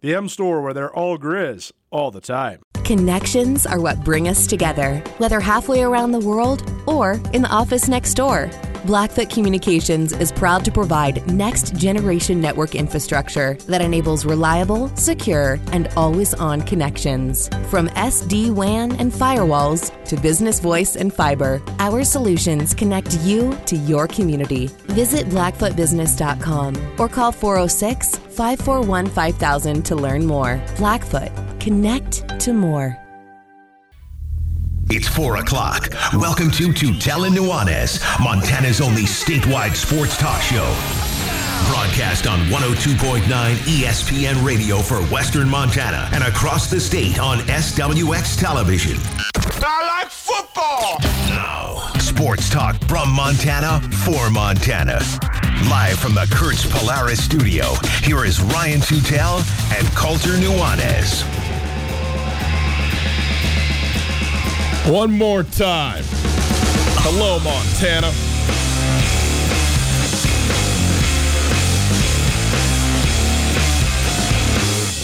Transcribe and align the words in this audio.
The 0.00 0.14
M 0.14 0.28
Store, 0.28 0.62
where 0.62 0.72
they're 0.72 0.94
all 0.94 1.18
Grizz 1.18 1.72
all 1.90 2.12
the 2.12 2.20
time. 2.20 2.62
Connections 2.84 3.66
are 3.66 3.80
what 3.80 4.04
bring 4.04 4.28
us 4.28 4.46
together, 4.46 4.98
whether 5.18 5.40
halfway 5.40 5.82
around 5.82 6.12
the 6.12 6.20
world 6.20 6.62
or 6.86 7.20
in 7.32 7.42
the 7.42 7.48
office 7.48 7.88
next 7.88 8.14
door. 8.14 8.48
Blackfoot 8.84 9.28
Communications 9.28 10.12
is 10.12 10.30
proud 10.30 10.64
to 10.64 10.70
provide 10.70 11.26
next 11.30 11.74
generation 11.74 12.40
network 12.40 12.74
infrastructure 12.74 13.54
that 13.66 13.80
enables 13.80 14.24
reliable, 14.24 14.88
secure, 14.96 15.58
and 15.72 15.88
always 15.96 16.32
on 16.34 16.62
connections. 16.62 17.48
From 17.70 17.88
SD 17.88 18.52
WAN 18.52 18.92
and 18.96 19.12
firewalls 19.12 19.92
to 20.04 20.16
business 20.16 20.60
voice 20.60 20.96
and 20.96 21.12
fiber, 21.12 21.60
our 21.78 22.04
solutions 22.04 22.72
connect 22.72 23.18
you 23.20 23.58
to 23.66 23.76
your 23.76 24.06
community. 24.06 24.68
Visit 24.86 25.26
blackfootbusiness.com 25.26 27.00
or 27.00 27.08
call 27.08 27.32
406 27.32 28.16
541 28.16 29.06
5000 29.06 29.82
to 29.84 29.96
learn 29.96 30.24
more. 30.24 30.62
Blackfoot, 30.76 31.32
connect 31.60 32.38
to 32.40 32.52
more. 32.52 33.07
It's 34.90 35.06
4 35.06 35.36
o'clock. 35.36 35.90
Welcome 36.14 36.50
to 36.52 36.68
Tutela 36.68 37.28
Nuanez, 37.28 38.00
Montana's 38.22 38.80
only 38.80 39.02
statewide 39.02 39.76
sports 39.76 40.16
talk 40.16 40.40
show. 40.40 40.64
Broadcast 41.68 42.26
on 42.26 42.38
102.9 42.46 43.20
ESPN 43.22 44.42
radio 44.42 44.78
for 44.78 45.02
Western 45.12 45.46
Montana 45.48 46.08
and 46.12 46.24
across 46.24 46.70
the 46.70 46.80
state 46.80 47.18
on 47.18 47.38
SWX 47.40 48.40
television. 48.40 48.96
I 49.62 50.00
like 50.00 50.10
football. 50.10 50.98
Now, 51.28 51.92
sports 51.98 52.48
talk 52.48 52.82
from 52.84 53.10
Montana 53.10 53.80
for 54.04 54.30
Montana. 54.30 55.00
Live 55.68 55.98
from 55.98 56.14
the 56.14 56.26
Kurtz 56.32 56.64
Polaris 56.64 57.22
studio, 57.22 57.74
here 58.02 58.24
is 58.24 58.40
Ryan 58.40 58.80
Tutel 58.80 59.42
and 59.78 59.86
Colter 59.94 60.38
Nuanez. 60.38 61.37
One 64.88 65.10
more 65.10 65.42
time. 65.42 66.02
Hello, 67.04 67.38
Montana. 67.40 68.06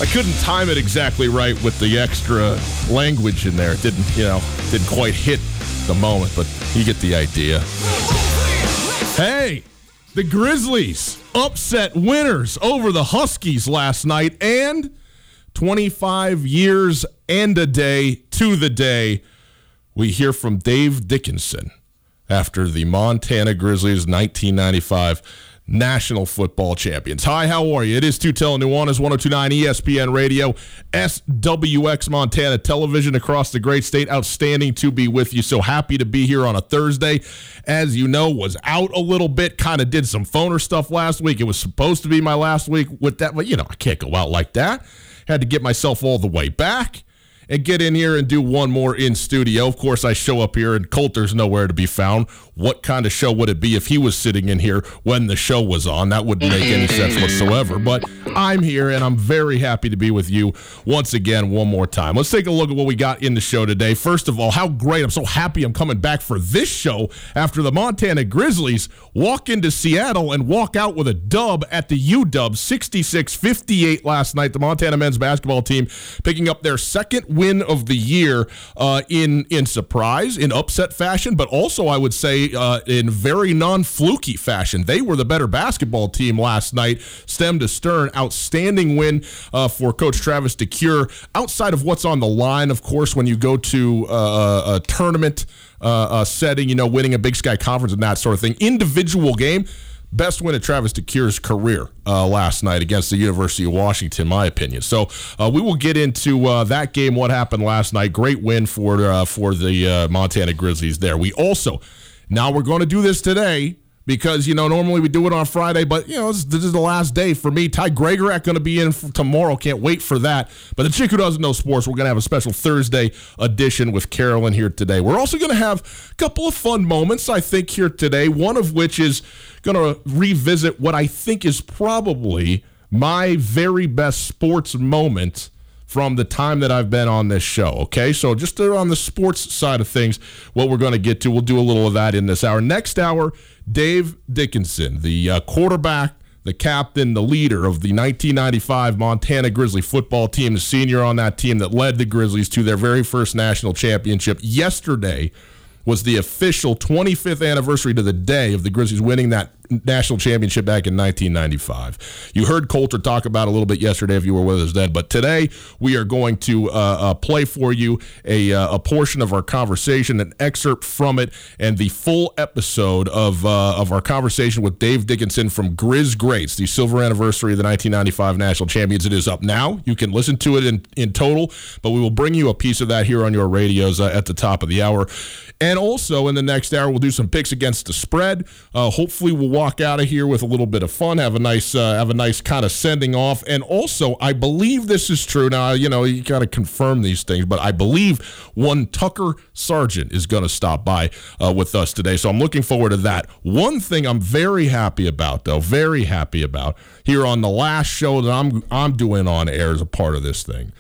I 0.01 0.07
couldn't 0.11 0.41
time 0.41 0.71
it 0.71 0.79
exactly 0.79 1.29
right 1.29 1.63
with 1.63 1.79
the 1.81 1.99
extra 1.99 2.59
language 2.91 3.47
in 3.47 3.57
there. 3.57 3.73
It 3.73 3.83
didn't, 3.83 4.17
you 4.17 4.23
know, 4.23 4.41
didn't 4.71 4.89
quite 4.89 5.13
hit 5.13 5.39
the 5.87 5.95
moment, 5.95 6.33
but 6.35 6.47
you 6.75 6.83
get 6.83 6.97
the 7.01 7.15
idea. 7.15 7.61
Hey, 9.17 9.65
the 10.15 10.25
Grizzlies 10.25 11.23
upset 11.35 11.95
winners 11.95 12.57
over 12.63 12.91
the 12.91 13.05
Huskies 13.05 13.69
last 13.69 14.07
night 14.07 14.43
and 14.43 14.97
25 15.53 16.47
years 16.47 17.05
and 17.29 17.59
a 17.59 17.67
day 17.67 18.15
to 18.31 18.57
the 18.57 18.71
day 18.71 19.23
we 19.95 20.11
hear 20.11 20.33
from 20.33 20.59
Dave 20.59 21.07
Dickinson 21.07 21.71
after 22.29 22.67
the 22.67 22.85
Montana 22.85 23.55
Grizzlies 23.55 24.07
1995 24.07 25.23
National 25.67 26.27
Football 26.27 26.75
Champions. 26.75 27.25
Hi, 27.25 27.47
how 27.47 27.73
are 27.73 27.85
you? 27.85 27.97
It 27.97 28.05
is 28.05 28.19
Tutel 28.19 28.59
Nuanez, 28.59 29.01
1029 29.01 29.51
ESPN 29.51 30.13
Radio, 30.13 30.53
SWX 30.93 32.11
Montana 32.11 32.59
Television 32.59 33.15
across 33.15 33.51
the 33.51 33.61
great 33.61 33.85
state. 33.85 34.11
Outstanding 34.11 34.75
to 34.75 34.91
be 34.91 35.09
with 35.09 35.33
you. 35.33 35.41
So 35.41 35.63
happy 35.63 35.97
to 35.97 36.05
be 36.05 36.27
here 36.27 36.47
on 36.47 36.55
a 36.55 36.61
Thursday. 36.61 37.21
As 37.67 37.97
you 37.97 38.09
know, 38.09 38.29
was 38.29 38.59
out 38.65 38.91
a 38.95 39.01
little 39.01 39.29
bit, 39.29 39.57
kind 39.57 39.81
of 39.81 39.89
did 39.89 40.07
some 40.07 40.25
phoner 40.25 40.61
stuff 40.61 40.91
last 40.91 41.23
week. 41.23 41.41
It 41.41 41.45
was 41.45 41.59
supposed 41.59 42.03
to 42.03 42.09
be 42.09 42.21
my 42.21 42.35
last 42.35 42.69
week 42.69 42.89
with 43.01 43.19
that, 43.19 43.35
but 43.35 43.47
you 43.47 43.57
know, 43.57 43.67
I 43.69 43.75
can't 43.77 43.99
go 43.99 44.15
out 44.15 44.31
like 44.31 44.53
that. 44.55 44.85
Had 45.27 45.41
to 45.41 45.47
get 45.47 45.63
myself 45.63 46.05
all 46.05 46.19
the 46.19 46.27
way 46.27 46.51
back 46.51 47.05
and 47.49 47.65
get 47.65 47.83
in 47.83 47.95
here 47.95 48.17
and 48.17 48.29
do 48.29 48.41
one 48.41 48.71
more 48.71 48.95
in 48.95 49.15
studio. 49.15 49.67
Of 49.67 49.77
course, 49.77 50.05
I 50.05 50.13
show 50.13 50.41
up 50.41 50.57
here 50.57 50.75
and 50.75 50.91
Colter's 50.91 51.35
nowhere 51.35 51.67
to 51.67 51.75
be 51.75 51.87
found. 51.87 52.29
What 52.55 52.83
kind 52.83 53.05
of 53.05 53.13
show 53.13 53.33
would 53.33 53.49
it 53.49 53.61
be 53.61 53.75
if 53.75 53.89
he 53.89 53.99
was 53.99 54.17
sitting 54.17 54.49
in 54.49 54.61
here 54.61 54.81
when 55.03 55.27
the 55.27 55.37
show 55.37 55.61
was 55.61 55.87
on? 55.87 56.11
That 56.11 56.25
wouldn't 56.25 56.51
make 56.51 56.63
any 56.63 56.87
sense 56.87 57.21
whatsoever. 57.21 57.79
But 57.79 58.05
I'm 58.37 58.63
here 58.63 58.91
and 58.91 59.03
I'm 59.03 59.17
very 59.17 59.59
happy 59.59 59.89
to 59.91 59.97
be 59.97 60.11
with 60.11 60.31
you 60.31 60.53
once 60.85 61.15
again, 61.15 61.51
one 61.51 61.69
more 61.69 61.87
time. 61.87 62.17
Let's 62.17 62.31
take 62.31 62.47
a 62.47 62.51
look 62.51 62.71
at 62.71 62.77
what 62.77 62.87
we 62.87 62.95
got 62.95 63.23
in 63.23 63.35
the 63.35 63.41
show 63.41 63.67
today. 63.67 63.95
First 63.95 64.29
of 64.29 64.39
all, 64.39 64.51
how 64.51 64.69
great. 64.69 65.03
I'm 65.03 65.11
so 65.11 65.25
happy 65.25 65.65
I'm 65.65 65.73
coming 65.73 65.99
back 65.99 66.21
for 66.21 66.39
this 66.39 66.69
show 66.69 67.11
after 67.35 67.63
the 67.63 67.73
Montana 67.73 68.25
Grizzlies 68.25 68.89
walk 69.15 69.49
into 69.49 69.71
Seattle 69.71 70.33
and 70.33 70.47
walk 70.47 70.77
out 70.77 70.95
with 70.95 71.09
a 71.09 71.15
dub 71.15 71.65
at 71.71 71.89
the 71.89 71.99
UW 71.99 72.57
66 72.57 73.35
58 73.35 74.05
last 74.05 74.35
night. 74.35 74.53
The 74.53 74.59
Montana 74.59 74.97
men's 74.97 75.19
basketball 75.19 75.63
team 75.63 75.89
picking 76.23 76.49
up 76.49 76.63
their 76.63 76.79
second 76.79 77.34
win 77.35 77.63
of 77.63 77.87
the 77.87 77.97
year 77.97 78.49
uh, 78.77 79.03
in 79.09 79.47
in 79.51 79.67
surprise, 79.67 80.39
in 80.39 80.53
upset 80.53 80.93
fashion, 80.93 81.35
but 81.35 81.49
also 81.49 81.87
I 81.87 81.97
would 81.97 82.15
say 82.15 82.53
uh, 82.53 82.81
in 82.87 83.11
very 83.11 83.55
non 83.55 83.85
fluky 83.85 84.37
fashion. 84.37 84.85
They 84.85 85.01
were 85.01 85.17
the 85.17 85.25
better 85.25 85.47
basketball 85.47 86.09
team 86.09 86.41
last 86.41 86.75
night, 86.75 87.01
stem 87.27 87.59
to 87.61 87.69
stern. 87.69 88.11
Outstanding 88.17 88.97
win 88.97 89.25
uh, 89.53 89.69
for 89.69 89.93
Coach 89.93 90.21
Travis 90.21 90.55
DeCuire. 90.57 91.11
Outside 91.35 91.75
of 91.75 91.83
what's 91.83 92.05
on 92.05 92.21
the 92.21 92.27
line, 92.27 92.71
of 92.71 92.83
course, 92.83 93.17
when 93.17 93.27
you 93.27 93.37
go 93.37 93.57
to 93.57 94.07
uh, 94.09 94.77
a 94.77 94.81
tournament 94.81 95.47
uh, 95.81 96.25
setting, 96.25 96.69
you 96.69 96.75
know, 96.75 96.87
winning 96.87 97.15
a 97.15 97.19
Big 97.19 97.37
Sky 97.37 97.57
Conference 97.57 97.93
and 97.93 98.03
that 98.03 98.19
sort 98.19 98.35
of 98.35 98.41
thing. 98.41 98.57
Individual 98.61 99.35
game. 99.35 99.67
Best 100.13 100.41
win 100.41 100.55
of 100.55 100.63
Travis 100.63 100.93
DeCuire's 100.93 101.39
career 101.39 101.89
uh, 102.07 102.27
last 102.27 102.63
night 102.63 102.83
against 102.83 103.11
the 103.11 103.17
University 103.17 103.65
of 103.65 103.73
Washington, 103.73 104.29
my 104.29 104.47
opinion. 104.47 104.81
So 104.83 105.09
uh, 105.39 105.51
we 105.53 105.61
will 105.61 105.75
get 105.75 105.97
into 105.97 106.47
uh, 106.47 106.65
that 106.65 106.93
game, 106.93 107.17
what 107.17 107.31
happened 107.31 107.65
last 107.65 107.93
night. 107.93 108.13
Great 108.13 108.41
win 108.41 108.67
for 108.67 109.05
uh, 109.05 109.25
for 109.25 109.55
the 109.55 109.89
uh, 109.89 110.09
Montana 110.09 110.53
Grizzlies 110.53 110.99
there. 111.01 111.17
We 111.17 111.33
also 111.33 111.81
now 112.29 112.53
we're 112.53 112.63
going 112.63 112.81
to 112.81 112.87
do 112.87 113.03
this 113.03 113.21
today 113.21 113.77
because 114.07 114.47
you 114.47 114.55
know 114.55 114.69
normally 114.69 115.01
we 115.01 115.09
do 115.09 115.27
it 115.27 115.33
on 115.33 115.47
Friday, 115.47 115.85
but 115.85 116.09
you 116.09 116.17
know 116.17 116.33
this, 116.33 116.45
this 116.45 116.65
is 116.65 116.73
the 116.73 116.81
last 116.81 117.15
day 117.15 117.35
for 117.35 117.51
me. 117.51 117.69
Ty 117.69 117.91
Gregorak 117.91 118.45
going 118.45 118.55
to 118.55 118.61
be 118.61 118.81
in 118.81 118.93
tomorrow. 118.93 119.57
Can't 119.57 119.81
wait 119.81 120.03
for 120.03 120.19
that. 120.21 120.51
But 120.77 120.85
the 120.85 120.91
chick 120.91 121.11
who 121.11 121.17
doesn't 121.17 121.41
know 121.41 121.53
sports, 121.53 121.87
we're 121.87 121.95
going 121.95 122.05
to 122.05 122.09
have 122.09 122.17
a 122.17 122.23
special 122.23 122.53
Thursday 122.53 123.13
edition 123.39 123.93
with 123.93 124.11
Carolyn 124.11 124.53
here 124.53 124.71
today. 124.71 125.01
We're 125.01 125.19
also 125.19 125.39
going 125.39 125.51
to 125.51 125.57
have 125.57 126.11
a 126.11 126.15
couple 126.17 126.47
of 126.47 126.55
fun 126.55 126.85
moments 126.85 127.29
I 127.29 127.41
think 127.41 127.71
here 127.71 127.89
today. 127.89 128.29
One 128.29 128.57
of 128.57 128.73
which 128.73 128.99
is 128.99 129.23
going 129.65 129.95
to 129.95 130.01
revisit 130.07 130.79
what 130.79 130.95
I 130.95 131.07
think 131.07 131.45
is 131.45 131.61
probably 131.61 132.65
my 132.91 133.37
very 133.37 133.87
best 133.87 134.27
sports 134.27 134.77
moment 134.77 135.51
from 135.87 136.17
the 136.17 136.25
time 136.25 136.61
that 136.61 136.71
I've 136.71 136.91
been 136.91 137.09
on 137.09 137.29
this 137.29 137.43
show. 137.43 137.71
Okay, 137.83 138.13
so 138.13 138.35
just 138.35 138.61
on 138.61 138.89
the 138.89 138.97
sports 138.97 139.53
side 139.53 139.81
of 139.81 139.89
things, 139.89 140.19
what 140.53 140.69
we're 140.69 140.77
going 140.77 140.93
to 140.93 140.99
get 140.99 141.21
to, 141.23 141.31
we'll 141.31 141.41
do 141.41 141.59
a 141.59 141.63
little 141.63 141.87
of 141.87 141.95
that 141.95 142.15
in 142.15 142.27
this 142.27 142.45
hour. 142.45 142.61
Next 142.61 142.99
hour, 142.99 143.33
Dave 143.71 144.17
Dickinson, 144.33 145.03
the 145.03 145.31
uh, 145.31 145.41
quarterback 145.41 146.15
the 146.45 146.53
captain, 146.53 147.15
the 147.15 147.23
leader 147.23 147.65
of 147.65 147.81
the 147.81 147.89
1995 147.89 148.99
Montana 148.99 149.51
Grizzly 149.51 149.81
football 149.81 150.29
team, 150.29 150.53
the 150.53 150.61
senior 150.61 151.03
on 151.03 151.17
that 151.17 151.39
team 151.39 151.59
that 151.59 151.73
led 151.73 151.97
the 151.97 152.05
Grizzlies 152.05 152.51
to 152.51 152.63
their 152.63 152.77
very 152.77 153.03
first 153.03 153.35
national 153.35 153.73
championship. 153.73 154.39
Yesterday 154.43 155.33
was 155.85 156.03
the 156.03 156.17
official 156.17 156.77
25th 156.77 157.49
anniversary 157.49 157.95
to 157.95 158.03
the 158.03 158.13
day 158.13 158.55
of 158.55 158.63
the 158.63 158.71
Grizzlies 158.71 159.01
winning 159.01 159.31
that 159.31 159.51
national 159.85 160.19
championship 160.19 160.65
back 160.65 160.87
in 160.87 160.97
1995. 160.97 162.31
You 162.35 162.47
heard 162.47 162.69
Colter 162.69 162.99
talk 162.99 163.25
about 163.25 163.49
a 163.49 163.51
little 163.51 163.67
bit 163.67 163.81
yesterday 163.81 164.17
if 164.17 164.25
you 164.25 164.35
were 164.35 164.43
with 164.43 164.61
us 164.61 164.73
then, 164.73 164.93
but 164.93 165.11
today 165.11 165.51
we 165.79 165.97
are 165.97 166.05
going 166.05 166.37
to 166.39 166.71
uh, 166.71 166.73
uh, 166.73 167.15
play 167.15 167.45
for 167.45 167.73
you 167.73 167.99
a, 168.25 168.53
uh, 168.53 168.75
a 168.75 168.79
portion 168.79 169.23
of 169.23 169.33
our 169.33 169.43
conversation, 169.43 170.21
an 170.21 170.33
excerpt 170.41 170.85
from 170.85 171.19
it, 171.19 171.33
and 171.59 171.79
the 171.79 171.89
full 171.89 172.35
episode 172.39 173.09
of 173.09 173.45
uh, 173.45 173.75
of 173.77 173.93
our 173.93 174.01
conversation 174.01 174.63
with 174.63 174.79
Dave 174.79 175.07
Dickinson 175.07 175.49
from 175.49 175.75
Grizz 175.75 176.17
Greats, 176.17 176.57
the 176.57 176.67
silver 176.67 177.03
anniversary 177.03 177.53
of 177.53 177.59
the 177.59 177.65
1995 177.65 178.39
national 178.39 178.67
champions. 178.69 179.07
It 179.07 179.13
is 179.13 179.27
up 179.27 179.43
now. 179.43 179.81
You 179.85 179.97
can 179.97 180.13
listen 180.13 180.37
to 180.39 180.57
it 180.57 180.65
in, 180.65 180.85
in 180.97 181.13
total, 181.13 181.53
but 181.83 181.91
we 181.91 182.01
will 182.01 182.11
bring 182.11 182.35
you 182.35 182.49
a 182.49 182.55
piece 182.55 182.81
of 182.81 182.89
that 182.89 183.07
here 183.07 183.25
on 183.25 183.33
your 183.33 183.49
radios 183.49 184.01
uh, 184.01 184.07
at 184.07 184.27
the 184.27 184.35
top 184.35 184.63
of 184.63 184.69
the 184.69 184.83
hour. 184.83 185.07
And 185.65 185.79
also 185.79 186.29
in 186.29 186.35
the 186.35 186.43
next 186.43 186.75
hour, 186.75 186.91
we'll 186.91 186.99
do 186.99 187.11
some 187.11 187.27
picks 187.27 187.51
against 187.51 187.87
the 187.87 187.95
spread. 187.95 188.47
Uh, 188.75 188.91
hopefully, 188.91 189.33
we'll 189.33 189.49
walk 189.49 189.81
out 189.81 189.99
of 189.99 190.05
here 190.07 190.27
with 190.27 190.43
a 190.43 190.47
little 190.47 190.67
bit 190.67 190.83
of 190.83 190.91
fun, 190.91 191.17
have 191.17 191.35
a 191.35 191.39
nice, 191.39 191.75
uh, 191.75 191.95
have 191.95 192.11
a 192.11 192.15
nice 192.15 192.43
kind 192.43 192.67
of 192.67 192.71
sending 192.71 193.15
off. 193.15 193.43
And 193.47 193.63
also, 193.63 194.19
I 194.21 194.35
believe 194.35 194.89
this 194.89 195.09
is 195.09 195.25
true. 195.25 195.49
Now, 195.49 195.73
you 195.73 195.89
know, 195.89 196.05
you 196.05 196.23
got 196.23 196.41
to 196.41 196.47
confirm 196.47 197.01
these 197.01 197.23
things, 197.23 197.47
but 197.47 197.61
I 197.61 197.73
believe 197.73 198.21
one 198.53 198.89
Tucker 198.89 199.37
Sargent 199.55 200.13
is 200.13 200.27
going 200.27 200.43
to 200.43 200.51
stop 200.51 200.85
by 200.85 201.09
uh, 201.43 201.51
with 201.51 201.75
us 201.75 201.95
today. 201.95 202.19
So 202.19 202.29
I'm 202.29 202.39
looking 202.39 202.61
forward 202.61 202.91
to 202.91 202.99
that. 202.99 203.25
One 203.43 203.81
thing 203.81 204.07
I'm 204.07 204.21
very 204.21 204.67
happy 204.67 205.07
about, 205.07 205.47
though, 205.47 205.61
very 205.61 206.05
happy 206.05 206.43
about 206.43 206.77
here 207.05 207.25
on 207.25 207.41
the 207.41 207.49
last 207.49 207.87
show 207.87 208.21
that 208.21 208.31
I'm 208.31 208.63
I'm 208.71 208.99
doing 208.99 209.27
on 209.27 209.49
air 209.49 209.71
as 209.71 209.81
a 209.81 209.87
part 209.87 210.15
of 210.15 210.23
this 210.23 210.43
thing 210.43 210.73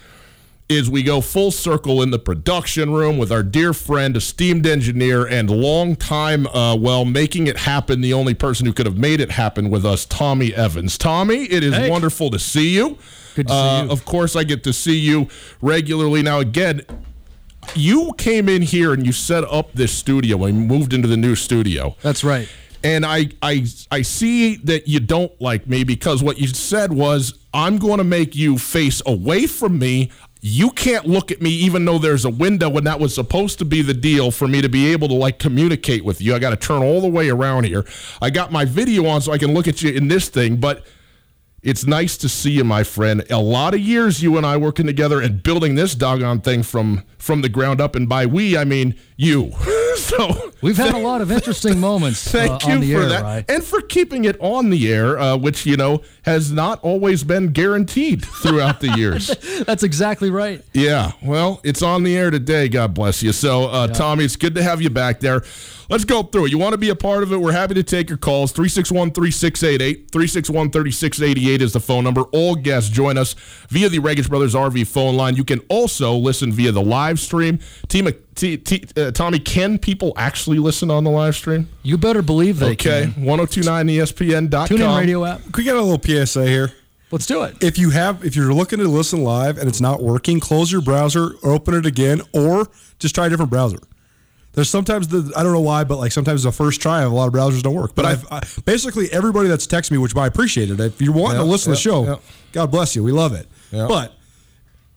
is 0.68 0.88
we 0.88 1.02
go 1.02 1.20
full 1.20 1.50
circle 1.50 2.00
in 2.02 2.10
the 2.10 2.18
production 2.18 2.90
room 2.92 3.18
with 3.18 3.30
our 3.30 3.42
dear 3.42 3.74
friend, 3.74 4.16
esteemed 4.16 4.66
engineer, 4.66 5.26
and 5.26 5.50
longtime, 5.50 6.46
uh, 6.48 6.74
well, 6.74 7.04
making 7.04 7.46
it 7.46 7.58
happen, 7.58 8.00
the 8.00 8.14
only 8.14 8.32
person 8.34 8.64
who 8.64 8.72
could 8.72 8.86
have 8.86 8.96
made 8.96 9.20
it 9.20 9.32
happen 9.32 9.68
with 9.68 9.84
us, 9.84 10.06
Tommy 10.06 10.54
Evans. 10.54 10.96
Tommy, 10.96 11.44
it 11.44 11.62
is 11.62 11.74
Hey. 11.74 11.90
wonderful 11.90 12.30
to 12.30 12.38
see 12.38 12.70
you. 12.74 12.96
Good 13.34 13.48
to 13.48 13.52
see 13.52 13.58
Uh, 13.58 13.84
you. 13.84 13.90
Of 13.90 14.04
course, 14.06 14.36
I 14.36 14.44
get 14.44 14.64
to 14.64 14.72
see 14.72 14.98
you 14.98 15.28
regularly. 15.60 16.22
Now, 16.22 16.40
again, 16.40 16.80
you 17.74 18.12
came 18.16 18.48
in 18.48 18.62
here 18.62 18.92
and 18.94 19.04
you 19.06 19.12
set 19.12 19.44
up 19.44 19.72
this 19.74 19.90
studio 19.92 20.46
you 20.46 20.52
moved 20.52 20.92
into 20.92 21.08
the 21.08 21.16
new 21.16 21.34
studio 21.34 21.96
That's 22.02 22.22
right. 22.22 22.46
and 22.82 23.06
I, 23.06 23.30
I 23.40 23.64
I 23.90 24.02
see 24.02 24.56
that 24.64 24.86
you 24.86 25.00
don't 25.00 25.32
like 25.40 25.66
me 25.66 25.82
because 25.82 26.22
what 26.22 26.38
you 26.38 26.46
said 26.48 26.92
was 26.92 27.32
I'm 27.54 27.78
going 27.78 27.98
to 27.98 28.04
make 28.04 28.36
you 28.36 28.58
face 28.58 29.00
away 29.06 29.46
from 29.46 29.78
me. 29.78 30.10
You 30.46 30.72
can't 30.72 31.06
look 31.06 31.30
at 31.30 31.40
me 31.40 31.48
even 31.48 31.86
though 31.86 31.96
there's 31.96 32.26
a 32.26 32.30
window 32.30 32.76
and 32.76 32.86
that 32.86 33.00
was 33.00 33.14
supposed 33.14 33.58
to 33.60 33.64
be 33.64 33.80
the 33.80 33.94
deal 33.94 34.30
for 34.30 34.46
me 34.46 34.60
to 34.60 34.68
be 34.68 34.92
able 34.92 35.08
to 35.08 35.14
like 35.14 35.38
communicate 35.38 36.04
with 36.04 36.20
you. 36.20 36.34
I 36.34 36.38
got 36.38 36.50
to 36.50 36.56
turn 36.56 36.82
all 36.82 37.00
the 37.00 37.08
way 37.08 37.30
around 37.30 37.64
here. 37.64 37.86
I 38.20 38.28
got 38.28 38.52
my 38.52 38.66
video 38.66 39.06
on 39.06 39.22
so 39.22 39.32
I 39.32 39.38
can 39.38 39.54
look 39.54 39.66
at 39.66 39.80
you 39.80 39.90
in 39.92 40.08
this 40.08 40.28
thing, 40.28 40.56
but 40.56 40.84
it's 41.62 41.86
nice 41.86 42.18
to 42.18 42.28
see 42.28 42.50
you, 42.50 42.64
my 42.64 42.84
friend. 42.84 43.24
A 43.30 43.40
lot 43.40 43.72
of 43.72 43.80
years 43.80 44.22
you 44.22 44.36
and 44.36 44.44
I 44.44 44.58
working 44.58 44.84
together 44.84 45.18
and 45.22 45.42
building 45.42 45.76
this 45.76 45.94
doggone 45.94 46.42
thing 46.42 46.62
from 46.62 47.04
from 47.16 47.40
the 47.40 47.48
ground 47.48 47.80
up, 47.80 47.96
and 47.96 48.06
by 48.06 48.26
we 48.26 48.58
I 48.58 48.64
mean 48.64 48.96
you. 49.16 49.50
so 49.96 50.52
We've 50.60 50.76
had 50.76 50.94
a 50.94 50.98
lot 50.98 51.20
of 51.20 51.30
interesting 51.30 51.78
moments 51.90 52.30
Thank 52.30 52.64
uh, 52.64 52.68
you 52.68 52.74
on 52.74 52.80
the 52.80 52.92
for 52.94 53.00
air, 53.02 53.08
that, 53.08 53.22
right? 53.22 53.44
and 53.50 53.62
for 53.62 53.80
keeping 53.80 54.24
it 54.24 54.36
on 54.40 54.70
the 54.70 54.92
air, 54.92 55.18
uh, 55.18 55.36
which 55.36 55.66
you 55.66 55.76
know 55.76 56.02
has 56.22 56.50
not 56.50 56.82
always 56.82 57.22
been 57.24 57.48
guaranteed 57.48 58.24
throughout 58.24 58.80
the 58.80 58.88
years. 58.96 59.28
That's 59.66 59.82
exactly 59.82 60.30
right. 60.30 60.62
yeah, 60.72 61.12
well, 61.22 61.60
it's 61.64 61.82
on 61.82 62.02
the 62.02 62.16
air 62.16 62.30
today. 62.30 62.68
God 62.68 62.94
bless 62.94 63.22
you. 63.22 63.32
So, 63.32 63.64
uh, 63.64 63.88
Tommy, 63.88 64.24
it's 64.24 64.36
good 64.36 64.54
to 64.54 64.62
have 64.62 64.80
you 64.80 64.90
back 64.90 65.20
there. 65.20 65.42
Let's 65.90 66.04
go 66.04 66.22
through 66.22 66.46
it. 66.46 66.50
You 66.50 66.58
want 66.58 66.72
to 66.72 66.78
be 66.78 66.88
a 66.88 66.96
part 66.96 67.22
of 67.22 67.32
it? 67.32 67.36
We're 67.36 67.52
happy 67.52 67.74
to 67.74 67.82
take 67.82 68.08
your 68.08 68.16
calls. 68.16 68.52
361 68.52 69.10
3688. 69.10 70.10
361 70.10 70.70
3688 70.70 71.62
is 71.62 71.72
the 71.74 71.80
phone 71.80 72.04
number. 72.04 72.22
All 72.32 72.54
guests 72.54 72.88
join 72.88 73.18
us 73.18 73.34
via 73.68 73.90
the 73.90 73.98
Regis 73.98 74.26
Brothers 74.26 74.54
RV 74.54 74.86
phone 74.86 75.14
line. 75.16 75.36
You 75.36 75.44
can 75.44 75.60
also 75.68 76.14
listen 76.14 76.52
via 76.52 76.72
the 76.72 76.82
live 76.82 77.20
stream. 77.20 77.58
Team, 77.88 78.08
T, 78.34 78.56
T, 78.56 78.84
uh, 78.96 79.10
Tommy, 79.12 79.38
can 79.38 79.78
people 79.78 80.12
actually 80.16 80.58
listen 80.58 80.90
on 80.90 81.04
the 81.04 81.10
live 81.10 81.34
stream? 81.36 81.68
You 81.82 81.96
better 81.98 82.22
believe 82.22 82.58
they 82.58 82.72
Okay, 82.72 83.10
can. 83.14 83.24
1029ESPN.com. 83.24 84.68
Tune 84.68 84.80
in 84.82 84.96
radio 84.96 85.24
app. 85.24 85.40
Can 85.42 85.52
we 85.56 85.64
get 85.64 85.76
a 85.76 85.82
little 85.82 86.00
PSA 86.26 86.46
here? 86.46 86.72
Let's 87.10 87.26
do 87.26 87.42
it. 87.44 87.62
If 87.62 87.78
you 87.78 87.90
have, 87.90 88.24
if 88.24 88.34
you're 88.34 88.52
looking 88.52 88.80
to 88.80 88.88
listen 88.88 89.22
live 89.22 89.58
and 89.58 89.68
it's 89.68 89.80
not 89.80 90.02
working, 90.02 90.40
close 90.40 90.72
your 90.72 90.80
browser, 90.80 91.34
open 91.44 91.74
it 91.74 91.86
again, 91.86 92.22
or 92.32 92.68
just 92.98 93.14
try 93.14 93.26
a 93.26 93.30
different 93.30 93.50
browser. 93.50 93.78
There's 94.52 94.70
sometimes 94.70 95.08
the 95.08 95.32
I 95.36 95.42
don't 95.42 95.52
know 95.52 95.60
why, 95.60 95.84
but 95.84 95.98
like 95.98 96.12
sometimes 96.12 96.44
the 96.44 96.52
first 96.52 96.80
try 96.80 97.02
of 97.02 97.12
a 97.12 97.14
lot 97.14 97.26
of 97.28 97.34
browsers 97.34 97.62
don't 97.62 97.74
work. 97.74 97.94
But 97.94 98.04
I've 98.04 98.32
I, 98.32 98.40
basically 98.64 99.10
everybody 99.12 99.48
that's 99.48 99.66
texted 99.66 99.90
me, 99.92 99.98
which 99.98 100.14
I 100.16 100.26
appreciated. 100.28 100.80
If 100.80 101.00
you're 101.00 101.12
wanting 101.12 101.38
to 101.40 101.44
Yeah, 101.44 101.50
listen 101.50 101.72
to 101.72 101.76
the 101.76 101.80
show, 101.80 102.04
yeah. 102.04 102.16
God 102.52 102.70
bless 102.70 102.94
you, 102.96 103.02
we 103.04 103.10
love 103.12 103.32
it. 103.32 103.48
Yeah. 103.72 103.86
But 103.88 104.12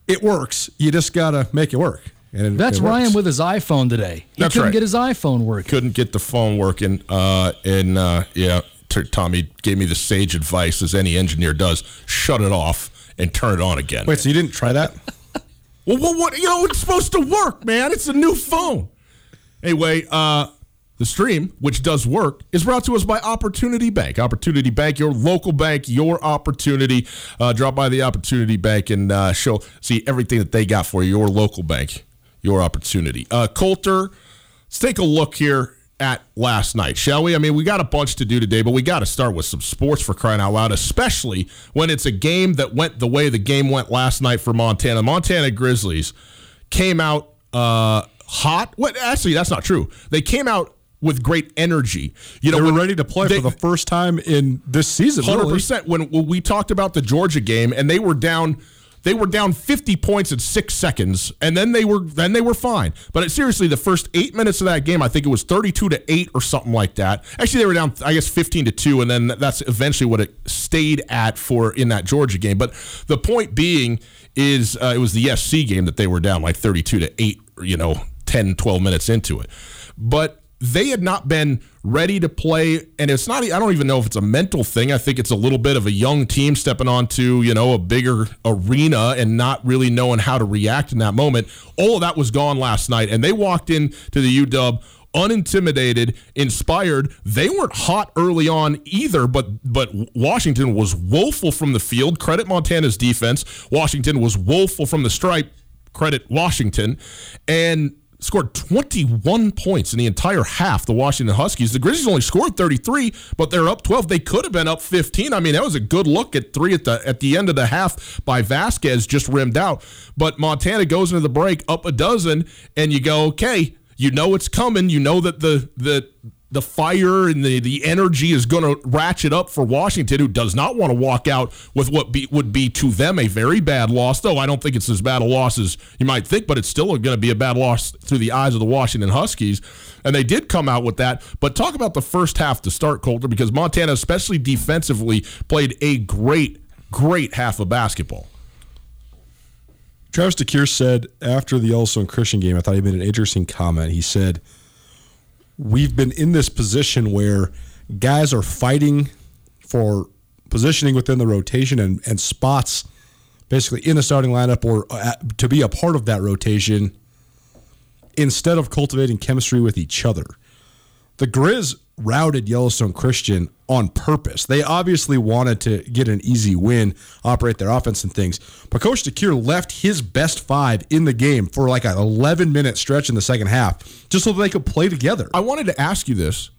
it 0.07 0.21
works. 0.21 0.69
You 0.77 0.91
just 0.91 1.11
gotta 1.13 1.47
make 1.53 1.73
it 1.73 1.77
work. 1.77 2.01
And 2.33 2.45
it- 2.45 2.57
That's 2.57 2.77
it 2.77 2.83
works. 2.83 2.89
Ryan 2.91 3.13
with 3.13 3.25
his 3.25 3.39
iPhone 3.39 3.89
today. 3.89 4.25
He 4.35 4.41
That's 4.41 4.53
couldn't 4.53 4.67
right. 4.67 4.73
get 4.73 4.81
his 4.81 4.93
iPhone 4.93 5.39
working. 5.41 5.69
Couldn't 5.69 5.93
get 5.95 6.11
the 6.13 6.19
phone 6.19 6.57
working, 6.57 7.01
uh, 7.09 7.53
and 7.65 7.97
uh, 7.97 8.23
yeah, 8.33 8.61
t- 8.89 9.03
Tommy 9.05 9.49
gave 9.63 9.77
me 9.77 9.85
the 9.85 9.95
sage 9.95 10.35
advice, 10.35 10.81
as 10.81 10.93
any 10.93 11.15
engineer 11.17 11.53
does: 11.53 11.83
shut 12.05 12.41
it 12.41 12.51
off 12.51 12.89
and 13.17 13.33
turn 13.33 13.59
it 13.59 13.63
on 13.63 13.77
again. 13.77 14.05
Wait, 14.05 14.19
so 14.19 14.29
you 14.29 14.33
didn't 14.35 14.51
try 14.53 14.73
that? 14.73 14.93
Well, 15.85 15.99
what, 15.99 16.17
what? 16.17 16.37
You 16.37 16.43
know, 16.43 16.65
it's 16.65 16.79
supposed 16.79 17.13
to 17.13 17.21
work, 17.21 17.63
man. 17.63 17.93
It's 17.93 18.09
a 18.09 18.13
new 18.13 18.35
phone. 18.35 18.89
Anyway, 19.63 20.03
uh, 20.11 20.47
the 20.97 21.05
stream, 21.05 21.53
which 21.61 21.81
does 21.81 22.05
work, 22.05 22.41
is 22.51 22.65
brought 22.65 22.83
to 22.85 22.95
us 22.97 23.05
by 23.05 23.19
Opportunity 23.21 23.89
Bank. 23.89 24.19
Opportunity 24.19 24.69
Bank, 24.69 24.99
your 24.99 25.13
local 25.13 25.53
bank, 25.53 25.87
your 25.87 26.21
opportunity. 26.21 27.07
Uh, 27.39 27.53
drop 27.53 27.73
by 27.73 27.87
the 27.87 28.01
Opportunity 28.01 28.57
Bank 28.57 28.89
and 28.89 29.13
uh, 29.13 29.31
show, 29.31 29.61
see 29.79 30.03
everything 30.05 30.39
that 30.39 30.51
they 30.51 30.65
got 30.65 30.85
for 30.85 31.03
you. 31.03 31.17
Your 31.19 31.29
local 31.29 31.63
bank, 31.63 32.03
your 32.41 32.61
opportunity. 32.61 33.25
Uh, 33.31 33.47
Colter, 33.47 34.09
let's 34.67 34.79
take 34.79 34.97
a 34.99 35.03
look 35.03 35.35
here 35.35 35.73
at 35.99 36.21
last 36.35 36.75
night, 36.75 36.95
shall 36.97 37.23
we? 37.23 37.33
I 37.33 37.39
mean, 37.39 37.55
we 37.55 37.63
got 37.63 37.79
a 37.79 37.83
bunch 37.83 38.15
to 38.17 38.25
do 38.25 38.39
today, 38.39 38.61
but 38.61 38.71
we 38.71 38.83
got 38.83 38.99
to 38.99 39.05
start 39.05 39.33
with 39.33 39.45
some 39.47 39.61
sports 39.61 40.01
for 40.01 40.13
crying 40.13 40.39
out 40.39 40.53
loud, 40.53 40.71
especially 40.71 41.49
when 41.73 41.89
it's 41.89 42.05
a 42.05 42.11
game 42.11 42.53
that 42.53 42.75
went 42.75 42.99
the 42.99 43.07
way 43.07 43.29
the 43.29 43.39
game 43.39 43.69
went 43.69 43.89
last 43.89 44.21
night 44.21 44.39
for 44.39 44.53
Montana. 44.53 45.01
Montana 45.01 45.49
Grizzlies 45.49 46.13
came 46.69 46.99
out 46.99 47.33
uh, 47.51 48.03
hot. 48.27 48.73
What? 48.75 48.95
Actually, 48.97 49.33
that's 49.33 49.49
not 49.49 49.63
true. 49.63 49.89
They 50.11 50.21
came 50.21 50.47
out 50.47 50.75
with 51.01 51.23
great 51.23 51.51
energy. 51.57 52.13
You 52.41 52.51
know, 52.51 52.57
They 52.57 52.61
were 52.61 52.67
when- 52.73 52.75
ready 52.81 52.95
to 52.95 53.03
play 53.03 53.27
they- 53.27 53.37
for 53.37 53.49
the 53.49 53.57
first 53.57 53.87
time 53.87 54.19
in 54.19 54.61
this 54.67 54.87
season. 54.87 55.23
Hundred 55.23 55.41
really. 55.43 55.53
percent. 55.53 55.87
When, 55.87 56.09
when 56.11 56.27
we 56.27 56.41
talked 56.41 56.69
about 56.69 56.93
the 56.93 57.01
Georgia 57.01 57.39
game, 57.39 57.73
and 57.75 57.89
they 57.89 57.97
were 57.99 58.13
down, 58.13 58.57
they 59.07 59.13
were 59.13 59.25
down 59.25 59.53
fifty 59.53 59.95
points 59.95 60.33
in 60.33 60.39
six 60.39 60.73
seconds, 60.73 61.31
and 61.41 61.55
then 61.55 61.71
they 61.71 61.85
were 61.85 61.99
then 61.99 62.33
they 62.33 62.41
were 62.41 62.53
fine. 62.53 62.93
But 63.13 63.23
it, 63.23 63.29
seriously, 63.29 63.67
the 63.67 63.77
first 63.77 64.09
eight 64.13 64.35
minutes 64.35 64.59
of 64.59 64.65
that 64.65 64.83
game, 64.83 65.01
I 65.01 65.07
think 65.07 65.25
it 65.25 65.29
was 65.29 65.43
thirty-two 65.43 65.87
to 65.87 66.11
eight 66.11 66.29
or 66.35 66.41
something 66.41 66.73
like 66.73 66.95
that. 66.95 67.23
Actually, 67.39 67.59
they 67.59 67.65
were 67.67 67.73
down, 67.73 67.93
I 68.03 68.13
guess, 68.13 68.27
fifteen 68.27 68.65
to 68.65 68.71
two, 68.71 68.99
and 68.99 69.09
then 69.09 69.27
that's 69.27 69.61
eventually 69.61 70.09
what 70.09 70.19
it 70.19 70.35
stayed 70.45 71.03
at 71.07 71.37
for 71.37 71.73
in 71.73 71.87
that 71.87 72.03
Georgia 72.03 72.37
game. 72.37 72.57
But 72.57 72.73
the 73.07 73.17
point 73.17 73.55
being 73.55 74.01
is, 74.35 74.75
uh, 74.75 74.91
it 74.93 74.99
was 74.99 75.13
the 75.13 75.33
SC 75.37 75.65
game 75.65 75.85
that 75.85 75.95
they 75.95 76.07
were 76.07 76.19
down 76.19 76.41
like 76.41 76.57
thirty-two 76.57 76.99
to 76.99 77.13
eight, 77.17 77.39
you 77.61 77.77
know, 77.77 78.01
10, 78.25 78.55
12 78.55 78.81
minutes 78.81 79.07
into 79.07 79.39
it. 79.39 79.49
But 79.97 80.43
they 80.59 80.87
had 80.87 81.03
not 81.03 81.27
been 81.27 81.61
ready 81.83 82.19
to 82.19 82.27
play 82.27 82.85
and 82.99 83.11
it's 83.11 83.27
not 83.27 83.43
i 83.43 83.59
don't 83.59 83.71
even 83.71 83.87
know 83.87 83.99
if 83.99 84.05
it's 84.05 84.15
a 84.15 84.21
mental 84.21 84.63
thing. 84.63 84.91
I 84.91 84.97
think 84.97 85.19
it's 85.19 85.31
a 85.31 85.35
little 85.35 85.57
bit 85.57 85.77
of 85.77 85.85
a 85.85 85.91
young 85.91 86.25
team 86.25 86.55
stepping 86.55 86.87
onto 86.87 87.41
you 87.41 87.53
know 87.53 87.73
a 87.73 87.77
bigger 87.77 88.27
arena 88.43 89.15
and 89.17 89.37
not 89.37 89.65
really 89.65 89.89
knowing 89.89 90.19
how 90.19 90.37
to 90.37 90.45
react 90.45 90.91
in 90.91 90.97
that 90.99 91.13
moment. 91.13 91.47
All 91.77 91.95
of 91.95 92.01
that 92.01 92.17
was 92.17 92.31
gone 92.31 92.57
last 92.57 92.89
night 92.89 93.09
and 93.09 93.23
they 93.23 93.31
walked 93.31 93.69
in 93.69 93.89
to 94.11 94.21
the 94.21 94.45
uw 94.45 94.81
unintimidated 95.15 96.15
inspired. 96.35 97.11
They 97.25 97.49
weren't 97.49 97.73
hot 97.73 98.11
early 98.15 98.47
on 98.47 98.81
either 98.85 99.27
but 99.27 99.63
but 99.63 99.89
washington 100.15 100.73
was 100.73 100.95
woeful 100.95 101.51
from 101.51 101.73
the 101.73 101.79
field. 101.79 102.19
Credit 102.19 102.47
montana's 102.47 102.97
defense. 102.97 103.67
Washington 103.71 104.19
was 104.19 104.37
woeful 104.37 104.85
from 104.85 105.03
the 105.03 105.09
stripe. 105.09 105.51
Credit 105.93 106.29
Washington. 106.29 106.99
And 107.47 107.95
scored 108.19 108.53
21 108.53 109.51
points 109.51 109.93
in 109.93 109.99
the 109.99 110.05
entire 110.05 110.43
half. 110.43 110.85
The 110.85 110.93
Washington 110.93 111.35
Huskies. 111.35 111.73
The 111.73 111.79
Grizzlies 111.79 112.07
only 112.07 112.21
scored 112.21 112.57
33, 112.57 113.13
but 113.37 113.51
they're 113.51 113.67
up 113.67 113.83
12. 113.83 114.07
They 114.07 114.19
could 114.19 114.45
have 114.45 114.51
been 114.51 114.67
up 114.67 114.81
15. 114.81 115.33
I 115.33 115.39
mean, 115.39 115.53
that 115.53 115.63
was 115.63 115.75
a 115.75 115.79
good 115.79 116.07
look 116.07 116.35
at 116.35 116.53
three 116.53 116.73
at 116.73 116.83
the 116.83 117.01
at 117.05 117.19
the 117.19 117.37
end 117.37 117.49
of 117.49 117.55
the 117.55 117.67
half 117.67 118.23
by 118.25 118.41
Vasquez, 118.41 119.07
just 119.07 119.27
rimmed 119.27 119.57
out. 119.57 119.83
But 120.15 120.39
Montana 120.39 120.85
goes 120.85 121.11
into 121.11 121.21
the 121.21 121.29
break 121.29 121.63
up 121.67 121.85
a 121.85 121.91
dozen, 121.91 122.47
and 122.75 122.91
you 122.91 122.99
go, 122.99 123.25
okay, 123.25 123.75
you 123.97 124.11
know 124.11 124.35
it's 124.35 124.47
coming. 124.47 124.89
You 124.89 124.99
know 124.99 125.21
that 125.21 125.39
the 125.39 125.69
the 125.75 126.09
the 126.49 126.61
fire 126.61 127.27
and 127.27 127.43
the, 127.43 127.59
the 127.59 127.83
energy 127.83 128.31
is 128.31 128.45
going 128.45 128.63
to 128.63 128.79
ratchet 128.87 129.33
up 129.33 129.49
for 129.49 129.65
Washington, 129.65 130.19
who 130.19 130.27
does 130.29 130.55
not 130.55 130.77
want 130.77 130.91
to 130.91 130.95
walk 130.95 131.27
out 131.27 131.51
with 131.73 131.91
what 131.91 132.11
be, 132.11 132.27
would 132.31 132.53
be 132.53 132.69
to 132.69 132.89
them 132.89 133.19
a 133.19 133.27
very 133.27 133.59
bad 133.59 133.89
loss. 133.89 134.21
Though 134.21 134.37
I 134.37 134.45
don't 134.45 134.61
think 134.61 134.75
it's 134.75 134.87
as 134.87 135.01
bad 135.01 135.21
a 135.21 135.25
loss 135.25 135.57
as 135.57 135.77
you 135.99 136.05
might 136.05 136.25
think, 136.25 136.47
but 136.47 136.57
it's 136.57 136.69
still 136.69 136.87
going 136.87 137.01
to 137.01 137.17
be 137.17 137.31
a 137.31 137.35
bad 137.35 137.57
loss 137.57 137.91
through 137.91 138.19
the 138.19 138.31
eyes 138.31 138.53
of 138.53 138.59
the 138.59 138.65
Washington 138.65 139.09
Huskies. 139.09 139.61
And 140.05 140.15
they 140.15 140.23
did 140.23 140.47
come 140.47 140.69
out 140.69 140.83
with 140.83 140.97
that. 140.97 141.21
But 141.41 141.55
talk 141.55 141.75
about 141.75 141.93
the 141.93 142.01
first 142.01 142.37
half 142.37 142.61
to 142.61 142.71
start, 142.71 143.01
Colter, 143.01 143.27
because 143.27 143.51
Montana, 143.51 143.91
especially 143.91 144.37
defensively, 144.37 145.25
played 145.49 145.77
a 145.81 145.97
great, 145.97 146.61
great 146.91 147.33
half 147.33 147.59
of 147.59 147.67
basketball. 147.67 148.27
Travis 150.13 150.35
DeCuire 150.35 150.67
said 150.67 151.07
after 151.21 151.59
the 151.59 151.67
Yellowstone 151.67 152.07
Christian 152.07 152.39
game, 152.39 152.55
I 152.55 152.61
thought 152.61 152.75
he 152.75 152.81
made 152.81 152.93
an 152.93 153.01
interesting 153.01 153.45
comment. 153.45 153.91
He 153.91 154.01
said, 154.01 154.41
We've 155.57 155.95
been 155.95 156.11
in 156.11 156.31
this 156.33 156.49
position 156.49 157.11
where 157.11 157.51
guys 157.99 158.33
are 158.33 158.41
fighting 158.41 159.09
for 159.59 160.07
positioning 160.49 160.95
within 160.95 161.17
the 161.17 161.27
rotation 161.27 161.79
and, 161.79 162.01
and 162.07 162.19
spots 162.19 162.87
basically 163.49 163.79
in 163.87 163.95
the 163.95 164.03
starting 164.03 164.31
lineup 164.31 164.65
or 164.65 164.85
uh, 164.89 165.13
to 165.37 165.47
be 165.47 165.61
a 165.61 165.69
part 165.69 165.95
of 165.95 166.05
that 166.05 166.21
rotation 166.21 166.95
instead 168.17 168.57
of 168.57 168.69
cultivating 168.69 169.17
chemistry 169.17 169.61
with 169.61 169.77
each 169.77 170.05
other. 170.05 170.25
The 171.17 171.27
Grizz 171.27 171.75
routed 171.97 172.47
Yellowstone 172.47 172.93
Christian 172.93 173.49
on 173.67 173.89
purpose. 173.89 174.45
They 174.45 174.63
obviously 174.63 175.17
wanted 175.17 175.59
to 175.61 175.79
get 175.83 176.07
an 176.07 176.21
easy 176.23 176.55
win, 176.55 176.95
operate 177.23 177.57
their 177.57 177.69
offense 177.69 178.03
and 178.03 178.13
things. 178.13 178.39
But 178.69 178.81
Coach 178.81 179.03
DeCuire 179.03 179.45
left 179.45 179.71
his 179.71 180.01
best 180.01 180.39
five 180.39 180.83
in 180.89 181.05
the 181.05 181.13
game 181.13 181.47
for 181.47 181.67
like 181.67 181.85
an 181.85 181.97
11 181.97 182.51
minute 182.51 182.77
stretch 182.77 183.09
in 183.09 183.15
the 183.15 183.21
second 183.21 183.47
half 183.47 184.09
just 184.09 184.23
so 184.23 184.31
they 184.31 184.49
could 184.49 184.65
play 184.65 184.89
together. 184.89 185.29
I 185.33 185.39
wanted 185.41 185.65
to 185.67 185.81
ask 185.81 186.07
you 186.07 186.15
this. 186.15 186.51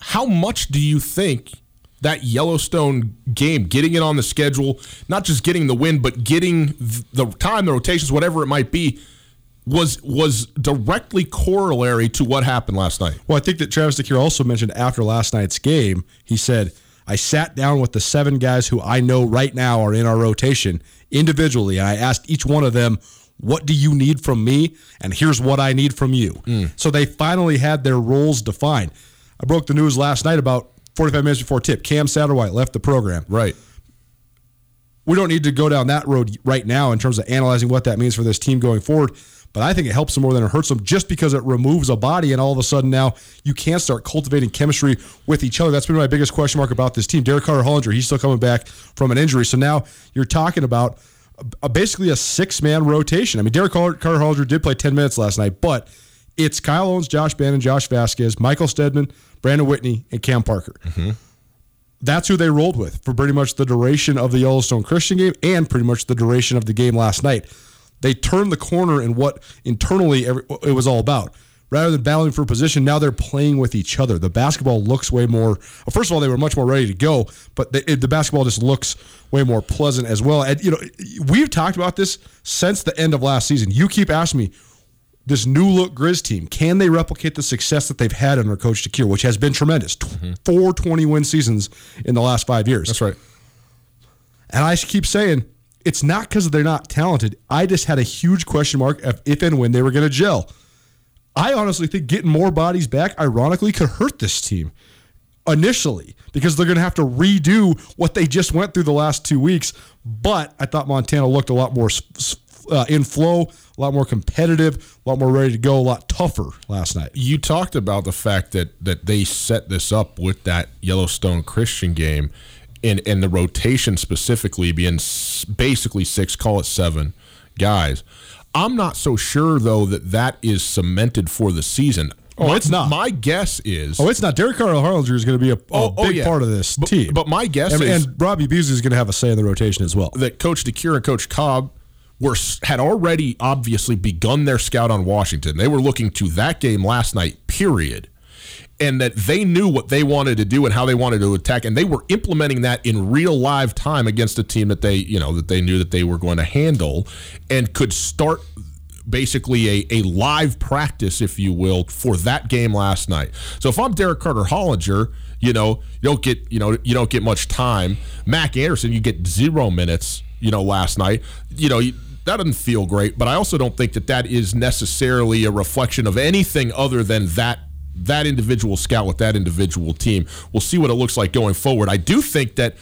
How 0.00 0.24
much 0.24 0.68
do 0.68 0.80
you 0.80 0.98
think 0.98 1.52
that 2.00 2.24
Yellowstone 2.24 3.16
game, 3.32 3.64
getting 3.64 3.94
it 3.94 4.02
on 4.02 4.16
the 4.16 4.22
schedule, 4.22 4.80
not 5.08 5.24
just 5.24 5.44
getting 5.44 5.66
the 5.66 5.74
win, 5.74 6.00
but 6.00 6.24
getting 6.24 6.74
the 7.12 7.26
time, 7.38 7.66
the 7.66 7.72
rotations, 7.72 8.10
whatever 8.10 8.42
it 8.42 8.46
might 8.46 8.72
be, 8.72 8.98
was 9.70 10.02
was 10.02 10.46
directly 10.46 11.24
corollary 11.24 12.08
to 12.10 12.24
what 12.24 12.44
happened 12.44 12.76
last 12.76 13.00
night. 13.00 13.18
Well, 13.26 13.38
I 13.38 13.40
think 13.40 13.58
that 13.58 13.70
Travis 13.70 13.96
DeCuire 13.96 14.20
also 14.20 14.44
mentioned 14.44 14.72
after 14.72 15.02
last 15.04 15.32
night's 15.32 15.58
game, 15.58 16.04
he 16.24 16.36
said, 16.36 16.72
I 17.06 17.16
sat 17.16 17.54
down 17.54 17.80
with 17.80 17.92
the 17.92 18.00
seven 18.00 18.38
guys 18.38 18.68
who 18.68 18.80
I 18.80 19.00
know 19.00 19.24
right 19.24 19.54
now 19.54 19.80
are 19.80 19.94
in 19.94 20.06
our 20.06 20.16
rotation 20.16 20.82
individually, 21.10 21.78
and 21.78 21.86
I 21.86 21.96
asked 21.96 22.28
each 22.30 22.44
one 22.44 22.64
of 22.64 22.72
them, 22.72 22.98
what 23.38 23.64
do 23.64 23.74
you 23.74 23.94
need 23.94 24.22
from 24.22 24.44
me? 24.44 24.76
And 25.00 25.14
here's 25.14 25.40
what 25.40 25.60
I 25.60 25.72
need 25.72 25.94
from 25.94 26.12
you. 26.12 26.34
Mm. 26.46 26.70
So 26.76 26.90
they 26.90 27.06
finally 27.06 27.58
had 27.58 27.84
their 27.84 27.98
roles 27.98 28.42
defined. 28.42 28.92
I 29.40 29.46
broke 29.46 29.66
the 29.66 29.74
news 29.74 29.96
last 29.96 30.24
night 30.24 30.38
about 30.38 30.72
45 30.96 31.24
minutes 31.24 31.40
before 31.40 31.60
tip. 31.60 31.82
Cam 31.82 32.06
Satterwhite 32.06 32.52
left 32.52 32.72
the 32.72 32.80
program. 32.80 33.24
Right. 33.28 33.56
We 35.06 35.16
don't 35.16 35.28
need 35.28 35.44
to 35.44 35.52
go 35.52 35.68
down 35.68 35.86
that 35.86 36.06
road 36.06 36.36
right 36.44 36.66
now 36.66 36.92
in 36.92 36.98
terms 36.98 37.18
of 37.18 37.24
analyzing 37.28 37.68
what 37.68 37.84
that 37.84 37.98
means 37.98 38.14
for 38.14 38.22
this 38.22 38.38
team 38.38 38.60
going 38.60 38.80
forward. 38.80 39.16
But 39.52 39.64
I 39.64 39.74
think 39.74 39.88
it 39.88 39.92
helps 39.92 40.14
them 40.14 40.22
more 40.22 40.32
than 40.32 40.44
it 40.44 40.50
hurts 40.50 40.68
them 40.68 40.82
just 40.84 41.08
because 41.08 41.34
it 41.34 41.42
removes 41.42 41.90
a 41.90 41.96
body 41.96 42.32
and 42.32 42.40
all 42.40 42.52
of 42.52 42.58
a 42.58 42.62
sudden 42.62 42.88
now 42.88 43.14
you 43.42 43.52
can't 43.52 43.82
start 43.82 44.04
cultivating 44.04 44.48
chemistry 44.48 44.96
with 45.26 45.42
each 45.42 45.60
other. 45.60 45.72
That's 45.72 45.86
been 45.86 45.96
my 45.96 46.06
biggest 46.06 46.32
question 46.32 46.58
mark 46.58 46.70
about 46.70 46.94
this 46.94 47.06
team. 47.06 47.24
Derek 47.24 47.44
Carter 47.44 47.68
Hollinger, 47.68 47.92
he's 47.92 48.06
still 48.06 48.18
coming 48.18 48.38
back 48.38 48.68
from 48.68 49.10
an 49.10 49.18
injury. 49.18 49.44
So 49.44 49.56
now 49.56 49.84
you're 50.14 50.24
talking 50.24 50.62
about 50.62 50.98
a, 51.62 51.68
basically 51.68 52.10
a 52.10 52.16
six 52.16 52.62
man 52.62 52.84
rotation. 52.84 53.40
I 53.40 53.42
mean, 53.42 53.52
Derek 53.52 53.72
Carter, 53.72 53.98
Carter 53.98 54.20
Hollinger 54.20 54.46
did 54.46 54.62
play 54.62 54.74
10 54.74 54.94
minutes 54.94 55.18
last 55.18 55.36
night, 55.36 55.60
but 55.60 55.88
it's 56.36 56.60
Kyle 56.60 56.86
Owens, 56.86 57.08
Josh 57.08 57.34
Bannon, 57.34 57.60
Josh 57.60 57.88
Vasquez, 57.88 58.38
Michael 58.38 58.68
Steadman, 58.68 59.10
Brandon 59.42 59.66
Whitney, 59.66 60.04
and 60.12 60.22
Cam 60.22 60.42
Parker. 60.42 60.74
Mm-hmm. 60.84 61.10
That's 62.02 62.28
who 62.28 62.36
they 62.36 62.48
rolled 62.48 62.76
with 62.76 63.02
for 63.04 63.12
pretty 63.12 63.32
much 63.32 63.56
the 63.56 63.66
duration 63.66 64.16
of 64.16 64.32
the 64.32 64.38
Yellowstone 64.38 64.82
Christian 64.82 65.18
game 65.18 65.34
and 65.42 65.68
pretty 65.68 65.84
much 65.84 66.06
the 66.06 66.14
duration 66.14 66.56
of 66.56 66.64
the 66.64 66.72
game 66.72 66.96
last 66.96 67.22
night. 67.22 67.46
They 68.00 68.14
turned 68.14 68.50
the 68.50 68.56
corner 68.56 69.02
in 69.02 69.14
what 69.14 69.42
internally 69.64 70.26
every, 70.26 70.44
it 70.62 70.72
was 70.72 70.86
all 70.86 70.98
about. 70.98 71.34
Rather 71.70 71.92
than 71.92 72.02
battling 72.02 72.32
for 72.32 72.44
position, 72.44 72.84
now 72.84 72.98
they're 72.98 73.12
playing 73.12 73.58
with 73.58 73.76
each 73.76 74.00
other. 74.00 74.18
The 74.18 74.28
basketball 74.28 74.82
looks 74.82 75.12
way 75.12 75.26
more. 75.26 75.50
Well, 75.50 75.92
first 75.92 76.10
of 76.10 76.14
all, 76.14 76.20
they 76.20 76.26
were 76.26 76.36
much 76.36 76.56
more 76.56 76.66
ready 76.66 76.88
to 76.88 76.94
go, 76.94 77.28
but 77.54 77.72
the, 77.72 77.94
the 77.94 78.08
basketball 78.08 78.42
just 78.42 78.60
looks 78.60 78.96
way 79.30 79.44
more 79.44 79.62
pleasant 79.62 80.08
as 80.08 80.20
well. 80.20 80.42
And 80.42 80.60
you 80.64 80.72
know, 80.72 80.78
we've 81.28 81.48
talked 81.48 81.76
about 81.76 81.94
this 81.94 82.18
since 82.42 82.82
the 82.82 82.98
end 82.98 83.14
of 83.14 83.22
last 83.22 83.46
season. 83.46 83.70
You 83.70 83.86
keep 83.86 84.10
asking 84.10 84.38
me, 84.38 84.52
this 85.26 85.46
new 85.46 85.66
look 85.66 85.94
Grizz 85.94 86.22
team, 86.22 86.48
can 86.48 86.78
they 86.78 86.88
replicate 86.88 87.36
the 87.36 87.42
success 87.42 87.86
that 87.88 87.98
they've 87.98 88.10
had 88.10 88.38
under 88.38 88.56
Coach 88.56 88.82
DeCuire, 88.82 89.06
which 89.06 89.22
has 89.22 89.36
been 89.36 89.52
tremendous? 89.52 89.94
Mm-hmm. 89.96 90.32
Four 90.44 90.72
20 90.72 91.06
win 91.06 91.24
seasons 91.24 91.70
in 92.04 92.14
the 92.16 92.22
last 92.22 92.46
five 92.46 92.66
years. 92.66 92.88
That's 92.88 93.00
right. 93.00 93.14
And 94.50 94.64
I 94.64 94.74
keep 94.74 95.06
saying, 95.06 95.44
it's 95.84 96.02
not 96.02 96.28
because 96.28 96.50
they're 96.50 96.62
not 96.62 96.88
talented. 96.88 97.36
I 97.48 97.66
just 97.66 97.86
had 97.86 97.98
a 97.98 98.02
huge 98.02 98.46
question 98.46 98.80
mark 98.80 99.02
of 99.02 99.20
if 99.24 99.42
and 99.42 99.58
when 99.58 99.72
they 99.72 99.82
were 99.82 99.90
going 99.90 100.04
to 100.04 100.10
gel. 100.10 100.50
I 101.36 101.52
honestly 101.52 101.86
think 101.86 102.06
getting 102.06 102.30
more 102.30 102.50
bodies 102.50 102.86
back, 102.86 103.18
ironically, 103.18 103.72
could 103.72 103.88
hurt 103.88 104.18
this 104.18 104.40
team 104.40 104.72
initially 105.46 106.16
because 106.32 106.56
they're 106.56 106.66
going 106.66 106.76
to 106.76 106.82
have 106.82 106.94
to 106.94 107.04
redo 107.04 107.78
what 107.96 108.14
they 108.14 108.26
just 108.26 108.52
went 108.52 108.74
through 108.74 108.82
the 108.82 108.92
last 108.92 109.24
two 109.24 109.40
weeks. 109.40 109.72
But 110.04 110.54
I 110.58 110.66
thought 110.66 110.88
Montana 110.88 111.26
looked 111.26 111.50
a 111.50 111.54
lot 111.54 111.74
more 111.74 111.88
uh, 112.70 112.84
in 112.88 113.04
flow, 113.04 113.50
a 113.76 113.80
lot 113.80 113.94
more 113.94 114.04
competitive, 114.04 114.98
a 115.04 115.08
lot 115.08 115.18
more 115.18 115.30
ready 115.30 115.52
to 115.52 115.58
go, 115.58 115.78
a 115.78 115.80
lot 115.80 116.08
tougher 116.08 116.50
last 116.68 116.96
night. 116.96 117.10
You 117.14 117.38
talked 117.38 117.74
about 117.74 118.04
the 118.04 118.12
fact 118.12 118.52
that 118.52 118.82
that 118.84 119.06
they 119.06 119.24
set 119.24 119.68
this 119.68 119.92
up 119.92 120.18
with 120.18 120.44
that 120.44 120.68
Yellowstone 120.80 121.42
Christian 121.42 121.94
game 121.94 122.30
in 122.82 122.98
in 123.00 123.20
the 123.20 123.28
rotation 123.28 123.96
specifically 123.96 124.72
being 124.72 124.98
basically 125.56 126.04
six, 126.04 126.36
call 126.36 126.60
it 126.60 126.66
seven 126.66 127.14
guys. 127.58 128.02
I'm 128.54 128.74
not 128.74 128.96
so 128.96 129.16
sure 129.16 129.58
though 129.58 129.86
that 129.86 130.10
that 130.10 130.38
is 130.42 130.62
cemented 130.62 131.30
for 131.30 131.52
the 131.52 131.62
season. 131.62 132.12
Oh, 132.38 132.48
my, 132.48 132.56
it's 132.56 132.70
not. 132.70 132.88
My 132.88 133.10
guess 133.10 133.60
is. 133.66 134.00
Oh, 134.00 134.08
it's 134.08 134.22
not. 134.22 134.34
Derek 134.34 134.56
Carter 134.56 134.72
Hollinger 134.72 135.12
is 135.12 135.26
going 135.26 135.38
to 135.38 135.44
be 135.44 135.50
a, 135.50 135.56
a 135.56 135.58
oh, 135.72 135.94
oh, 135.96 136.06
big 136.06 136.16
yeah. 136.16 136.24
part 136.24 136.42
of 136.42 136.48
this 136.48 136.76
but, 136.76 136.88
team. 136.88 137.12
But 137.12 137.28
my 137.28 137.46
guess 137.46 137.74
and, 137.74 137.82
is, 137.82 138.06
and 138.06 138.20
Robbie 138.20 138.46
Beasley 138.46 138.72
is 138.72 138.80
going 138.80 138.92
to 138.92 138.96
have 138.96 139.10
a 139.10 139.12
say 139.12 139.30
in 139.30 139.36
the 139.36 139.44
rotation 139.44 139.84
as 139.84 139.94
well. 139.94 140.08
That 140.14 140.38
Coach 140.38 140.64
DeCuire 140.64 140.96
and 140.96 141.04
Coach 141.04 141.28
Cobb 141.28 141.70
were 142.18 142.36
had 142.62 142.80
already 142.80 143.36
obviously 143.40 143.94
begun 143.94 144.46
their 144.46 144.58
scout 144.58 144.90
on 144.90 145.04
Washington. 145.04 145.58
They 145.58 145.68
were 145.68 145.80
looking 145.80 146.10
to 146.12 146.28
that 146.30 146.60
game 146.60 146.82
last 146.82 147.14
night. 147.14 147.46
Period 147.46 148.08
and 148.80 149.00
that 149.00 149.14
they 149.14 149.44
knew 149.44 149.68
what 149.68 149.88
they 149.88 150.02
wanted 150.02 150.38
to 150.38 150.44
do 150.44 150.64
and 150.64 150.74
how 150.74 150.86
they 150.86 150.94
wanted 150.94 151.20
to 151.20 151.34
attack 151.34 151.64
and 151.64 151.76
they 151.76 151.84
were 151.84 152.04
implementing 152.08 152.62
that 152.62 152.84
in 152.84 153.10
real 153.10 153.38
live 153.38 153.74
time 153.74 154.06
against 154.06 154.38
a 154.38 154.42
team 154.42 154.68
that 154.68 154.80
they 154.80 154.94
you 154.94 155.20
know 155.20 155.32
that 155.32 155.48
they 155.48 155.60
knew 155.60 155.78
that 155.78 155.90
they 155.90 156.02
were 156.02 156.18
going 156.18 156.38
to 156.38 156.44
handle 156.44 157.06
and 157.50 157.72
could 157.74 157.92
start 157.92 158.40
basically 159.08 159.68
a, 159.68 159.86
a 159.90 160.02
live 160.02 160.58
practice 160.58 161.20
if 161.20 161.38
you 161.38 161.52
will 161.52 161.84
for 161.84 162.16
that 162.16 162.48
game 162.48 162.72
last 162.72 163.08
night. 163.08 163.30
So 163.60 163.68
if 163.68 163.78
i'm 163.78 163.92
derek 163.92 164.20
carter 164.20 164.42
hollinger 164.42 165.12
you 165.40 165.52
know 165.52 165.82
you 166.00 166.08
don't 166.08 166.22
get 166.22 166.50
you 166.50 166.58
know 166.58 166.76
you 166.82 166.94
don't 166.94 167.10
get 167.10 167.22
much 167.22 167.48
time. 167.48 167.98
Mac 168.26 168.56
anderson 168.56 168.92
you 168.92 169.00
get 169.00 169.26
zero 169.26 169.70
minutes 169.70 170.22
you 170.40 170.50
know 170.50 170.62
last 170.62 170.98
night. 170.98 171.22
You 171.50 171.68
know 171.68 171.80
that 172.24 172.36
doesn't 172.36 172.52
feel 172.52 172.84
great 172.84 173.18
but 173.18 173.26
i 173.26 173.34
also 173.34 173.56
don't 173.56 173.76
think 173.78 173.94
that 173.94 174.06
that 174.06 174.26
is 174.26 174.54
necessarily 174.54 175.44
a 175.44 175.50
reflection 175.50 176.06
of 176.06 176.18
anything 176.18 176.70
other 176.74 177.02
than 177.02 177.26
that 177.28 177.60
that 178.04 178.26
individual 178.26 178.76
scout 178.76 179.06
with 179.06 179.18
that 179.18 179.36
individual 179.36 179.92
team. 179.92 180.26
We'll 180.52 180.60
see 180.60 180.78
what 180.78 180.90
it 180.90 180.94
looks 180.94 181.16
like 181.16 181.32
going 181.32 181.54
forward. 181.54 181.88
I 181.88 181.96
do 181.96 182.22
think 182.22 182.56
that 182.56 182.76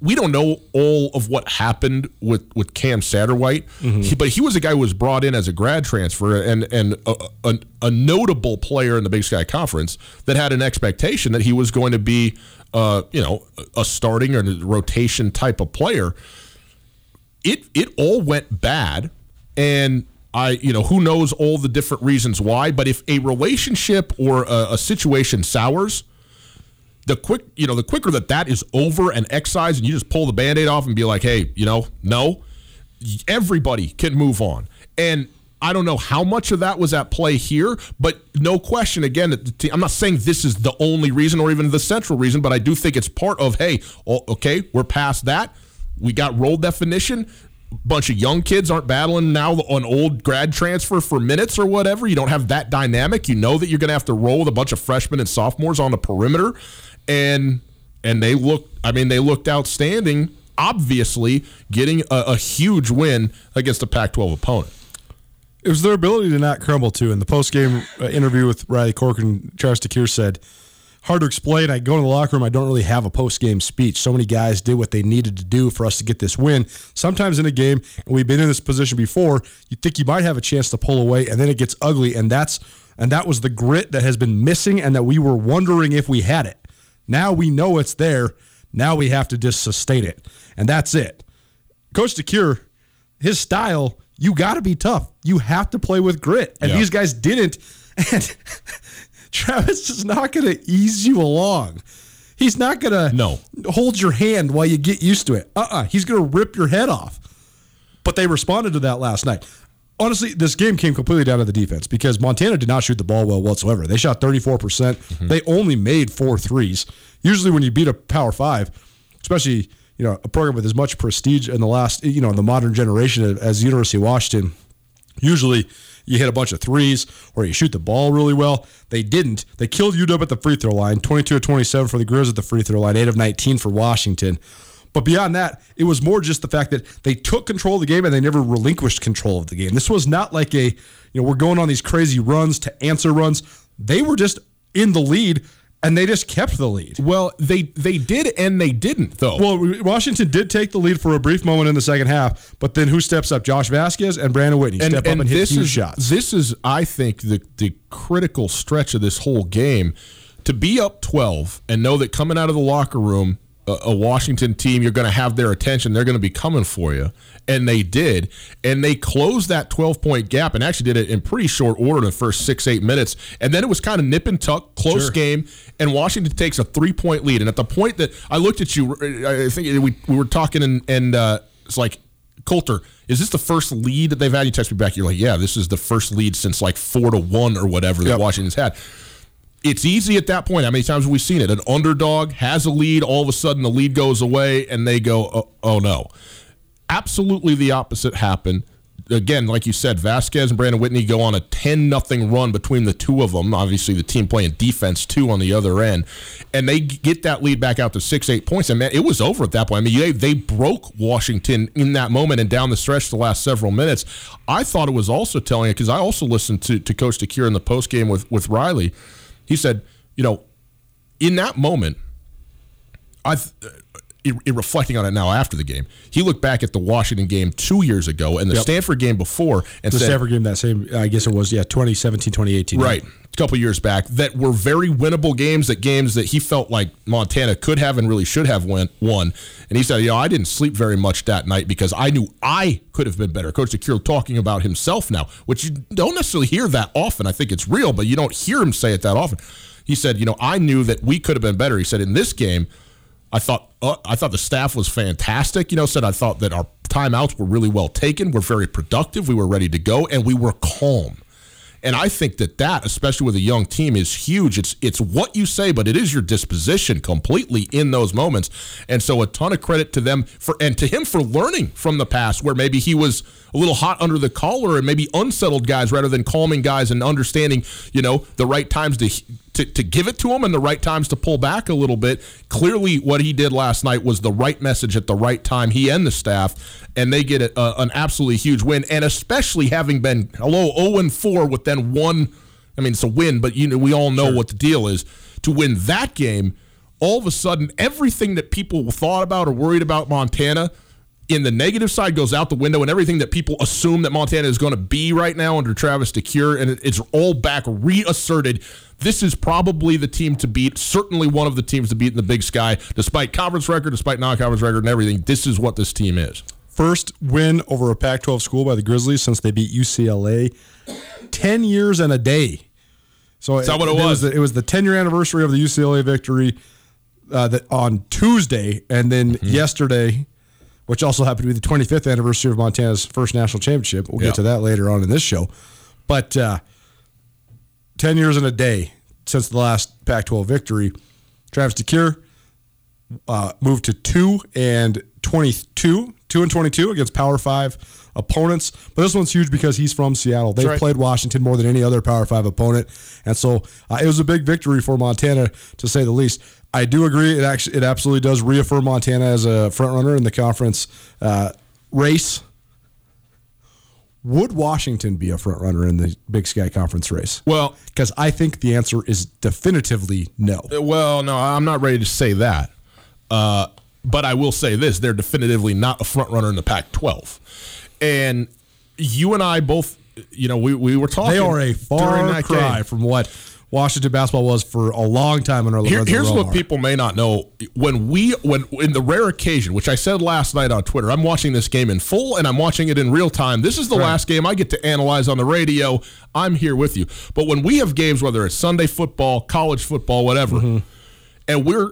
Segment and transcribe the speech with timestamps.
[0.00, 4.02] we don't know all of what happened with, with Cam Satterwhite, mm-hmm.
[4.02, 6.70] he, but he was a guy who was brought in as a grad transfer and
[6.72, 11.32] and a, a, a, notable player in the Big Sky Conference that had an expectation
[11.32, 12.36] that he was going to be,
[12.74, 13.42] uh, you know,
[13.74, 16.14] a starting or a rotation type of player.
[17.42, 19.10] It it all went bad,
[19.56, 24.12] and I, you know, who knows all the different reasons why, but if a relationship
[24.18, 26.04] or a, a, situation sours,
[27.06, 30.08] the quick, you know, the quicker that that is over and excised and you just
[30.08, 32.44] pull the band-aid off and be like, hey, you know, no,
[33.26, 34.68] everybody can move on.
[34.96, 35.28] And
[35.62, 39.04] I don't know how much of that was at play here, but no question.
[39.04, 39.34] Again,
[39.72, 42.58] I'm not saying this is the only reason or even the central reason, but I
[42.58, 43.56] do think it's part of.
[43.56, 45.54] Hey, okay, we're past that.
[45.98, 47.30] We got role definition.
[47.84, 52.06] Bunch of young kids aren't battling now on old grad transfer for minutes or whatever.
[52.06, 53.28] You don't have that dynamic.
[53.28, 55.28] You know that you're going to have to roll with a bunch of freshmen and
[55.28, 56.54] sophomores on the perimeter,
[57.06, 57.60] and
[58.02, 58.68] and they look.
[58.82, 60.30] I mean, they looked outstanding.
[60.58, 64.72] Obviously, getting a, a huge win against a Pac-12 opponent.
[65.62, 67.12] It was their ability to not crumble too.
[67.12, 70.38] In the post game uh, interview with Riley Corcoran, Charles DeCuire said,
[71.02, 71.70] "Hard to explain.
[71.70, 72.42] I go in the locker room.
[72.42, 73.98] I don't really have a post game speech.
[73.98, 76.66] So many guys did what they needed to do for us to get this win.
[76.94, 80.22] Sometimes in a game, and we've been in this position before, you think you might
[80.24, 82.14] have a chance to pull away, and then it gets ugly.
[82.14, 82.60] And that's
[82.98, 86.08] and that was the grit that has been missing, and that we were wondering if
[86.08, 86.58] we had it.
[87.08, 88.30] Now we know it's there.
[88.72, 90.26] Now we have to just sustain it,
[90.56, 91.24] and that's it.
[91.94, 92.60] Coach DeCuire,
[93.18, 95.10] his style." you got to be tough.
[95.24, 96.54] You have to play with grit.
[96.60, 96.76] And Yeah.
[96.76, 97.56] these guys didn't.
[98.12, 98.36] And
[99.32, 101.82] Travis is not going to ease you along.
[102.36, 103.38] He's not going to No.
[103.66, 105.50] hold your hand while you get used to it.
[105.54, 105.84] Uh-uh.
[105.84, 107.18] He's going to rip your head off.
[108.02, 109.46] But they responded to that last night.
[109.98, 113.04] Honestly, this game came completely down to the defense because Montana did not shoot the
[113.04, 113.86] ball well whatsoever.
[113.86, 114.58] They shot 34%.
[114.58, 115.28] percent mm-hmm.
[115.28, 116.86] They only made four threes.
[117.22, 118.70] Usually when you beat a power five,
[119.20, 119.68] especially
[119.98, 122.42] you know a program with as much prestige in the last you know in the
[122.42, 124.52] modern generation as the University of Washington,
[125.20, 125.68] usually
[126.10, 128.66] you hit a bunch of threes or you shoot the ball really well.
[128.88, 129.44] They didn't.
[129.58, 132.36] They killed UW at the free throw line, 22 of 27 for the Grizz at
[132.36, 134.38] the free throw line, 8 of 19 for Washington.
[134.92, 137.86] But beyond that, it was more just the fact that they took control of the
[137.86, 139.72] game and they never relinquished control of the game.
[139.72, 140.74] This was not like a, you
[141.14, 143.44] know, we're going on these crazy runs to answer runs.
[143.78, 144.40] They were just
[144.74, 145.42] in the lead
[145.82, 146.98] and they just kept the lead.
[146.98, 149.36] Well, they they did and they didn't though.
[149.38, 152.74] Well, Washington did take the lead for a brief moment in the second half, but
[152.74, 153.44] then who steps up?
[153.44, 156.08] Josh Vasquez and Brandon Whitney step up and hit this huge is shots.
[156.10, 159.94] this is I think the the critical stretch of this whole game
[160.44, 163.38] to be up 12 and know that coming out of the locker room
[163.70, 166.64] a, a Washington team you're going to have their attention they're going to be coming
[166.64, 167.10] for you
[167.48, 168.30] and they did
[168.62, 171.98] and they closed that 12 point gap and actually did it in pretty short order
[171.98, 174.74] in the first 6 8 minutes and then it was kind of nip and tuck
[174.74, 175.10] close Sure.
[175.10, 175.46] game
[175.78, 178.76] and Washington takes a 3 point lead and at the point that I looked at
[178.76, 178.92] you
[179.26, 181.98] I think we we were talking and and uh, it's like
[182.46, 184.46] Colter, is this the first lead that they've had?
[184.46, 184.96] You text me back.
[184.96, 188.02] You're like, yeah, this is the first lead since like four to one or whatever
[188.02, 188.18] that Yep.
[188.18, 188.74] Washington's had.
[189.62, 190.64] It's easy at that point.
[190.64, 191.50] How many times have we seen it?
[191.50, 195.00] An underdog has a lead, all of a sudden the lead goes away, and they
[195.00, 196.06] go, oh, oh no.
[196.88, 198.64] Absolutely the opposite happened.
[199.10, 202.84] Again, like you said, Vasquez and Brandon Whitney go on a 10 nothing run between
[202.84, 203.52] the two of them.
[203.52, 206.04] Obviously, the team playing defense too on the other end.
[206.54, 208.70] And they get that lead back out to six, eight points.
[208.70, 209.82] And man, it was over at that point.
[209.82, 213.42] I mean, they, they broke Washington in that moment and down the stretch the last
[213.42, 214.04] several minutes.
[214.46, 217.48] I thought it was also telling it because I also listened to, to Coach DeCuire
[217.48, 218.94] in the post game with, with Riley.
[219.50, 219.82] He said,
[220.16, 220.44] you know,
[221.18, 221.98] in that moment,
[223.24, 223.36] I uh,
[224.24, 227.50] in reflecting on it now after the game, he looked back at the Washington game
[227.50, 228.62] two years ago and the Yep.
[228.62, 231.62] Stanford game before and the said, Stanford game that same, I guess it was, yeah,
[231.64, 232.80] 2017, 2018.
[232.80, 236.70] right, a couple years back, that were very winnable games, that games that he felt
[236.70, 239.32] like Montana could have and really should have win, won.
[239.68, 242.28] And he said, you know, I didn't sleep very much that night because I knew
[242.42, 243.50] I could have been better.
[243.50, 247.26] Coach DeCuire talking about himself now, which you don't necessarily hear that often.
[247.26, 249.38] I think it's real, but you don't hear him say it that often.
[249.84, 251.78] He said, you know, I knew that we could have been better.
[251.78, 252.66] He said, in this game,
[253.32, 255.72] I thought uh, I thought the staff was fantastic.
[255.72, 258.32] You know, said I thought that our timeouts were really well taken.
[258.32, 259.28] We're very productive.
[259.28, 261.18] We were ready to go, and we were calm.
[261.82, 264.58] And I think that that, especially with a young team, is huge.
[264.58, 268.50] It's it's what you say, but it is your disposition completely in those moments.
[268.88, 271.98] And so, a ton of credit to them for and to him for learning from
[271.98, 273.22] the past, where maybe he was
[273.54, 277.02] a little hot under the collar and maybe unsettled guys rather than calming guys and
[277.02, 279.08] understanding, you know, the right times to
[279.60, 281.96] to, to give it to him and the right times to pull back a little
[281.96, 282.22] bit.
[282.48, 285.70] Clearly, what he did last night was the right message at the right time.
[285.70, 288.84] He and the staff, and they get a, a, an absolutely huge win.
[288.90, 292.32] And especially having been hello zero and four with then one.
[292.78, 295.04] I mean, it's a win, but you know we all know what the deal is.
[295.42, 296.54] To win that game,
[296.98, 300.70] all of a sudden, everything that people thought about or worried about Montana
[301.30, 304.48] in the negative side goes out the window, and everything that people assume that Montana
[304.48, 308.62] is going to be right now under Travis DeCuire, and it's all back reasserted.
[308.98, 312.16] This is probably the team to beat, certainly one of the teams to beat in
[312.16, 315.20] the Big Sky, despite conference record, despite non-conference record, and everything.
[315.22, 316.42] This is what this team is.
[316.68, 320.54] First win over a Pac 12 school by the Grizzlies since they beat UCLA.
[321.30, 322.62] 10 years and a day.
[323.38, 324.04] So that what it was?
[324.04, 324.20] was?
[324.22, 326.56] the, it was the 10 year anniversary of the UCLA victory
[327.32, 329.46] uh, that on Tuesday, and then Mm-hmm.
[329.46, 330.26] yesterday
[330.90, 334.08] which also happened to be the 25th anniversary of Montana's first national championship.
[334.08, 334.30] We'll Yeah.
[334.30, 335.48] get to that later on in this show.
[336.08, 336.58] But uh,
[337.98, 338.92] 10 years and a day
[339.24, 340.90] since the last Pac 12 victory,
[341.52, 342.20] Travis DeCuire
[343.28, 348.72] uh, moved to 2 and 22, 2 and 22 against Power 5 opponents.
[348.96, 350.54] But this one's huge because he's from Seattle.
[350.54, 350.78] They've right.
[350.78, 352.88] played Washington more than any other Power 5 opponent.
[353.24, 356.42] And so uh, it was a big victory for Montana, to say the least.
[356.72, 357.38] I do agree.
[357.38, 360.86] It actually, it absolutely does reaffirm Montana as a front runner in the conference
[361.20, 361.50] uh,
[361.90, 362.42] race.
[364.22, 367.40] Would Washington be a front runner in the Big Sky Conference race?
[367.46, 370.60] Well, Because I think the answer is definitively no.
[370.70, 372.70] well, no, I'm not ready to say that.
[373.30, 373.68] Uh,
[374.04, 377.38] but I will say this: they're definitively not a front runner in the Pac-12.
[378.00, 378.48] And
[378.96, 379.96] you and I both,
[380.30, 381.32] you know, we, we were talking.
[381.32, 382.84] They are a far cry game.
[382.84, 383.26] from what
[383.72, 387.14] Washington basketball was for a long time in our Here- here's what people may not
[387.14, 391.10] know: when we, when in the rare occasion, which I said last night on Twitter,
[391.10, 393.62] I'm watching this game in full and I'm watching it in real time.
[393.62, 396.00] This is the last game I get to analyze on the radio.
[396.34, 397.06] I'm here with you.
[397.34, 400.78] But when we have games, whether it's Sunday football, college football, whatever, Mm-hmm.
[401.48, 401.90] and we're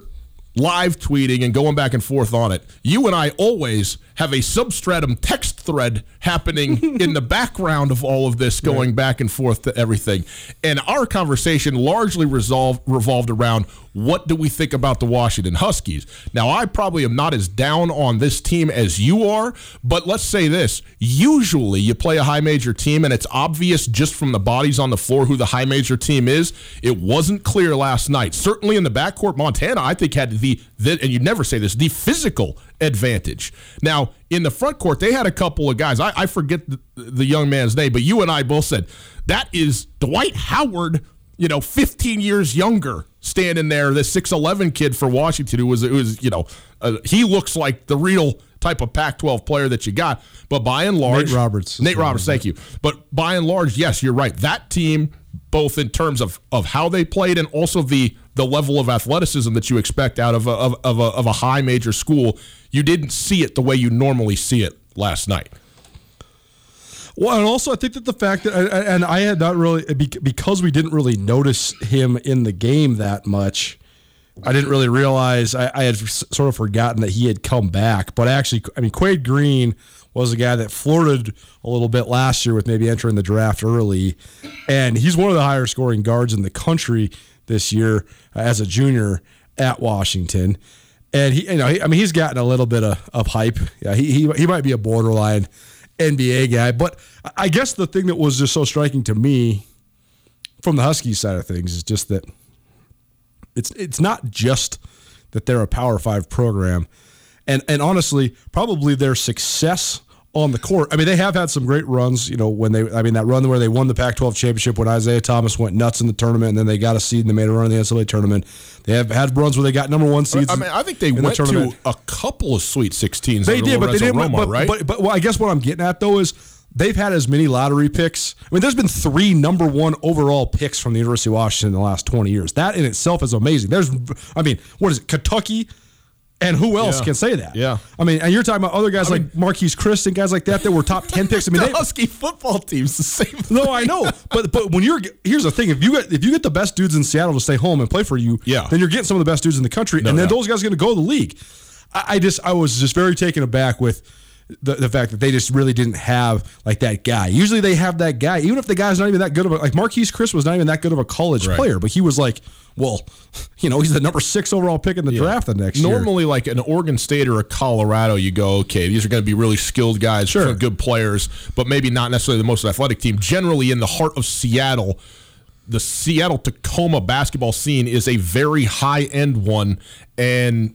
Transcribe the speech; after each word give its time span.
live 0.57 0.99
tweeting 0.99 1.45
and 1.45 1.55
going 1.55 1.77
back 1.77 1.95
and 1.95 2.03
forth 2.03 2.35
on 2.35 2.51
it, 2.51 2.64
you 2.83 3.07
and 3.07 3.14
I 3.14 3.31
always 3.38 3.99
have 4.18 4.35
a 4.35 4.40
substratum 4.40 5.14
text 5.14 5.61
thread 5.61 6.04
happening 6.20 7.00
in 7.00 7.12
the 7.12 7.20
background 7.20 7.92
of 7.92 8.04
all 8.04 8.26
of 8.26 8.37
this, 8.38 8.61
going 8.61 8.94
back 8.94 9.20
and 9.20 9.31
forth 9.31 9.62
to 9.62 9.76
everything. 9.76 10.24
And 10.62 10.81
our 10.88 11.07
conversation 11.07 11.76
largely 11.76 12.26
resolved 12.26 12.83
revolved 12.87 13.31
around 13.31 13.66
what 13.92 14.28
do 14.28 14.37
we 14.37 14.48
think 14.48 14.72
about 14.72 15.00
the 15.00 15.07
Washington 15.07 15.54
Huskies. 15.54 16.07
Now, 16.33 16.50
I 16.50 16.66
probably 16.66 17.04
am 17.04 17.16
not 17.16 17.33
as 17.33 17.48
down 17.48 17.90
on 17.90 18.18
this 18.18 18.40
team 18.40 18.70
as 18.70 19.00
you 19.00 19.28
are, 19.28 19.54
but 19.85 20.07
let's 20.07 20.24
say 20.24 20.48
this: 20.48 20.83
usually, 20.98 21.81
you 21.81 21.94
play 21.94 22.16
a 22.16 22.24
high 22.24 22.40
major 22.40 22.72
team, 22.72 23.04
and 23.04 23.14
it's 23.14 23.26
obvious 23.31 23.87
just 23.87 24.14
from 24.14 24.33
the 24.33 24.40
bodies 24.40 24.81
on 24.81 24.90
the 24.90 24.96
floor 24.96 25.26
who 25.26 25.37
the 25.37 25.46
high 25.46 25.64
major 25.64 25.96
team 25.96 26.26
is. 26.26 26.52
It 26.83 26.98
wasn't 26.98 27.44
clear 27.44 27.76
last 27.76 28.09
night. 28.09 28.35
Certainly 28.35 28.76
in 28.76 28.83
the 28.83 28.90
backcourt, 28.90 29.37
Montana, 29.37 29.81
I 29.81 29.94
think 29.94 30.14
had 30.14 30.40
the, 30.40 30.61
the 30.78 30.98
and 31.00 31.11
you 31.11 31.20
never 31.20 31.44
say 31.44 31.59
this, 31.59 31.74
the 31.74 31.88
physical 31.88 32.59
advantage. 32.81 33.53
Now, 33.83 34.12
in 34.31 34.43
the 34.43 34.51
front 34.51 34.79
court, 34.79 35.01
they 35.01 35.12
had 35.12 35.27
a 35.27 35.31
couple 35.31 35.71
of 35.71 35.77
guys. 35.77 36.01
I, 36.01 36.12
I 36.17 36.27
forget 36.27 36.69
the, 36.69 36.79
the 36.95 37.25
young 37.25 37.51
man's 37.51 37.77
name, 37.77 37.93
but 37.93 38.03
you 38.03 38.23
and 38.23 38.31
I 38.31 38.43
both 38.43 38.64
said 38.64 38.88
that 39.27 39.49
is 39.53 39.87
Dwight 40.01 40.37
Howard, 40.37 41.05
you 41.37 41.49
know, 41.49 41.61
15 41.61 42.21
years 42.21 42.57
younger, 42.57 43.07
standing 43.21 43.69
there, 43.69 43.93
this 43.93 44.14
6'11 44.14 44.75
kid 44.75 44.97
for 44.97 45.09
Washington, 45.09 45.59
who 45.59 45.67
was, 45.67 45.83
who 45.83 45.95
was 45.95 46.23
you 46.23 46.31
know, 46.31 46.47
uh, 46.81 46.97
he 47.05 47.25
looks 47.25 47.57
like 47.57 47.87
the 47.87 47.97
real 47.97 48.41
type 48.61 48.81
of 48.81 48.93
Pac 48.93 49.19
12 49.19 49.45
player 49.45 49.69
that 49.69 49.87
you 49.87 49.93
got. 49.93 50.23
But 50.49 50.61
by 50.61 50.85
and 50.85 50.99
large, 50.99 51.27
Nate 51.27 51.35
Roberts. 51.35 51.81
Nate 51.81 51.97
Roberts, 51.97 52.25
thank 52.25 52.45
you. 52.45 52.55
But 52.83 53.14
by 53.14 53.37
and 53.37 53.47
large, 53.47 53.77
yes, 53.77 54.03
you're 54.03 54.12
right. 54.14 54.37
That 54.38 54.71
team, 54.71 55.11
both 55.51 55.79
in 55.79 55.91
terms 55.91 56.21
of, 56.21 56.41
of 56.53 56.67
how 56.67 56.88
they 56.88 57.05
played 57.05 57.38
and 57.38 57.49
also 57.49 57.83
the 57.83 58.17
the 58.38 58.46
level 58.46 58.81
of 58.81 58.88
athleticism 58.88 59.53
that 59.53 59.68
you 59.68 59.77
expect 59.77 60.18
out 60.18 60.35
of 60.35 60.46
a, 60.46 60.53
of, 60.53 60.77
of, 60.85 60.98
a, 60.98 61.03
of 61.03 61.27
a 61.27 61.33
high 61.33 61.61
major 61.61 61.92
school, 61.92 62.38
you 62.70 62.83
didn't 62.83 63.11
see 63.11 63.42
it 63.42 63.57
the 63.57 63.61
way 63.61 63.74
you 63.74 63.90
normally 63.90 64.37
see 64.37 64.62
it 64.62 64.79
last 64.96 65.29
night. 65.29 65.51
Well, 67.16 67.37
and 67.37 67.44
also 67.44 67.72
I 67.72 67.74
think 67.74 67.94
that 67.94 68.05
the 68.05 68.12
fact 68.12 68.44
that, 68.44 68.55
and 68.87 69.05
I 69.05 69.20
had 69.20 69.40
not 69.40 69.57
really, 69.57 69.83
because 69.92 70.62
we 70.62 70.70
didn't 70.70 70.92
really 70.92 71.16
notice 71.16 71.74
him 71.83 72.16
in 72.18 72.44
the 72.44 72.53
game 72.53 72.94
that 72.96 73.27
much, 73.27 73.77
I 74.44 74.53
didn't 74.53 74.70
really 74.70 74.88
realize, 74.88 75.53
I, 75.53 75.68
I 75.74 75.83
had 75.83 75.96
sort 75.96 76.48
of 76.48 76.55
forgotten 76.55 77.01
that 77.03 77.11
he 77.11 77.27
had 77.27 77.42
come 77.42 77.70
back. 77.70 78.14
But 78.14 78.29
actually, 78.29 78.62
I 78.77 78.81
mean, 78.81 78.92
Quade 78.92 79.24
Green 79.24 79.74
was 80.14 80.33
a 80.33 80.37
guy 80.37 80.55
that 80.55 80.70
flirted 80.70 81.35
a 81.64 81.68
little 81.68 81.88
bit 81.88 82.07
last 82.07 82.46
year 82.46 82.55
with 82.55 82.68
maybe 82.68 82.88
entering 82.88 83.16
the 83.16 83.22
draft 83.22 83.64
early. 83.64 84.16
And 84.68 84.96
he's 84.96 85.16
one 85.16 85.29
of 85.29 85.35
the 85.35 85.42
higher 85.42 85.66
scoring 85.66 86.03
guards 86.03 86.33
in 86.33 86.42
the 86.42 86.51
country 86.51 87.11
this 87.48 87.72
year 87.72 88.06
uh, 88.34 88.40
as 88.40 88.61
a 88.61 88.66
junior 88.66 89.20
at 89.58 89.80
Washington. 89.80 90.56
And 91.12 91.34
he, 91.34 91.50
you 91.50 91.56
know, 91.56 91.66
he, 91.66 91.82
I 91.82 91.87
mean, 91.87 91.98
he's 91.98 92.12
gotten 92.12 92.38
a 92.38 92.44
little 92.44 92.66
bit 92.66 92.84
of, 92.84 93.11
of 93.12 93.26
hype. 93.28 93.58
Yeah, 93.80 93.94
he, 93.94 94.12
he 94.12 94.30
he 94.37 94.46
might 94.46 94.62
be 94.62 94.72
a 94.72 94.78
borderline 94.78 95.48
NBA 95.98 96.52
guy, 96.52 96.72
but 96.72 96.98
I 97.37 97.48
guess 97.48 97.72
the 97.72 97.87
thing 97.87 98.06
that 98.06 98.16
was 98.16 98.38
just 98.38 98.52
so 98.52 98.64
striking 98.64 99.02
to 99.04 99.14
me 99.14 99.66
from 100.62 100.76
the 100.76 100.82
Huskies 100.82 101.20
side 101.20 101.37
of 101.37 101.46
things 101.46 101.74
is 101.74 101.82
just 101.82 102.08
that 102.08 102.24
it's 103.56 103.70
it's 103.72 104.00
not 104.00 104.30
just 104.30 104.78
that 105.32 105.46
they're 105.46 105.62
a 105.62 105.66
Power 105.66 105.98
Five 105.98 106.28
program, 106.28 106.87
and 107.46 107.62
and 107.68 107.82
honestly, 107.82 108.37
probably 108.52 108.94
their 108.94 109.14
success 109.14 110.02
on 110.35 110.53
the 110.53 110.59
court. 110.59 110.88
I 110.93 110.97
mean, 110.97 111.07
they 111.07 111.17
have 111.17 111.35
had 111.35 111.51
some 111.51 111.64
great 111.64 111.87
runs. 111.87 112.29
You 112.29 112.37
know, 112.37 112.49
when 112.49 112.73
they, 112.73 112.91
I 112.91 113.03
mean, 113.03 113.14
that 113.14 113.27
run 113.27 113.49
where 113.49 113.59
they 113.59 113.69
won 113.69 113.88
the 113.88 113.95
Pac-12 113.95 114.37
championship 114.37 114.79
when 114.79 114.88
Isaiah 114.88 115.21
Thomas 115.21 115.59
went 115.59 115.75
nuts 115.75 116.01
in 116.01 116.07
the 116.07 116.12
tournament, 116.12 116.51
and 116.51 116.59
then 116.59 116.67
they 116.67 116.79
got 116.79 116.97
a 116.97 117.01
seed 117.01 117.21
and 117.21 117.31
they 117.31 117.35
made 117.35 117.49
a 117.49 117.53
run 117.53 117.67
in 117.67 117.71
the 117.73 117.79
NCAA 117.79 118.07
tournament. 118.07 118.45
They 118.85 118.95
have 118.95 119.11
had 119.11 119.37
runs 119.37 119.57
where 119.57 119.64
they 119.64 119.73
got 119.73 119.91
number 119.91 120.11
one 120.11 120.25
seeds. 120.25 120.51
I 120.51 120.57
mean, 120.57 120.71
I 120.71 120.83
think 120.83 120.99
they 120.99 121.09
in 121.09 121.17
the 121.17 121.23
went 121.23 121.37
to 121.37 121.75
a 121.85 121.95
couple 122.07 122.55
of 122.55 122.62
Sweet 122.62 122.93
16s. 122.93 123.47
They 123.47 123.61
did, 123.61 123.81
but 123.81 123.93
they 123.93 123.99
didn't. 123.99 124.17
Romar, 124.17 124.37
but, 124.37 124.49
right? 124.49 124.69
but, 124.69 124.87
but 124.87 125.01
well, 125.01 125.11
I 125.11 125.19
guess 125.19 125.41
what 125.41 125.49
I'm 125.49 125.61
getting 125.61 125.85
at 125.85 126.01
though 126.01 126.19
is 126.19 126.35
they've 126.75 126.97
had 126.97 127.12
as 127.12 127.29
many 127.29 127.49
lottery 127.49 127.88
picks. 127.88 128.35
I 128.41 128.55
mean, 128.55 128.61
there's 128.61 128.75
been 128.75 128.88
three 128.88 129.35
number 129.35 129.67
one 129.67 129.95
overall 130.03 130.47
picks 130.47 130.79
from 130.79 130.93
the 130.93 130.99
University 130.99 131.31
of 131.31 131.35
Washington 131.35 131.69
in 131.69 131.81
the 131.81 131.85
last 131.85 132.07
20 132.07 132.31
years. 132.31 132.53
That 132.53 132.77
in 132.77 132.85
itself 132.85 133.23
is 133.23 133.33
amazing. 133.33 133.71
There's, 133.71 133.91
I 134.37 134.43
mean, 134.43 134.59
what 134.79 134.93
is 134.93 134.99
it? 134.99 135.09
Kentucky. 135.09 135.69
And 136.40 136.57
who 136.57 136.79
else 136.79 136.98
Yeah. 137.01 137.05
can 137.05 137.14
say 137.14 137.35
that? 137.35 137.57
Yeah. 137.57 137.79
I 137.98 138.05
mean, 138.05 138.20
and 138.22 138.33
you're 138.33 138.44
talking 138.44 138.62
about 138.62 138.72
other 138.72 138.90
guys 138.90 139.11
like 139.11 139.35
Marquise 139.35 139.74
Christ 139.74 140.07
and 140.07 140.14
guys 140.14 140.31
like 140.31 140.44
that 140.44 140.62
that 140.62 140.70
were 140.70 140.85
top 140.85 141.09
10 141.09 141.27
picks. 141.27 141.48
I 141.48 141.51
mean, 141.51 141.61
the 141.62 141.66
they, 141.66 141.72
Husky 141.72 142.07
football 142.07 142.61
team's 142.61 142.96
the 142.96 143.03
same. 143.03 143.35
no, 143.51 143.72
I 143.72 143.83
know, 143.85 144.09
but 144.31 144.53
but 144.53 144.70
when 144.70 144.85
you're 144.85 145.01
here's 145.24 145.42
the 145.42 145.51
thing: 145.51 145.70
if 145.70 145.83
you 145.83 145.90
get 145.92 146.12
if 146.12 146.22
you 146.24 146.31
get 146.31 146.44
the 146.44 146.51
best 146.51 146.77
dudes 146.77 146.94
in 146.94 147.03
Seattle 147.03 147.35
to 147.35 147.40
stay 147.40 147.57
home 147.57 147.81
and 147.81 147.90
play 147.90 148.05
for 148.05 148.16
you, 148.16 148.38
Yeah. 148.44 148.68
then 148.70 148.79
you're 148.79 148.88
getting 148.88 149.05
some 149.05 149.16
of 149.16 149.24
the 149.24 149.31
best 149.31 149.42
dudes 149.42 149.57
in 149.57 149.64
the 149.64 149.68
country, 149.68 150.01
No 150.01 150.11
and 150.11 150.18
then 150.18 150.29
doubt. 150.29 150.37
those 150.37 150.46
guys 150.46 150.61
are 150.61 150.64
going 150.68 150.79
to 150.79 150.85
go 150.85 150.90
to 150.90 150.94
the 150.94 151.01
league. 151.09 151.37
I, 151.92 152.05
I 152.07 152.18
just 152.20 152.38
I 152.44 152.53
was 152.53 152.79
just 152.79 152.94
very 152.94 153.16
taken 153.16 153.42
aback 153.42 153.81
with 153.81 154.03
the, 154.62 154.74
the 154.76 154.88
fact 154.88 155.11
that 155.11 155.20
they 155.20 155.30
just 155.30 155.50
really 155.50 155.72
didn't 155.72 155.96
have 155.96 156.50
like 156.64 156.80
that 156.80 157.04
guy. 157.04 157.26
Usually 157.28 157.61
they 157.61 157.74
have 157.74 157.98
that 157.98 158.18
guy, 158.18 158.40
even 158.40 158.56
if 158.58 158.66
the 158.66 158.74
guy's 158.74 158.98
not 158.98 159.08
even 159.08 159.20
that 159.20 159.34
good 159.34 159.44
of 159.46 159.52
a 159.52 159.56
like 159.56 159.72
Marquese 159.72 160.12
Chriss 160.12 160.32
was 160.32 160.44
not 160.44 160.54
even 160.54 160.66
that 160.68 160.80
good 160.82 160.92
of 160.92 160.98
a 160.98 161.04
college 161.04 161.46
Right. 161.46 161.56
player, 161.56 161.78
but 161.78 161.90
he 161.90 162.00
was 162.00 162.18
like, 162.18 162.40
well, 162.76 163.02
you 163.58 163.68
know, 163.68 163.80
he's 163.80 163.92
the 163.92 164.00
number 164.00 164.20
six 164.20 164.52
overall 164.52 164.78
pick 164.78 164.96
in 164.96 165.04
the 165.04 165.12
draft 165.16 165.46
the 165.48 165.54
next 165.54 165.78
year. 165.80 165.90
Normally, 165.90 166.24
like 166.24 166.46
an 166.46 166.61
Oregon 166.61 166.96
State 166.96 167.28
or 167.28 167.38
a 167.40 167.44
Colorado, 167.44 168.14
you 168.14 168.30
go, 168.30 168.58
okay, 168.61 168.88
these 168.88 169.04
are 169.04 169.08
going 169.08 169.22
to 169.22 169.26
be 169.26 169.34
really 169.34 169.56
skilled 169.56 170.00
guys, 170.00 170.28
Sure. 170.30 170.54
good 170.54 170.78
players, 170.78 171.28
but 171.54 171.66
maybe 171.66 171.90
not 171.90 172.11
necessarily 172.11 172.40
the 172.40 172.46
most 172.46 172.64
athletic 172.64 173.00
team. 173.00 173.18
Generally, 173.18 173.70
in 173.70 173.80
the 173.80 173.87
heart 173.87 174.16
of 174.16 174.24
Seattle, 174.24 174.98
the 175.66 175.80
Seattle 175.80 176.38
Tacoma 176.38 177.00
basketball 177.02 177.52
scene 177.52 177.87
is 177.87 178.08
a 178.08 178.16
very 178.16 178.64
high 178.64 179.02
end 179.04 179.44
one, 179.46 179.78
and 180.16 180.74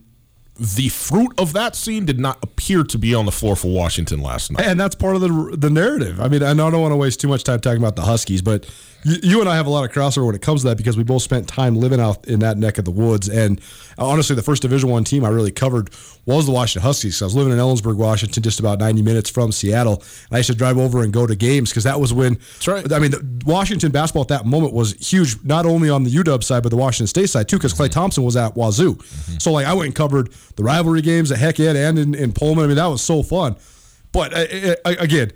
the 0.59 0.89
fruit 0.89 1.33
of 1.39 1.53
that 1.53 1.75
scene 1.75 2.05
did 2.05 2.19
not 2.19 2.37
appear 2.43 2.83
to 2.83 2.97
be 2.97 3.15
on 3.15 3.25
the 3.25 3.31
floor 3.31 3.55
for 3.55 3.69
Washington 3.69 4.21
last 4.21 4.51
night. 4.51 4.65
and 4.65 4.79
that's 4.79 4.95
part 4.95 5.15
of 5.15 5.21
the 5.21 5.55
the 5.57 5.69
narrative. 5.69 6.19
I 6.21 6.27
mean, 6.27 6.43
I 6.43 6.53
don't 6.53 6.79
want 6.79 6.91
to 6.91 6.95
waste 6.97 7.19
too 7.19 7.27
much 7.27 7.43
time 7.43 7.59
talking 7.59 7.79
about 7.81 7.95
the 7.95 8.03
Huskies, 8.03 8.41
but 8.41 8.65
you, 9.03 9.17
you 9.23 9.39
and 9.39 9.49
I 9.49 9.55
have 9.55 9.65
a 9.65 9.69
lot 9.69 9.83
of 9.83 9.91
crossover 9.91 10.25
when 10.25 10.35
it 10.35 10.41
comes 10.41 10.61
to 10.61 10.69
that 10.69 10.77
because 10.77 10.97
we 10.97 11.03
both 11.03 11.21
spent 11.21 11.47
time 11.47 11.75
living 11.75 11.99
out 11.99 12.27
in 12.27 12.39
that 12.39 12.57
neck 12.57 12.77
of 12.77 12.85
the 12.85 12.91
woods. 12.91 13.29
And 13.29 13.59
honestly, 13.97 14.35
the 14.35 14.41
first 14.41 14.61
Division 14.61 14.89
One 14.89 15.03
team 15.03 15.23
I 15.25 15.29
really 15.29 15.51
covered 15.51 15.89
was 16.25 16.45
the 16.45 16.51
Washington 16.51 16.85
Huskies. 16.85 17.17
So 17.17 17.25
I 17.25 17.27
was 17.27 17.35
living 17.35 17.53
in 17.53 17.59
Ellensburg, 17.59 17.97
Washington, 17.97 18.41
just 18.43 18.59
about 18.59 18.79
ninety 18.79 19.01
minutes 19.01 19.29
from 19.29 19.51
Seattle, 19.51 19.95
and 19.95 20.33
I 20.33 20.37
used 20.37 20.49
to 20.49 20.55
drive 20.55 20.77
over 20.77 21.03
and 21.03 21.11
go 21.11 21.27
to 21.27 21.35
games 21.35 21.69
because 21.69 21.83
that 21.83 21.99
was 21.99 22.13
when. 22.13 22.35
That's 22.35 22.67
right. 22.67 22.91
I 22.91 22.99
mean, 22.99 23.11
the 23.11 23.41
Washington 23.45 23.91
basketball 23.91 24.23
at 24.23 24.29
that 24.29 24.45
moment 24.45 24.73
was 24.73 24.93
huge, 24.93 25.43
not 25.43 25.65
only 25.65 25.89
on 25.89 26.03
the 26.03 26.11
UW 26.11 26.43
side 26.43 26.63
but 26.63 26.69
the 26.69 26.77
Washington 26.77 27.07
State 27.07 27.29
side 27.29 27.49
too, 27.49 27.57
because 27.57 27.73
Klay 27.73 27.89
Thompson 27.89 28.23
was 28.23 28.35
at 28.35 28.55
Wazoo. 28.55 28.97
So 29.39 29.51
like 29.51 29.65
I 29.65 29.73
went 29.73 29.87
and 29.87 29.95
covered 29.95 30.31
the 30.55 30.63
rivalry 30.63 31.01
games 31.01 31.31
at 31.31 31.39
Hec 31.39 31.59
Ed 31.59 31.75
and 31.75 31.99
in, 31.99 32.15
in 32.15 32.31
Pullman. 32.31 32.65
I 32.65 32.67
mean, 32.67 32.77
that 32.77 32.87
was 32.87 33.01
so 33.01 33.23
fun. 33.23 33.55
But 34.13 34.33
uh, 34.33 34.75
uh, 34.85 34.95
again, 34.99 35.31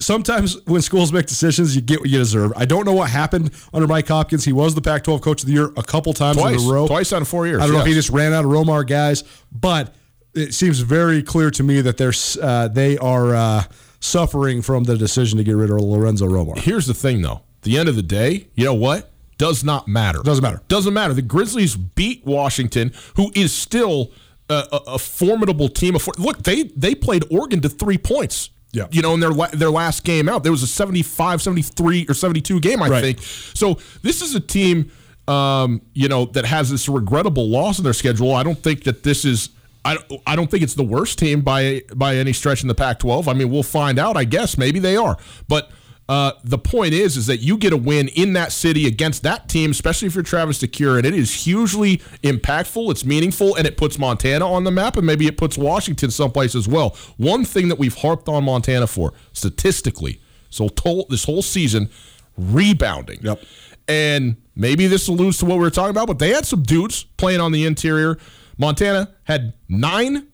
sometimes 0.00 0.60
when 0.66 0.82
schools 0.82 1.12
make 1.12 1.26
decisions, 1.26 1.76
you 1.76 1.82
get 1.82 2.00
what 2.00 2.10
you 2.10 2.18
deserve. 2.18 2.52
I 2.56 2.64
don't 2.64 2.84
know 2.84 2.92
what 2.92 3.10
happened 3.10 3.50
under 3.72 3.86
Mike 3.86 4.08
Hopkins. 4.08 4.44
He 4.44 4.52
was 4.52 4.74
the 4.74 4.80
Pac-12 4.80 5.22
Coach 5.22 5.42
of 5.42 5.46
the 5.46 5.54
Year 5.54 5.70
a 5.76 5.82
couple 5.82 6.12
times 6.12 6.38
Twice. 6.38 6.62
in 6.62 6.68
a 6.68 6.72
row. 6.72 6.86
Twice 6.86 7.12
out 7.12 7.22
of 7.22 7.28
four 7.28 7.46
years, 7.46 7.62
I 7.62 7.66
don't 7.66 7.74
know 7.74 7.80
if 7.80 7.86
he 7.86 7.94
just 7.94 8.10
ran 8.10 8.32
out 8.32 8.44
of 8.44 8.50
Romar 8.50 8.86
guys, 8.86 9.22
but 9.52 9.94
it 10.34 10.54
seems 10.54 10.80
very 10.80 11.22
clear 11.22 11.50
to 11.50 11.62
me 11.62 11.80
that 11.80 11.96
they're 11.96 12.12
uh, 12.42 12.68
they 12.68 12.98
are 12.98 13.34
uh, 13.34 13.64
suffering 14.00 14.62
from 14.62 14.84
the 14.84 14.96
decision 14.96 15.38
to 15.38 15.44
get 15.44 15.56
rid 15.56 15.70
of 15.70 15.78
Lorenzo 15.78 16.26
Romar. 16.26 16.58
Here's 16.58 16.86
the 16.86 16.94
thing, 16.94 17.22
though. 17.22 17.42
The 17.62 17.78
end 17.78 17.88
of 17.88 17.96
the 17.96 18.02
day, 18.02 18.48
you 18.54 18.64
know 18.64 18.74
what? 18.74 19.10
Does 19.36 19.64
not 19.64 19.88
matter. 19.88 20.20
Doesn't 20.22 20.42
matter. 20.42 20.60
Doesn't 20.68 20.92
matter. 20.92 21.14
The 21.14 21.22
Grizzlies 21.22 21.74
beat 21.76 22.24
Washington, 22.24 22.92
who 23.16 23.32
is 23.34 23.52
still 23.52 24.12
a, 24.48 24.66
a, 24.72 24.76
a 24.88 24.98
formidable 24.98 25.68
team. 25.68 25.96
Look, 26.18 26.42
they 26.42 26.64
they 26.64 26.94
played 26.94 27.24
Oregon 27.30 27.60
to 27.62 27.68
three 27.68 27.98
points. 27.98 28.50
Yeah. 28.72 28.86
You 28.90 29.02
know, 29.02 29.14
in 29.14 29.20
their 29.20 29.30
la- 29.32 29.48
their 29.48 29.70
last 29.70 30.04
game 30.04 30.28
out, 30.28 30.42
there 30.44 30.52
was 30.52 30.62
a 30.62 30.66
75, 30.66 31.42
73, 31.42 32.06
or 32.08 32.14
72 32.14 32.60
game, 32.60 32.82
I 32.82 32.88
Right. 32.88 33.02
think. 33.02 33.18
So 33.54 33.78
this 34.02 34.22
is 34.22 34.34
a 34.34 34.40
team, 34.40 34.90
um, 35.26 35.80
you 35.92 36.08
know, 36.08 36.26
that 36.26 36.44
has 36.44 36.70
this 36.70 36.88
regrettable 36.88 37.48
loss 37.48 37.78
in 37.78 37.84
their 37.84 37.92
schedule. 37.92 38.32
I 38.34 38.42
don't 38.42 38.62
think 38.62 38.84
that 38.84 39.02
this 39.02 39.24
is. 39.24 39.50
I 39.82 39.94
don't, 39.94 40.20
I 40.26 40.36
don't 40.36 40.50
think 40.50 40.62
it's 40.62 40.74
the 40.74 40.82
worst 40.84 41.18
team 41.18 41.40
by 41.40 41.82
by 41.96 42.16
any 42.16 42.32
stretch 42.34 42.60
in 42.62 42.68
the 42.68 42.74
Pac-12. 42.74 43.26
I 43.28 43.32
mean, 43.32 43.50
we'll 43.50 43.62
find 43.62 43.98
out. 43.98 44.16
I 44.16 44.24
guess 44.24 44.58
maybe 44.58 44.78
they 44.78 44.94
are, 44.96 45.16
but 45.48 45.70
uh, 46.10 46.32
the 46.42 46.58
point 46.58 46.92
is, 46.92 47.16
is 47.16 47.28
that 47.28 47.36
you 47.36 47.56
get 47.56 47.72
a 47.72 47.76
win 47.76 48.08
in 48.08 48.32
that 48.32 48.50
city 48.50 48.88
against 48.88 49.22
that 49.22 49.48
team, 49.48 49.70
especially 49.70 50.08
if 50.08 50.16
you're 50.16 50.24
Travis 50.24 50.60
DeCuire, 50.60 50.98
and 50.98 51.06
it 51.06 51.14
is 51.14 51.44
hugely 51.44 51.98
impactful. 52.24 52.90
It's 52.90 53.04
meaningful, 53.04 53.54
and 53.54 53.64
it 53.64 53.76
puts 53.76 53.96
Montana 53.96 54.44
on 54.44 54.64
the 54.64 54.72
map, 54.72 54.96
and 54.96 55.06
maybe 55.06 55.28
it 55.28 55.36
puts 55.36 55.56
Washington 55.56 56.10
someplace 56.10 56.56
as 56.56 56.66
well. 56.66 56.96
One 57.16 57.44
thing 57.44 57.68
that 57.68 57.78
we've 57.78 57.94
harped 57.94 58.28
on 58.28 58.42
Montana 58.42 58.88
for 58.88 59.12
statistically, 59.32 60.20
so 60.48 60.66
told 60.66 61.10
this 61.10 61.22
whole 61.22 61.42
season, 61.42 61.88
rebounding. 62.36 63.20
Yep. 63.22 63.44
And 63.86 64.34
maybe 64.56 64.88
this 64.88 65.06
alludes 65.06 65.38
to 65.38 65.44
what 65.44 65.58
we 65.58 65.60
were 65.60 65.70
talking 65.70 65.90
about, 65.90 66.08
but 66.08 66.18
they 66.18 66.30
had 66.30 66.44
some 66.44 66.64
dudes 66.64 67.04
playing 67.04 67.38
on 67.38 67.52
the 67.52 67.64
interior. 67.64 68.18
Montana 68.58 69.14
had 69.22 69.52
nine 69.68 70.26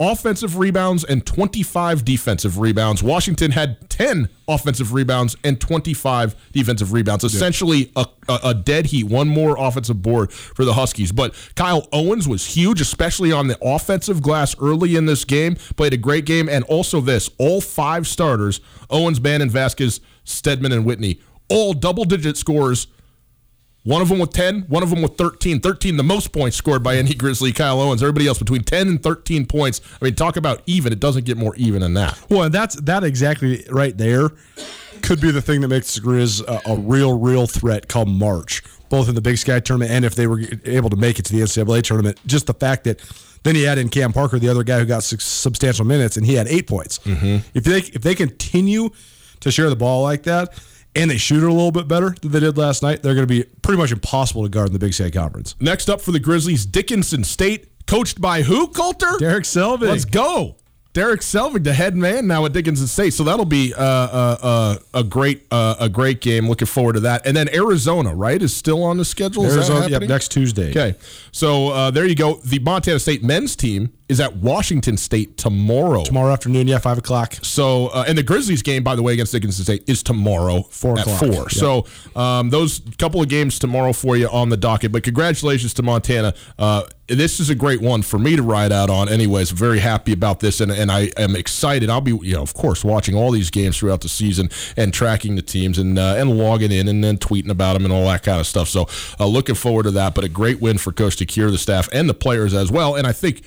offensive 0.00 0.56
rebounds 0.56 1.04
and 1.04 1.24
25 1.26 2.04
defensive 2.04 2.58
rebounds. 2.58 3.02
Washington 3.02 3.50
had 3.50 3.88
10 3.90 4.30
offensive 4.48 4.94
rebounds 4.94 5.36
and 5.44 5.60
25 5.60 6.34
defensive 6.52 6.92
rebounds. 6.92 7.22
Essentially 7.22 7.92
a, 7.94 8.06
a, 8.28 8.40
a 8.44 8.54
dead 8.54 8.86
heat, 8.86 9.04
one 9.04 9.28
more 9.28 9.56
offensive 9.58 10.00
board 10.00 10.32
for 10.32 10.64
the 10.64 10.72
Huskies. 10.72 11.12
But 11.12 11.34
Kyle 11.54 11.86
Owens 11.92 12.26
was 12.26 12.46
huge, 12.46 12.80
especially 12.80 13.30
on 13.30 13.46
the 13.46 13.58
offensive 13.62 14.22
glass 14.22 14.56
early 14.58 14.96
in 14.96 15.04
this 15.04 15.24
game. 15.24 15.56
Played 15.76 15.92
a 15.92 15.98
great 15.98 16.24
game. 16.24 16.48
And 16.48 16.64
also 16.64 17.00
this, 17.00 17.28
all 17.38 17.60
five 17.60 18.06
starters, 18.06 18.60
Owens, 18.88 19.20
Bannon, 19.20 19.50
Vasquez, 19.50 20.00
Steadman, 20.24 20.72
and 20.72 20.86
Whitney, 20.86 21.20
all 21.48 21.74
double-digit 21.74 22.36
scores 22.36 22.86
one 23.82 24.02
of 24.02 24.08
them 24.08 24.18
with 24.18 24.32
10, 24.32 24.62
one 24.62 24.82
of 24.82 24.90
them 24.90 25.02
with 25.02 25.16
13. 25.16 25.60
13, 25.60 25.96
the 25.96 26.02
most 26.02 26.32
points 26.32 26.56
scored 26.56 26.82
by 26.82 26.96
any 26.96 27.14
Grizzly, 27.14 27.52
Kyle 27.52 27.80
Owens. 27.80 28.02
Everybody 28.02 28.26
else 28.26 28.38
between 28.38 28.62
10 28.62 28.88
and 28.88 29.02
13 29.02 29.46
points. 29.46 29.80
I 30.00 30.04
mean, 30.04 30.14
talk 30.14 30.36
about 30.36 30.62
even. 30.66 30.92
It 30.92 31.00
doesn't 31.00 31.24
get 31.24 31.36
more 31.36 31.54
even 31.56 31.80
than 31.80 31.94
that. 31.94 32.18
Well, 32.28 32.42
and 32.42 32.54
that's 32.54 32.76
that 32.82 33.04
exactly 33.04 33.64
right 33.70 33.96
there 33.96 34.30
could 35.02 35.20
be 35.20 35.30
the 35.30 35.40
thing 35.40 35.62
that 35.62 35.68
makes 35.68 35.94
the 35.94 36.00
Grizz 36.02 36.42
a, 36.46 36.72
a 36.72 36.76
real, 36.76 37.18
real 37.18 37.46
threat 37.46 37.88
come 37.88 38.18
March, 38.18 38.62
both 38.90 39.08
in 39.08 39.14
the 39.14 39.22
Big 39.22 39.38
Sky 39.38 39.60
tournament 39.60 39.90
and 39.90 40.04
if 40.04 40.14
they 40.14 40.26
were 40.26 40.42
able 40.64 40.90
to 40.90 40.96
make 40.96 41.18
it 41.18 41.24
to 41.26 41.32
the 41.32 41.40
NCAA 41.40 41.82
tournament. 41.82 42.20
Just 42.26 42.46
the 42.46 42.54
fact 42.54 42.84
that 42.84 43.00
then 43.42 43.54
he 43.54 43.62
had 43.62 43.78
in 43.78 43.88
Cam 43.88 44.12
Parker, 44.12 44.38
the 44.38 44.50
other 44.50 44.62
guy 44.62 44.78
who 44.78 44.84
got 44.84 45.02
six 45.02 45.24
substantial 45.24 45.86
minutes, 45.86 46.18
and 46.18 46.26
he 46.26 46.34
had 46.34 46.46
eight 46.48 46.66
points. 46.66 46.98
Mm-hmm. 46.98 47.38
If 47.54 47.64
they 47.64 47.78
if 47.78 48.02
they 48.02 48.14
continue 48.14 48.90
to 49.40 49.50
share 49.50 49.70
the 49.70 49.76
ball 49.76 50.02
like 50.02 50.24
that. 50.24 50.52
And 50.96 51.10
they 51.10 51.18
shoot 51.18 51.42
it 51.42 51.48
a 51.48 51.52
little 51.52 51.70
bit 51.70 51.86
better 51.86 52.16
than 52.20 52.32
they 52.32 52.40
did 52.40 52.58
last 52.58 52.82
night. 52.82 53.02
They're 53.02 53.14
going 53.14 53.26
to 53.26 53.32
be 53.32 53.44
pretty 53.62 53.78
much 53.78 53.92
impossible 53.92 54.42
to 54.42 54.48
guard 54.48 54.68
in 54.68 54.72
the 54.72 54.78
Big 54.78 54.92
Sky 54.92 55.10
Conference. 55.10 55.54
Next 55.60 55.88
up 55.88 56.00
for 56.00 56.10
the 56.10 56.18
Grizzlies, 56.18 56.66
Dickinson 56.66 57.22
State, 57.22 57.68
coached 57.86 58.20
by 58.20 58.42
who, 58.42 58.66
Colter? 58.68 59.16
Derek 59.18 59.44
Selvig. 59.44 59.88
Let's 59.88 60.04
go. 60.04 60.56
Derek 60.92 61.20
Selvig, 61.20 61.62
the 61.62 61.72
head 61.72 61.94
man 61.94 62.26
now 62.26 62.44
at 62.44 62.52
Dickinson 62.52 62.88
State. 62.88 63.12
So 63.14 63.22
that'll 63.22 63.44
be 63.44 63.72
uh, 63.72 63.80
uh, 63.80 64.36
uh, 64.42 64.78
a 64.92 65.04
great 65.04 65.46
uh, 65.52 65.76
a 65.78 65.88
great 65.88 66.20
game. 66.20 66.48
Looking 66.48 66.66
forward 66.66 66.94
to 66.94 67.00
that. 67.00 67.24
And 67.24 67.36
then 67.36 67.48
Arizona, 67.54 68.12
right, 68.12 68.42
is 68.42 68.56
still 68.56 68.82
on 68.82 68.96
the 68.96 69.04
schedule. 69.04 69.44
Arizona, 69.44 69.88
yep, 69.88 70.02
next 70.02 70.32
Tuesday. 70.32 70.70
Okay, 70.70 70.96
so 71.30 71.68
uh, 71.68 71.90
there 71.92 72.06
you 72.06 72.16
go. 72.16 72.40
The 72.44 72.58
Montana 72.58 72.98
State 72.98 73.22
men's 73.22 73.54
team 73.54 73.92
is 74.10 74.20
at 74.20 74.36
Washington 74.36 74.96
State 74.96 75.36
tomorrow. 75.36 76.02
Tomorrow 76.02 76.32
afternoon, 76.32 76.66
yeah, 76.68 76.78
five 76.78 76.98
o'clock. 76.98 77.34
So, 77.42 77.86
uh, 77.88 78.04
and 78.08 78.18
the 78.18 78.22
Grizzlies 78.22 78.62
game, 78.62 78.82
by 78.82 78.96
the 78.96 79.02
way, 79.02 79.12
against 79.12 79.32
Dickinson 79.32 79.64
State 79.64 79.88
is 79.88 80.02
tomorrow 80.02 80.62
Four 80.62 80.98
at 80.98 81.06
o'clock. 81.06 81.18
four. 81.20 81.32
Yep. 81.32 81.50
So, 81.52 81.86
um, 82.16 82.50
those 82.50 82.82
couple 82.98 83.22
of 83.22 83.28
games 83.28 83.58
tomorrow 83.58 83.92
for 83.92 84.16
you 84.16 84.28
on 84.28 84.48
the 84.48 84.56
docket. 84.56 84.90
But 84.92 85.04
congratulations 85.04 85.72
to 85.74 85.82
Montana. 85.82 86.34
Uh, 86.58 86.82
this 87.06 87.40
is 87.40 87.50
a 87.50 87.54
great 87.54 87.80
one 87.80 88.02
for 88.02 88.18
me 88.18 88.36
to 88.36 88.42
ride 88.42 88.70
out 88.72 88.88
on. 88.90 89.08
Anyways, 89.08 89.50
very 89.50 89.80
happy 89.80 90.12
about 90.12 90.40
this, 90.40 90.60
and, 90.60 90.70
and 90.70 90.92
I 90.92 91.10
am 91.16 91.34
excited. 91.34 91.90
I'll 91.90 92.00
be, 92.00 92.12
you 92.12 92.34
know, 92.34 92.42
of 92.42 92.54
course, 92.54 92.84
watching 92.84 93.14
all 93.16 93.30
these 93.32 93.50
games 93.50 93.78
throughout 93.78 94.00
the 94.00 94.08
season 94.08 94.48
and 94.76 94.92
tracking 94.94 95.34
the 95.36 95.42
teams 95.42 95.78
and 95.78 95.98
uh, 95.98 96.14
and 96.16 96.36
logging 96.36 96.70
in 96.72 96.88
and 96.88 97.02
then 97.02 97.16
tweeting 97.16 97.50
about 97.50 97.74
them 97.74 97.84
and 97.84 97.92
all 97.92 98.06
that 98.06 98.22
kind 98.22 98.38
of 98.40 98.46
stuff. 98.46 98.68
So, 98.68 98.88
uh, 99.18 99.26
looking 99.26 99.54
forward 99.56 99.84
to 99.84 99.90
that. 99.92 100.14
But 100.14 100.24
a 100.24 100.28
great 100.28 100.60
win 100.60 100.78
for 100.78 100.92
Coach 100.92 101.16
DeCuire, 101.16 101.50
the 101.50 101.58
staff, 101.58 101.88
and 101.92 102.08
the 102.08 102.14
players 102.14 102.54
as 102.54 102.70
well. 102.70 102.94
And 102.94 103.06
I 103.06 103.12
think 103.12 103.42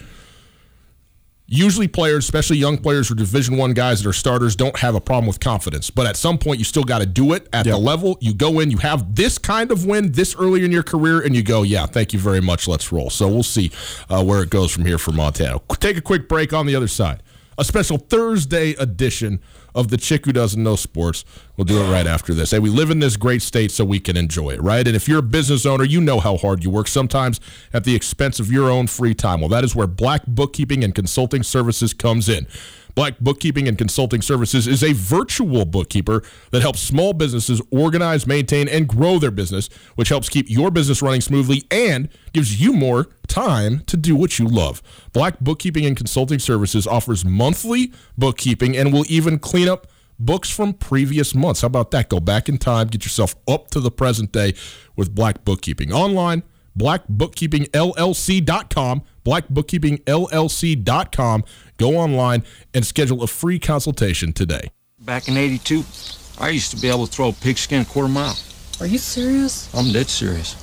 usually 1.53 1.87
players 1.87 2.25
especially 2.25 2.57
young 2.57 2.77
players 2.77 3.11
or 3.11 3.15
division 3.15 3.57
one 3.57 3.73
guys 3.73 4.01
that 4.01 4.09
are 4.09 4.13
starters 4.13 4.55
don't 4.55 4.77
have 4.79 4.95
a 4.95 5.01
problem 5.01 5.27
with 5.27 5.39
confidence. 5.39 5.89
But 5.89 6.07
at 6.07 6.17
some 6.17 6.37
point 6.37 6.59
you 6.59 6.65
still 6.65 6.83
got 6.83 6.99
to 6.99 7.05
do 7.05 7.33
it 7.33 7.47
at 7.53 7.65
the 7.65 7.77
level. 7.77 8.17
You 8.21 8.33
go 8.33 8.59
in 8.59 8.71
you 8.71 8.77
have 8.77 9.15
this 9.15 9.37
kind 9.37 9.71
of 9.71 9.85
win 9.85 10.11
this 10.11 10.35
early 10.35 10.65
in 10.65 10.71
your 10.71 10.83
career 10.83 11.21
and 11.21 11.35
you 11.35 11.43
go 11.43 11.63
yeah 11.63 11.85
thank 11.85 12.13
you 12.13 12.19
very 12.19 12.41
much. 12.41 12.67
Let's 12.67 12.91
roll. 12.91 13.09
So 13.09 13.27
we'll 13.27 13.43
see 13.43 13.71
uh, 14.09 14.23
where 14.23 14.41
it 14.41 14.49
goes 14.49 14.71
from 14.71 14.85
here 14.85 14.97
for 14.97 15.11
montana. 15.11 15.59
Take 15.79 15.97
a 15.97 16.01
quick 16.01 16.27
break 16.27 16.53
on 16.53 16.65
the 16.65 16.75
other 16.75 16.87
side 16.87 17.21
a 17.57 17.63
special 17.63 17.97
thursday 17.97 18.71
edition 18.71 19.39
of 19.75 19.87
the 19.89 19.97
chick 19.97 20.25
who 20.25 20.31
doesn't 20.31 20.61
know 20.61 20.75
sports. 20.75 21.25
We'll 21.57 21.65
do 21.65 21.81
it 21.81 21.91
right 21.91 22.05
after 22.07 22.33
this. 22.33 22.51
Hey 22.51 22.59
we 22.59 22.69
live 22.69 22.89
in 22.89 22.99
this 22.99 23.17
great 23.17 23.41
state 23.41 23.71
so 23.71 23.85
we 23.85 23.99
can 23.99 24.17
enjoy 24.17 24.51
it 24.51 24.61
right? 24.61 24.85
And 24.85 24.95
if 24.95 25.07
you're 25.07 25.19
a 25.19 25.23
business 25.23 25.65
owner 25.65 25.83
you 25.83 26.01
know 26.01 26.19
how 26.19 26.37
hard 26.37 26.63
you 26.63 26.69
work 26.69 26.87
sometimes 26.87 27.39
at 27.73 27.83
the 27.83 27.95
expense 27.95 28.39
of 28.39 28.51
your 28.51 28.69
own 28.69 28.87
free 28.87 29.13
time. 29.13 29.39
Well 29.39 29.49
that 29.49 29.63
is 29.63 29.75
where 29.75 29.87
black 29.87 30.25
bookkeeping 30.27 30.83
and 30.83 30.93
consulting 30.93 31.43
services 31.43 31.93
comes 31.93 32.29
in 32.29 32.47
Black 32.95 33.19
Bookkeeping 33.19 33.67
and 33.67 33.77
Consulting 33.77 34.21
Services 34.21 34.67
is 34.67 34.83
a 34.83 34.93
virtual 34.93 35.65
bookkeeper 35.65 36.21
that 36.51 36.61
helps 36.61 36.79
small 36.79 37.13
businesses 37.13 37.61
organize, 37.71 38.27
maintain, 38.27 38.67
and 38.67 38.87
grow 38.87 39.19
their 39.19 39.31
business, 39.31 39.69
which 39.95 40.09
helps 40.09 40.29
keep 40.29 40.49
your 40.49 40.69
business 40.69 41.01
running 41.01 41.21
smoothly 41.21 41.63
and 41.71 42.09
gives 42.33 42.61
you 42.61 42.73
more 42.73 43.07
time 43.27 43.79
to 43.87 43.97
do 43.97 44.15
what 44.15 44.37
you 44.37 44.47
love. 44.47 44.81
Black 45.11 45.39
Bookkeeping 45.39 45.85
and 45.85 45.97
Consulting 45.97 46.39
Services 46.39 46.85
offers 46.85 47.25
monthly 47.25 47.91
bookkeeping 48.17 48.77
and 48.77 48.93
will 48.93 49.05
even 49.07 49.39
clean 49.39 49.67
up 49.67 49.87
books 50.19 50.49
from 50.49 50.73
previous 50.73 51.33
months. 51.33 51.61
How 51.61 51.67
about 51.67 51.91
that? 51.91 52.09
Go 52.09 52.19
back 52.19 52.49
in 52.49 52.57
time, 52.57 52.87
get 52.87 53.05
yourself 53.05 53.35
up 53.47 53.69
to 53.71 53.79
the 53.79 53.91
present 53.91 54.31
day 54.31 54.53
with 54.95 55.15
Black 55.15 55.43
Bookkeeping. 55.43 55.91
Online, 55.91 56.43
blackbookkeepingllc.com, 56.77 59.01
blackbookkeepingllc.com. 59.25 61.43
Go 61.77 61.97
online 61.97 62.43
and 62.73 62.85
schedule 62.85 63.23
a 63.23 63.27
free 63.27 63.59
consultation 63.59 64.33
today. 64.33 64.71
Back 64.99 65.27
in 65.27 65.37
82, 65.37 65.83
I 66.39 66.49
used 66.49 66.71
to 66.71 66.81
be 66.81 66.89
able 66.89 67.07
to 67.07 67.11
throw 67.11 67.29
a 67.29 67.33
pigskin 67.33 67.81
a 67.81 67.85
quarter 67.85 68.09
mile. 68.09 68.37
Are 68.79 68.87
you 68.87 68.97
serious? 68.97 69.73
I'm 69.73 69.91
dead 69.91 70.09
serious. 70.09 70.62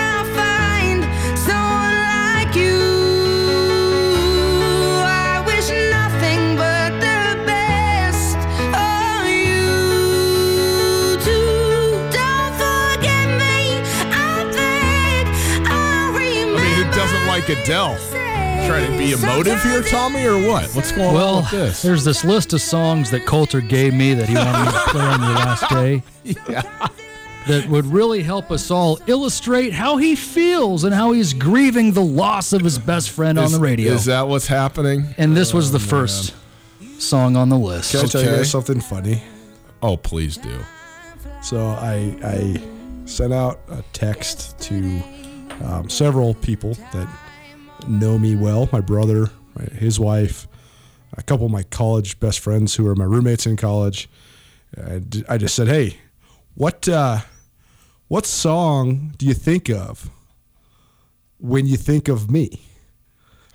Like 17.41 17.57
Adele. 17.57 17.97
Trying 18.67 18.91
to 18.91 18.97
be 18.99 19.13
emotive 19.13 19.63
here, 19.63 19.81
Tommy, 19.81 20.23
or 20.25 20.37
what? 20.47 20.69
What's 20.75 20.91
going 20.91 21.15
well, 21.15 21.37
on 21.37 21.41
with 21.41 21.51
this? 21.51 21.81
There's 21.81 22.05
this 22.05 22.23
list 22.23 22.53
of 22.53 22.61
songs 22.61 23.09
that 23.09 23.25
Colter 23.25 23.61
gave 23.61 23.95
me 23.95 24.13
that 24.13 24.29
he 24.29 24.35
wanted 24.35 24.65
me 24.65 24.71
to 24.71 24.79
play 24.89 25.01
on 25.01 25.21
the 25.21 25.27
last 25.27 25.69
day. 25.71 26.03
Yeah. 26.23 26.87
That 27.47 27.67
would 27.67 27.87
really 27.87 28.21
help 28.21 28.51
us 28.51 28.69
all 28.69 28.99
illustrate 29.07 29.73
how 29.73 29.97
he 29.97 30.15
feels 30.15 30.83
and 30.83 30.93
how 30.93 31.13
he's 31.13 31.33
grieving 31.33 31.93
the 31.93 32.03
loss 32.03 32.53
of 32.53 32.61
his 32.61 32.77
best 32.77 33.09
friend 33.09 33.39
is, 33.39 33.45
on 33.45 33.59
the 33.59 33.65
radio. 33.65 33.91
Is 33.93 34.05
that 34.05 34.27
what's 34.27 34.45
happening? 34.45 35.15
And 35.17 35.35
this 35.35 35.51
was 35.51 35.71
the 35.71 35.79
first 35.79 36.35
song 36.99 37.35
on 37.35 37.49
the 37.49 37.57
list. 37.57 37.89
Can 37.89 38.01
I 38.01 38.03
tell 38.03 38.21
you 38.21 38.27
Okay. 38.27 38.37
guys 38.37 38.51
something 38.51 38.81
funny? 38.81 39.23
Oh, 39.81 39.97
please 39.97 40.37
do. 40.37 40.59
So 41.41 41.65
I 41.65 42.15
I 42.23 42.61
sent 43.05 43.33
out 43.33 43.61
a 43.69 43.83
text 43.93 44.59
to 44.59 45.01
um, 45.63 45.89
several 45.89 46.35
people 46.35 46.75
that 46.93 47.07
know 47.87 48.17
me 48.17 48.35
well. 48.35 48.69
My 48.71 48.81
brother, 48.81 49.29
my, 49.55 49.65
his 49.75 49.99
wife, 49.99 50.47
a 51.17 51.23
couple 51.23 51.45
of 51.45 51.51
my 51.51 51.63
college 51.63 52.19
best 52.19 52.39
friends 52.39 52.75
who 52.75 52.87
are 52.87 52.95
my 52.95 53.03
roommates 53.05 53.45
in 53.45 53.57
college. 53.57 54.09
I, 54.77 54.99
d- 54.99 55.25
I 55.27 55.37
just 55.37 55.55
said, 55.55 55.67
"Hey, 55.67 55.97
what 56.55 56.87
uh, 56.87 57.19
what 58.07 58.25
song 58.25 59.13
do 59.17 59.25
you 59.25 59.33
think 59.33 59.69
of 59.69 60.09
when 61.39 61.65
you 61.67 61.77
think 61.77 62.07
of 62.07 62.31
me?" 62.31 62.61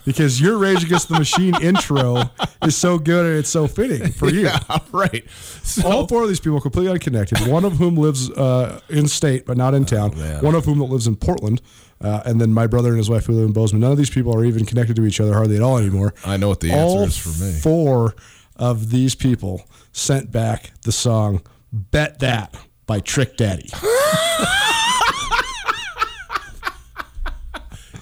Because 0.06 0.40
your 0.40 0.56
Rage 0.56 0.84
Against 0.84 1.08
the 1.08 1.18
Machine 1.18 1.60
intro 1.60 2.30
is 2.62 2.76
so 2.76 2.96
good 2.98 3.26
and 3.26 3.36
it's 3.36 3.50
so 3.50 3.66
fitting 3.66 4.12
for 4.12 4.30
you. 4.30 4.36
Yeah, 4.46 4.78
right. 4.92 5.28
So, 5.64 5.90
All 5.90 6.06
four 6.06 6.22
of 6.22 6.28
these 6.28 6.38
people 6.38 6.58
are 6.58 6.60
completely 6.60 6.92
unconnected. 6.92 7.46
One 7.48 7.64
of 7.64 7.72
whom 7.72 7.96
lives 7.96 8.30
uh, 8.30 8.80
in 8.88 9.08
state 9.08 9.44
but 9.44 9.56
not 9.56 9.74
in 9.74 9.84
town. 9.84 10.12
Oh. 10.16 10.38
One 10.42 10.54
of 10.54 10.64
whom 10.64 10.78
that 10.78 10.84
lives 10.84 11.08
in 11.08 11.16
Portland, 11.16 11.60
uh, 12.00 12.22
and 12.24 12.40
then 12.40 12.52
my 12.52 12.68
brother 12.68 12.90
and 12.90 12.98
his 12.98 13.10
wife 13.10 13.26
who 13.26 13.32
live 13.32 13.46
in 13.46 13.52
Bozeman. 13.52 13.80
None 13.80 13.90
of 13.90 13.98
these 13.98 14.10
people 14.10 14.32
are 14.36 14.44
even 14.44 14.64
connected 14.64 14.94
to 14.96 15.04
each 15.04 15.20
other 15.20 15.34
hardly 15.34 15.56
at 15.56 15.62
all 15.62 15.78
anymore. 15.78 16.14
I 16.24 16.36
know 16.36 16.48
what 16.48 16.60
the 16.60 16.70
answer 16.70 17.08
is 17.08 17.16
for 17.18 17.44
me. 17.44 17.52
Four 17.52 18.14
of 18.54 18.90
these 18.90 19.16
people 19.16 19.66
sent 19.92 20.30
back 20.30 20.70
the 20.82 20.92
song 20.92 21.42
"Bet 21.72 22.20
That" 22.20 22.54
by 22.86 23.00
Trick 23.00 23.36
Daddy. 23.36 23.70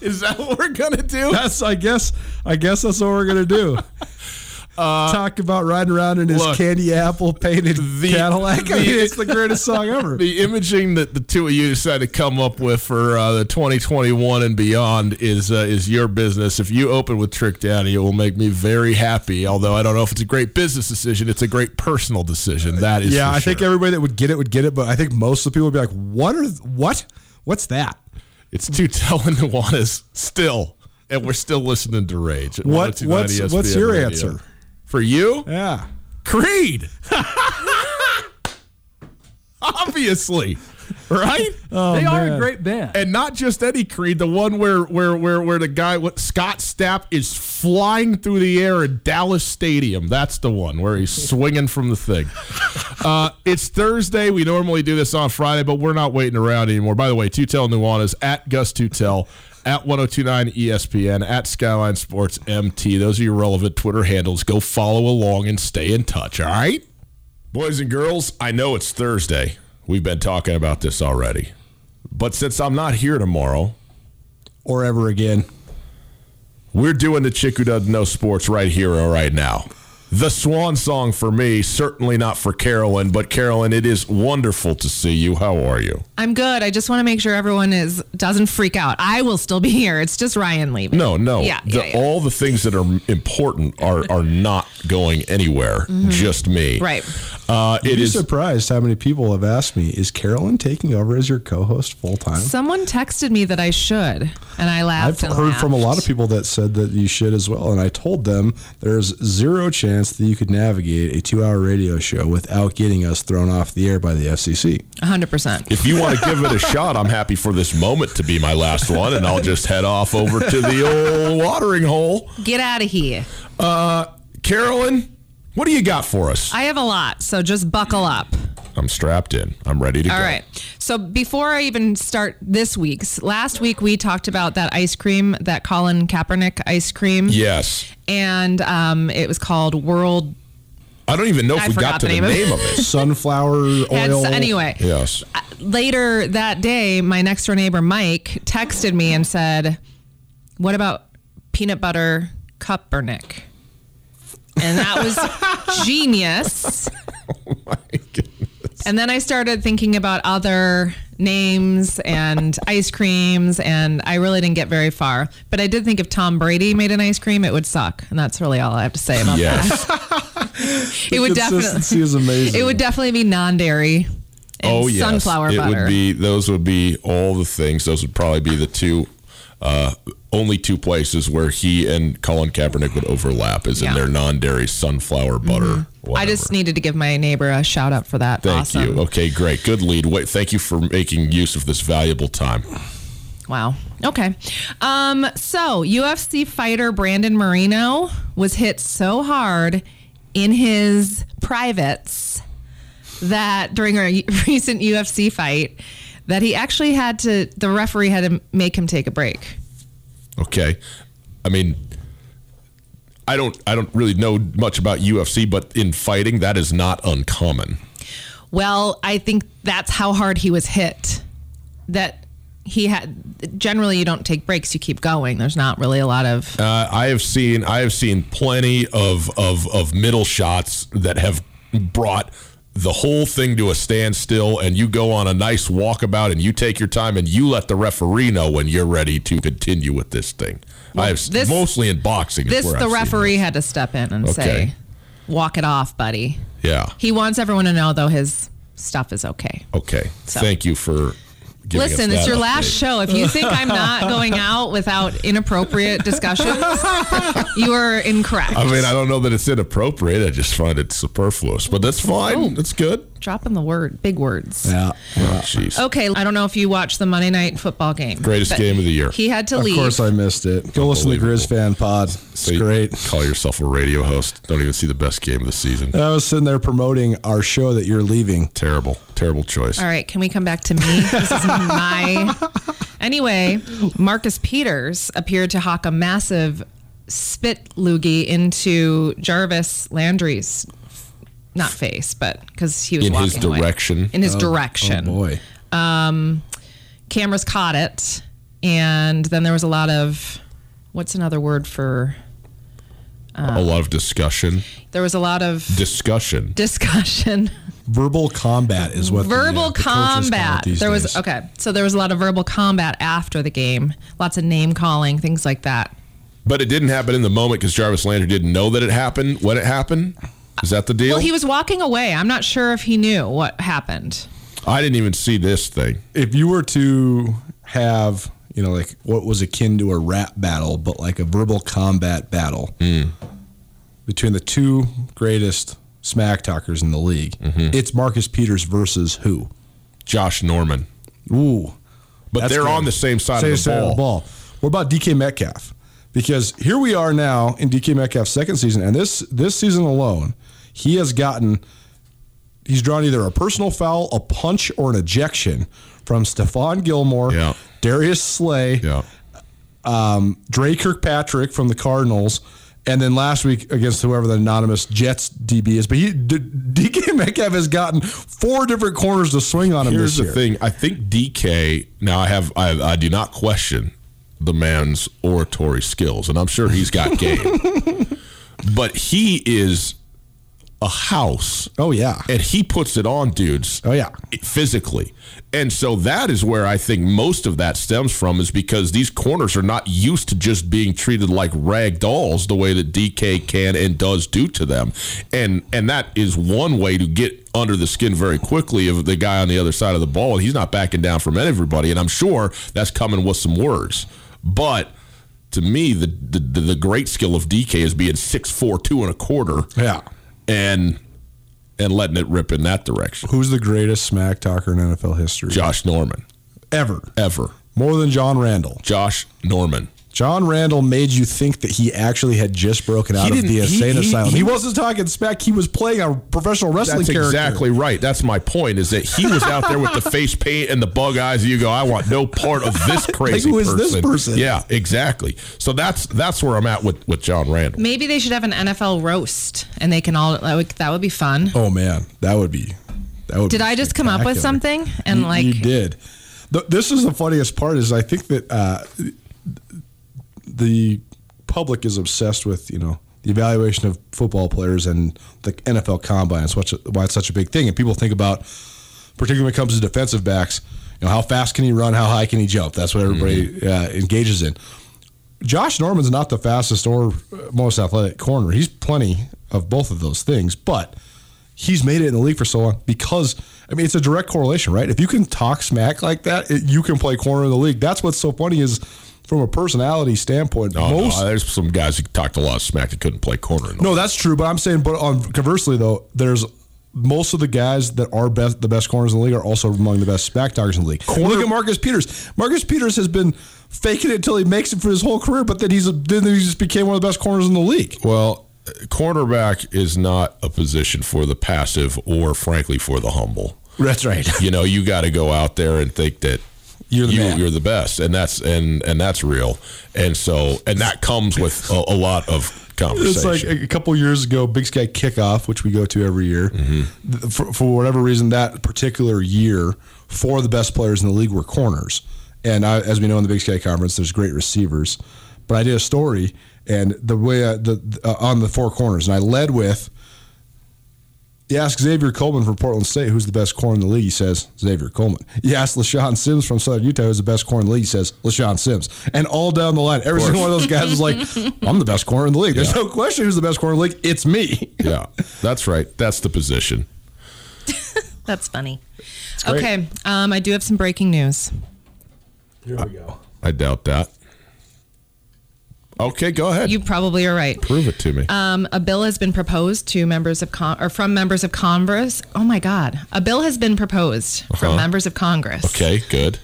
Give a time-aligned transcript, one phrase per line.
[0.05, 1.31] is that what we're gonna do?
[1.31, 2.11] That's I guess
[2.45, 3.77] I guess that's what we're gonna do.
[4.75, 8.59] Talk about riding around in his Uh, look, candy apple painted the- Cadillac.
[8.69, 10.17] I the- mean, it's the greatest song ever.
[10.25, 13.45] The imaging that the two of you decided to come up with for uh, the
[13.45, 16.59] 2021 and beyond is uh, is your business.
[16.59, 19.47] If you open with Trick Daddy, it will make me very happy.
[19.47, 22.75] Although I don't know if it's a great business decision, it's a great personal decision.
[22.81, 23.67] That is, Yeah, I think sure.
[23.67, 25.67] everybody that would get it would get it, but I think most of the people
[25.67, 27.05] would be like, "What are what?
[27.45, 27.97] What's that?
[28.55, 30.77] It's too telling Nuanez still,
[31.09, 32.57] and we're still listening to Rage.
[32.57, 34.05] What oh what's ESPN what's your Radio.
[34.05, 34.39] answer?"
[34.85, 35.43] for you?
[35.45, 35.87] Yeah,
[36.23, 36.89] Creed.
[39.61, 40.57] Obviously,
[41.09, 41.49] right?
[41.69, 42.95] they are a great band.
[42.95, 46.59] and not just any Creed, the one where where where where the guy what Scott
[46.59, 50.07] Stapp is flying through the air at Dallas Stadium.
[50.07, 52.27] That's the one where he's swinging from the thing.
[53.03, 54.29] Uh, it's Thursday.
[54.31, 56.95] We normally do this on Friday, but we're not waiting around anymore.
[56.95, 59.27] By the way, Tutel Nuanez at Gus Tutel.
[59.67, 62.99] At 1029 ESPN, at Skyline Sports MT.
[62.99, 64.43] Those are your relevant Twitter handles.
[64.43, 66.85] Go follow along and stay in touch, all right?
[67.51, 69.57] Boys and girls, I know it's Thursday.
[69.87, 71.51] We've been talking about this already.
[72.11, 73.75] But since I'm not here tomorrow,
[74.63, 75.45] or ever again.
[76.73, 79.65] we're doing the chick who doesn't know sports right here or right now.
[80.11, 84.87] The swan song for me, certainly not for Carolyn, but Carolyn, it is wonderful to
[84.87, 85.35] see you.
[85.35, 86.03] How are you?
[86.17, 86.63] I'm good.
[86.63, 88.95] I just want to make sure everyone is doesn't freak out.
[88.99, 89.99] I will still be here.
[89.99, 90.97] It's just Ryan leaving.
[90.97, 91.41] No, no.
[91.41, 91.97] Yeah, The- yeah, yeah.
[91.97, 95.85] All the things that are important are are not going anywhere.
[96.07, 96.75] Just me.
[96.79, 96.83] Mm-hmm.
[96.83, 97.44] Right.
[97.47, 98.13] Uh, You'd it be is.
[98.13, 102.17] surprised how many people have asked me, "Is Carolyn taking over as your co-host full
[102.17, 105.23] time?" Someone texted me that I should, and I laughed.
[105.23, 105.39] I've laughed.
[105.39, 107.79] and heard from a lot of people that said that you should as well, and
[107.79, 112.73] I told them there's zero chance that you could navigate a two-hour radio show without
[112.75, 114.81] getting us thrown off the air by the FCC.
[115.03, 115.71] 100%.
[115.71, 118.39] If you want to give it a shot, I'm happy for this moment to be
[118.39, 122.29] my last one, and I'll just head off over to the old watering hole.
[122.43, 123.25] Get out of here.
[123.59, 124.05] Uh,
[124.41, 125.14] Carolyn,
[125.55, 126.53] what do you got for us?
[126.53, 128.27] I have a lot, so just buckle up.
[128.77, 129.55] I'm strapped in.
[129.65, 130.21] I'm ready to All go.
[130.23, 130.43] All right.
[130.79, 135.35] So before I even start this week's, last week we talked about that ice cream,
[135.39, 137.29] that Colin Kaepernick ice cream.
[137.29, 137.89] Yes.
[138.07, 140.35] And um, it was called World.
[141.07, 142.53] I don't even know if I we got to the the name of name it.
[142.53, 142.83] of it.
[142.83, 143.53] Sunflower
[143.91, 144.25] oil.
[144.25, 145.23] anyway, Yes.
[145.59, 149.77] later that day, my next door neighbor Mike texted me and said,
[150.57, 151.03] "What about
[151.53, 153.43] peanut butter Kuppernick?"
[154.61, 156.89] And that was genius.
[157.47, 157.77] Oh my
[158.13, 158.85] goodness.
[158.85, 164.55] And then I started thinking about other names and ice creams, and I really didn't
[164.55, 165.27] get very far.
[165.49, 168.19] But I did think if Tom Brady made an ice cream, it would suck, and
[168.19, 169.85] that's really all I have to say about Yes.
[169.85, 170.31] that.
[171.11, 172.59] It would definitely, is amazing.
[172.59, 174.07] it would definitely be non-dairy
[174.61, 174.99] and oh yes.
[175.07, 175.81] sunflower it butter.
[175.81, 176.13] would be.
[176.13, 177.85] Those would be all the things.
[177.85, 179.07] Those would probably be the two.
[179.61, 179.93] Uh,
[180.31, 183.91] only two places where he and Colin Kaepernick would overlap is in Yeah.
[183.91, 183.97] Mm-hmm.
[183.99, 185.87] their non-dairy sunflower butter.
[186.13, 188.43] I just needed to give my neighbor a shout out for that.
[188.43, 188.83] Thank awesome.
[188.95, 188.99] you.
[189.03, 189.63] Okay, great.
[189.63, 190.05] Good lead.
[190.05, 192.63] Wait, thank you for making use of this valuable time.
[193.47, 193.75] Wow.
[194.03, 194.35] Okay.
[194.81, 199.83] Um, so UFC fighter Brandon Moreno was hit so hard
[200.33, 202.41] in his privates
[203.21, 205.79] that during a recent UFC fight
[206.27, 209.57] that he actually had to the referee had to make him take a break.
[210.39, 210.77] Okay.
[211.43, 211.75] I mean,
[213.27, 217.01] I don't I don't really know much about UFC, but in fighting, that is not
[217.03, 217.77] uncommon.
[218.51, 221.21] Well, I think that's how hard he was hit.
[221.89, 222.25] That
[222.63, 225.37] he had generally you don't take breaks, you keep going.
[225.37, 229.29] There's not really a lot of Uh, I have seen I have seen plenty of,
[229.37, 232.31] of of middle shots that have brought
[232.75, 236.51] the whole thing to a standstill, and you go on a nice walkabout, and you
[236.51, 240.09] take your time, and you let the referee know when you're ready to continue with
[240.11, 240.59] this thing.
[240.97, 242.47] I have this- mostly in boxing.
[242.47, 244.33] this the I've referee had to step in and Okay.
[244.33, 244.73] say,
[245.27, 246.85] "Walk it off, buddy." Yeah.
[246.97, 249.65] He wants everyone to know though his stuff is okay.
[249.73, 250.09] Okay.
[250.25, 251.15] So- Thank you for.
[251.73, 253.01] Listen, it's your last show.
[253.01, 256.57] If you think I'm not going out without inappropriate discussions,
[257.57, 258.55] you are incorrect.
[258.55, 260.25] I mean, I don't know that it's inappropriate.
[260.25, 262.35] I just find it superfluous, but that's fine.
[262.37, 262.49] Oh.
[262.49, 263.07] That's good.
[263.25, 264.71] Dropping the word, big words.
[264.71, 264.91] Yeah.
[265.17, 265.83] Oh, jeez.
[265.85, 268.19] Okay, I don't know if you watched the Monday night football game.
[268.21, 269.09] Greatest but game of the year.
[269.09, 269.79] He had to leave.
[269.79, 270.71] Of course, I missed it.
[270.75, 272.09] Go listen to the Grizz fan pod.
[272.09, 272.91] It's So you great.
[273.07, 274.43] Call yourself a radio host.
[274.47, 275.95] Don't even see the best game of the season.
[275.95, 278.49] I was sitting there promoting our show that you're leaving.
[278.49, 279.79] Terrible, terrible choice.
[279.79, 280.99] All right, can we come back to me?
[281.11, 282.35] This is my.
[283.01, 283.59] Anyway,
[283.99, 286.63] Marcus Peters appeared to hawk a massive
[287.07, 290.65] spit loogie into Jarvis Landry's,
[291.55, 293.59] not face, but because he was In his walking away.
[293.59, 294.09] direction.
[294.13, 295.05] In his Oh direction.
[295.05, 295.39] boy.
[297.09, 298.21] Cameras caught it,
[298.63, 300.39] and then there was a lot of.
[300.91, 302.15] What's another word for?
[303.37, 304.61] a lot of discussion.
[304.91, 306.53] There was a lot of Discussion.
[306.55, 307.51] discussion.
[307.87, 310.63] Verbal combat is what the, uh, verbal the coaches call it combat.
[310.63, 311.17] these There was days.
[311.17, 311.41] okay.
[311.57, 313.93] So there was a lot of verbal combat after the game.
[314.19, 315.93] Lots of name calling, things like that.
[316.45, 319.41] But it didn't happen in the moment because Jarvis Landry didn't know that it happened
[319.41, 320.15] when it happened.
[320.63, 321.15] Is that the deal?
[321.15, 322.13] Well, he was walking away.
[322.13, 324.27] I'm not sure if he knew what happened.
[324.67, 325.99] I didn't even see this thing.
[326.13, 330.77] If you were to have, you know, like what was akin to a rap battle,
[330.77, 333.09] but like a verbal combat battle Hmm.
[334.05, 337.69] between the two greatest smack talkers in the league, Mm-hmm.
[337.77, 339.49] it's Marcus Peters versus who?
[340.05, 340.87] Josh Norman.
[341.31, 341.73] Ooh.
[342.31, 343.89] But That's they're on the same side Same of the side ball.
[343.89, 344.23] of the ball.
[344.61, 345.73] What about DK Metcalf?
[346.13, 350.33] Because here we are now in DK Metcalf's second season, and this this season alone,
[350.75, 351.59] he has gotten
[352.65, 355.65] he's drawn either a personal foul, a punch, or an ejection
[356.05, 357.53] from Stephon Gilmore, Yeah.
[357.81, 359.03] Darius Slay, Yeah.
[359.83, 362.41] Um, Dre Kirkpatrick from the Cardinals,
[362.87, 365.85] and then last week against whoever the anonymous Jets DB is.
[365.87, 370.17] But he D- DK Metcalf has gotten four different corners to swing on him Here's
[370.17, 370.57] this the thing.
[370.59, 371.87] I think DK.
[372.01, 372.51] Now I have.
[372.55, 373.91] I, I do not question
[374.41, 378.17] the man's oratory skills, and I'm sure he's got game.
[378.75, 379.93] but he is
[380.85, 381.67] a house.
[381.79, 382.21] Oh yeah.
[382.29, 383.81] and he puts it on dudes.
[383.83, 384.09] Oh, yeah.
[384.43, 385.13] physically,
[385.51, 389.09] and so that is where I think most of that stems from is because these
[389.09, 393.47] corners are not used to just being treated like rag dolls the way that DK
[393.47, 394.93] can and does do to them,
[395.33, 399.15] and and that is one way to get under the skin very quickly of the
[399.15, 400.33] guy on the other side of the ball.
[400.33, 404.05] and He's not backing down from everybody, and I'm sure that's coming with some words,
[404.43, 404.89] but.
[405.51, 409.09] To me, the, the the great skill of DK is being six four two and
[409.09, 410.01] a quarter Yeah.
[410.47, 410.99] And
[411.77, 413.29] and letting it rip in that direction.
[413.29, 415.49] Who's the greatest smack talker in NFL history?
[415.49, 416.25] Josh Norman,
[416.71, 417.01] Ever.
[417.17, 417.51] ever.
[417.75, 418.79] More than John Randle.
[418.81, 419.89] Josh Norman.
[420.15, 423.59] John Randle made you think that he actually had just broken out He of the
[423.59, 424.29] insane he- asylum.
[424.29, 425.41] He, he- wasn't talking smack.
[425.41, 427.27] He was playing a professional wrestling That's character.
[427.27, 427.99] exactly right.
[427.99, 428.79] That's my point.
[428.79, 431.41] Is that he was out there with the face paint and the bug eyes.
[431.43, 433.77] And you go, I want no part of this crazy who is person.
[433.77, 434.37] this person?
[434.37, 435.35] Yeah, exactly.
[435.59, 437.81] So that's that's where I'm at with with John Randle.
[437.81, 440.37] Maybe they should have an NFL roast, and they can all.
[440.37, 441.51] That would, that would be fun.
[441.53, 442.73] Oh man, that would be.
[443.27, 443.51] That would.
[443.51, 445.43] Did be I just come up with something and You- like?
[445.45, 445.97] you did.
[446.53, 447.75] Th- This is the funniest part.
[447.75, 448.79] Is I think that uh,
[450.55, 451.01] the
[451.47, 456.43] public is obsessed with you know the evaluation of football players and the NFL combine.
[456.43, 458.41] It's why it's such a big thing, and people think about,
[459.17, 460.61] particularly when it comes to defensive backs,
[460.99, 462.73] you know how fast can he run, how high can he jump.
[462.73, 464.55] That's what everybody uh, engages in.
[465.43, 467.13] Josh Norman's not the fastest or
[467.51, 468.51] most athletic corner.
[468.51, 470.95] He's plenty of both of those things, but
[471.53, 473.35] he's made it in the league for so long because
[473.69, 474.89] I mean it's a direct correlation, right?
[474.89, 477.79] If you can talk smack like that, it, you can play corner in the league.
[477.79, 478.79] That's what's so funny is
[479.27, 482.57] from a personality standpoint, oh, No, most no, there's some guys who talked a lot
[482.57, 483.73] of smack that couldn't play corner.
[483.79, 484.35] No, that's true.
[484.35, 486.45] But I'm saying, but on conversely though, there's
[486.93, 489.71] most of the guys that are best, the best corners in the league are also
[489.73, 491.03] among the best back talkers in the league.
[491.09, 492.31] Look at Marcus Peters.
[492.37, 493.33] Marcus Peters has been
[493.69, 496.35] faking it until he makes it for his whole career, but then he's then he
[496.39, 497.97] just became one of the best corners in the league.
[498.03, 498.45] Well,
[498.87, 503.57] cornerback is not a position for the passive or, frankly, for the humble.
[503.77, 504.27] That's right.
[504.41, 506.39] You know, you got to go out there and think that
[506.89, 507.39] You're the you, man.
[507.39, 509.57] You're the best, and that's and and that's real.
[509.95, 512.65] And so, and that comes with a, a lot of
[512.97, 516.49] It's like a couple years ago, Big Sky Kickoff, which we go to every year.
[516.49, 517.29] Mm-hmm.
[517.29, 519.73] For, for whatever reason, that particular year,
[520.07, 522.01] four of the best players in the league were corners.
[522.43, 524.97] And I, as we know in the Big Sky Conference, there's great receivers.
[525.47, 526.33] But I did a story,
[526.67, 529.89] and the way I, the uh, on the four corners, and I led with.
[531.47, 534.03] You ask Xavier Coleman from Portland State who's the best corner in the league.
[534.05, 535.19] He says Xavier Coleman.
[535.43, 537.83] You ask LeShaun Sims from Southern Utah who's the best corner in the league.
[537.83, 538.89] He says LeShaun Sims.
[539.13, 541.17] And all down the line, every single one of those guys is like,
[541.61, 542.55] I'm the best corner in the league.
[542.55, 543.99] There's no question who's the best corner in the league.
[544.03, 544.73] It's me.
[544.79, 545.05] yeah,
[545.41, 545.87] that's right.
[545.97, 546.87] That's the position.
[548.25, 548.79] That's funny.
[549.47, 551.51] Okay, um, I do have some breaking news.
[552.65, 553.19] Here we go.
[553.43, 554.09] I doubt that.
[555.99, 556.69] Okay, go ahead.
[556.69, 557.59] You probably are right.
[557.61, 558.25] Prove it to me.
[558.27, 562.21] Um, a bill has been proposed to members of con- or from members of Congress.
[562.35, 564.77] Oh my God, a bill has been proposed from Uh-huh.
[564.77, 566.39] members of Congress okay, good.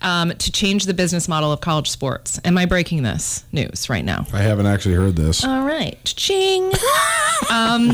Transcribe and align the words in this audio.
um, 0.00 0.30
to 0.30 0.50
change 0.50 0.86
the 0.86 0.94
business 0.94 1.28
model 1.28 1.52
of 1.52 1.60
college 1.60 1.90
sports. 1.90 2.40
Am 2.44 2.56
I 2.56 2.64
breaking 2.64 3.02
this 3.02 3.44
news 3.52 3.90
right 3.90 4.04
now? 4.04 4.26
I 4.32 4.38
haven't 4.40 4.66
actually 4.66 4.94
heard 4.94 5.16
this. 5.16 5.44
All 5.44 5.64
right, 5.66 6.02
ching. 6.04 6.72
um, 7.50 7.88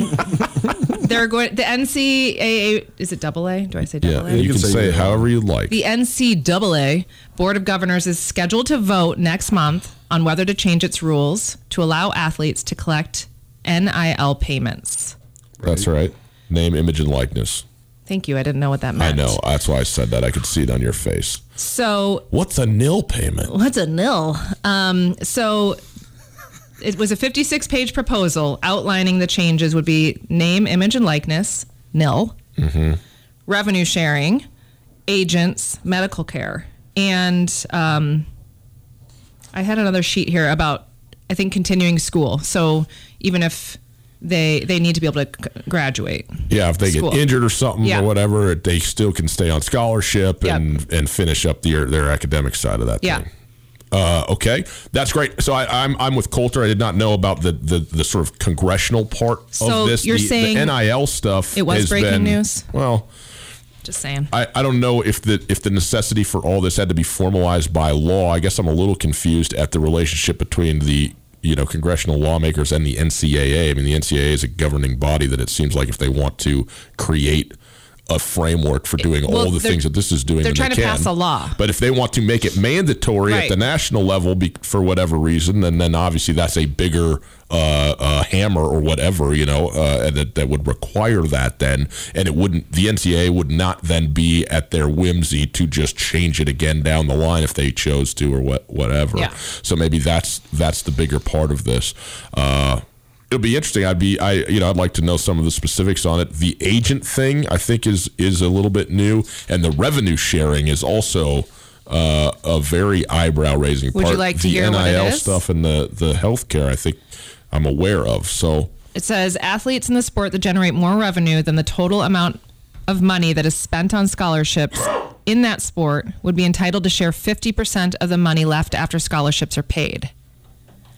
they're 1.02 1.26
going. 1.26 1.56
The 1.56 1.62
NCAA 1.64 2.86
is 2.98 3.10
it 3.10 3.18
double 3.20 3.48
A? 3.48 3.66
Do 3.66 3.76
I 3.78 3.84
say 3.86 3.98
double 3.98 4.28
Yeah, 4.28 4.34
A? 4.34 4.36
you, 4.36 4.50
can, 4.50 4.58
say 4.60 4.88
it 4.90 4.94
however 4.94 5.26
you 5.26 5.40
like. 5.40 5.70
The 5.70 5.82
NCAA 5.82 7.06
Board 7.34 7.56
of 7.56 7.64
Governors 7.64 8.06
is 8.06 8.20
scheduled 8.20 8.66
to 8.68 8.78
vote 8.78 9.18
next 9.18 9.50
month 9.50 9.96
on 10.10 10.24
whether 10.24 10.44
to 10.44 10.54
change 10.54 10.84
its 10.84 11.02
rules 11.02 11.56
to 11.70 11.82
allow 11.82 12.12
athletes 12.12 12.62
to 12.64 12.74
collect 12.74 13.28
NIL 13.66 14.34
payments. 14.36 15.16
That's 15.60 15.86
right. 15.86 16.12
Name, 16.48 16.74
image, 16.74 17.00
and 17.00 17.08
likeness. 17.08 17.64
Thank 18.06 18.26
you. 18.26 18.36
I 18.36 18.42
didn't 18.42 18.60
know 18.60 18.70
what 18.70 18.80
that 18.80 18.94
meant. 18.94 19.14
I 19.14 19.16
know. 19.16 19.38
That's 19.44 19.68
why 19.68 19.76
I 19.76 19.82
said 19.84 20.08
that. 20.08 20.24
I 20.24 20.32
could 20.32 20.44
see 20.44 20.62
it 20.64 20.70
on 20.70 20.80
your 20.80 20.92
face. 20.92 21.38
So 21.54 22.24
What's 22.30 22.58
a 22.58 22.66
nil 22.66 23.04
payment? 23.04 23.52
What's 23.52 23.76
a 23.76 23.86
nil? 23.86 24.36
Um, 24.64 25.14
so 25.22 25.76
it 26.82 26.98
was 26.98 27.12
a 27.12 27.16
56 27.16 27.68
page 27.68 27.94
proposal 27.94 28.58
outlining 28.64 29.20
the 29.20 29.28
changes 29.28 29.76
would 29.76 29.84
be 29.84 30.20
name, 30.28 30.66
image, 30.66 30.96
and 30.96 31.04
likeness, 31.04 31.66
nil, 31.92 32.34
revenue 33.46 33.84
sharing, 33.84 34.44
agents, 35.06 35.78
medical 35.84 36.24
care. 36.24 36.66
And 36.96 37.64
um, 37.70 38.26
I 39.54 39.62
had 39.62 39.78
another 39.78 40.02
sheet 40.02 40.28
here 40.28 40.48
about, 40.50 40.86
I 41.28 41.34
think, 41.34 41.52
continuing 41.52 41.98
school. 41.98 42.38
So 42.38 42.86
even 43.20 43.42
if 43.42 43.76
they 44.22 44.60
they 44.60 44.78
need 44.78 44.94
to 44.96 45.00
be 45.00 45.06
able 45.06 45.24
to 45.24 45.30
c- 45.42 45.62
graduate. 45.68 46.26
Yeah, 46.50 46.68
if 46.68 46.76
they 46.78 46.90
School. 46.90 47.10
get 47.10 47.20
injured 47.20 47.42
or 47.42 47.48
something 47.48 47.84
Yeah. 47.86 48.00
or 48.00 48.02
whatever, 48.02 48.54
they 48.54 48.78
still 48.78 49.12
can 49.12 49.28
stay 49.28 49.48
on 49.48 49.62
scholarship 49.62 50.44
Yep. 50.44 50.56
and 50.56 50.92
and 50.92 51.08
finish 51.10 51.46
up 51.46 51.62
their 51.62 51.86
their 51.86 52.10
academic 52.10 52.54
side 52.54 52.80
of 52.80 52.86
that 52.86 53.02
Yeah. 53.02 53.18
thing. 53.20 53.30
Uh, 53.92 54.24
okay, 54.28 54.62
that's 54.92 55.12
great. 55.12 55.40
So 55.42 55.52
I, 55.54 55.84
I'm 55.84 55.96
I'm 55.98 56.14
with 56.14 56.30
Colter. 56.30 56.62
I 56.62 56.66
did 56.68 56.78
not 56.78 56.96
know 56.96 57.14
about 57.14 57.40
the 57.40 57.52
the, 57.52 57.78
the 57.78 58.04
sort 58.04 58.28
of 58.28 58.38
congressional 58.38 59.06
part 59.06 59.52
So 59.54 59.84
of 59.84 59.88
this. 59.88 60.04
you're 60.04 60.18
the, 60.18 60.26
saying 60.28 60.58
the 60.58 60.66
NIL 60.66 61.06
stuff. 61.06 61.56
it 61.56 61.62
was 61.62 61.88
breaking 61.88 62.10
been- 62.10 62.24
news? 62.24 62.64
Well, 62.74 63.08
Just 63.90 64.02
saying. 64.02 64.28
I, 64.32 64.46
I 64.54 64.62
don't 64.62 64.78
know 64.78 65.02
if 65.02 65.20
the 65.20 65.44
if 65.48 65.62
the 65.62 65.70
necessity 65.70 66.22
for 66.22 66.40
all 66.40 66.60
this 66.60 66.76
had 66.76 66.88
to 66.90 66.94
be 66.94 67.02
formalized 67.02 67.72
by 67.72 67.90
law. 67.90 68.30
I 68.32 68.38
guess 68.38 68.58
I'm 68.58 68.68
a 68.68 68.72
little 68.72 68.94
confused 68.94 69.52
at 69.54 69.72
the 69.72 69.80
relationship 69.80 70.38
between 70.38 70.78
the 70.78 71.12
you 71.42 71.56
know 71.56 71.66
congressional 71.66 72.16
lawmakers 72.16 72.70
and 72.70 72.86
the 72.86 72.94
NCAA. 72.94 73.70
I 73.70 73.74
mean, 73.74 73.84
the 73.84 73.94
NCAA 73.94 74.32
is 74.32 74.44
a 74.44 74.48
governing 74.48 74.96
body 74.96 75.26
that 75.26 75.40
it 75.40 75.48
seems 75.48 75.74
like 75.74 75.88
if 75.88 75.98
they 75.98 76.08
want 76.08 76.38
to 76.38 76.68
create 76.98 77.52
a 78.10 78.18
framework 78.18 78.86
for 78.86 78.96
doing 78.96 79.26
Well, 79.26 79.46
all 79.46 79.50
the 79.50 79.60
things 79.60 79.84
that 79.84 79.94
this 79.94 80.10
is 80.12 80.24
doing, 80.24 80.42
they're 80.42 80.52
trying 80.52 80.70
they 80.70 80.76
to 80.76 80.80
can. 80.82 80.90
pass 80.96 81.06
a 81.06 81.12
law. 81.12 81.50
But 81.56 81.70
if 81.70 81.78
they 81.78 81.90
want 81.90 82.12
to 82.14 82.20
make 82.22 82.44
it 82.44 82.56
mandatory 82.58 83.32
Right. 83.32 83.44
at 83.44 83.48
the 83.48 83.56
national 83.56 84.04
level 84.04 84.34
be, 84.34 84.52
for 84.62 84.82
whatever 84.82 85.16
reason, 85.16 85.60
then 85.60 85.78
then 85.78 85.94
obviously 85.94 86.34
that's 86.34 86.56
a 86.56 86.66
bigger 86.66 87.20
uh, 87.52 87.94
uh, 87.98 88.22
hammer 88.24 88.62
or 88.62 88.78
whatever 88.80 89.34
you 89.34 89.44
know 89.44 89.68
uh, 89.70 90.08
that 90.10 90.34
that 90.36 90.48
would 90.48 90.66
require 90.66 91.22
that 91.22 91.58
then, 91.58 91.88
and 92.14 92.28
it 92.28 92.34
wouldn't. 92.34 92.70
The 92.72 92.86
NCAA 92.86 93.30
would 93.30 93.50
not 93.50 93.82
then 93.82 94.12
be 94.12 94.46
at 94.48 94.70
their 94.70 94.88
whimsy 94.88 95.46
to 95.46 95.66
just 95.66 95.96
change 95.96 96.40
it 96.40 96.48
again 96.48 96.82
down 96.82 97.08
the 97.08 97.16
line 97.16 97.42
if 97.42 97.52
they 97.54 97.70
chose 97.72 98.14
to 98.14 98.32
or 98.34 98.40
what 98.40 98.68
whatever. 98.70 99.18
Yeah. 99.18 99.32
So 99.62 99.74
maybe 99.76 99.98
that's 99.98 100.38
that's 100.52 100.82
the 100.82 100.90
bigger 100.92 101.18
part 101.18 101.50
of 101.50 101.64
this. 101.64 101.92
Uh, 102.34 102.80
It'll 103.30 103.40
be 103.40 103.54
interesting. 103.54 103.84
I'd 103.84 103.98
be, 103.98 104.18
I, 104.18 104.32
you 104.32 104.58
know, 104.58 104.68
I'd 104.70 104.76
like 104.76 104.94
to 104.94 105.02
know 105.02 105.16
some 105.16 105.38
of 105.38 105.44
the 105.44 105.50
specifics 105.52 106.04
on 106.04 106.18
it. 106.20 106.30
The 106.32 106.56
agent 106.60 107.06
thing, 107.06 107.46
I 107.48 107.58
think, 107.58 107.86
is 107.86 108.10
is 108.18 108.40
a 108.42 108.48
little 108.48 108.70
bit 108.70 108.90
new, 108.90 109.22
and 109.48 109.64
the 109.64 109.70
revenue 109.70 110.16
sharing 110.16 110.66
is 110.66 110.82
also 110.82 111.44
uh, 111.86 112.32
a 112.44 112.58
very 112.60 113.08
eyebrow 113.08 113.56
raising 113.56 113.92
Would 113.94 114.08
you 114.08 114.16
like 114.16 114.36
to 114.38 114.42
the 114.42 114.48
hear 114.50 114.70
NIL 114.70 114.80
what 114.80 114.88
it 114.88 115.14
is? 115.14 115.22
stuff 115.22 115.48
and 115.48 115.64
the 115.64 115.88
the 115.92 116.12
healthcare, 116.14 116.66
I 116.68 116.74
think, 116.76 116.96
I'm 117.52 117.66
aware 117.66 118.04
of. 118.06 118.26
So 118.26 118.70
It 118.94 119.04
says 119.04 119.36
athletes 119.36 119.88
in 119.88 119.94
the 119.94 120.02
sport 120.02 120.32
that 120.32 120.40
generate 120.40 120.74
more 120.74 120.96
revenue 120.96 121.40
than 121.42 121.54
the 121.54 121.62
total 121.62 122.02
amount 122.02 122.40
of 122.88 123.00
money 123.00 123.32
that 123.32 123.46
is 123.46 123.54
spent 123.54 123.94
on 123.94 124.08
scholarships 124.08 124.80
in 125.24 125.42
that 125.42 125.62
sport 125.62 126.06
would 126.24 126.34
be 126.34 126.44
entitled 126.44 126.82
to 126.82 126.90
share 126.90 127.12
50% 127.12 127.94
of 128.00 128.08
the 128.08 128.18
money 128.18 128.44
left 128.44 128.74
after 128.74 128.98
scholarships 128.98 129.56
are 129.56 129.62
paid. 129.62 130.10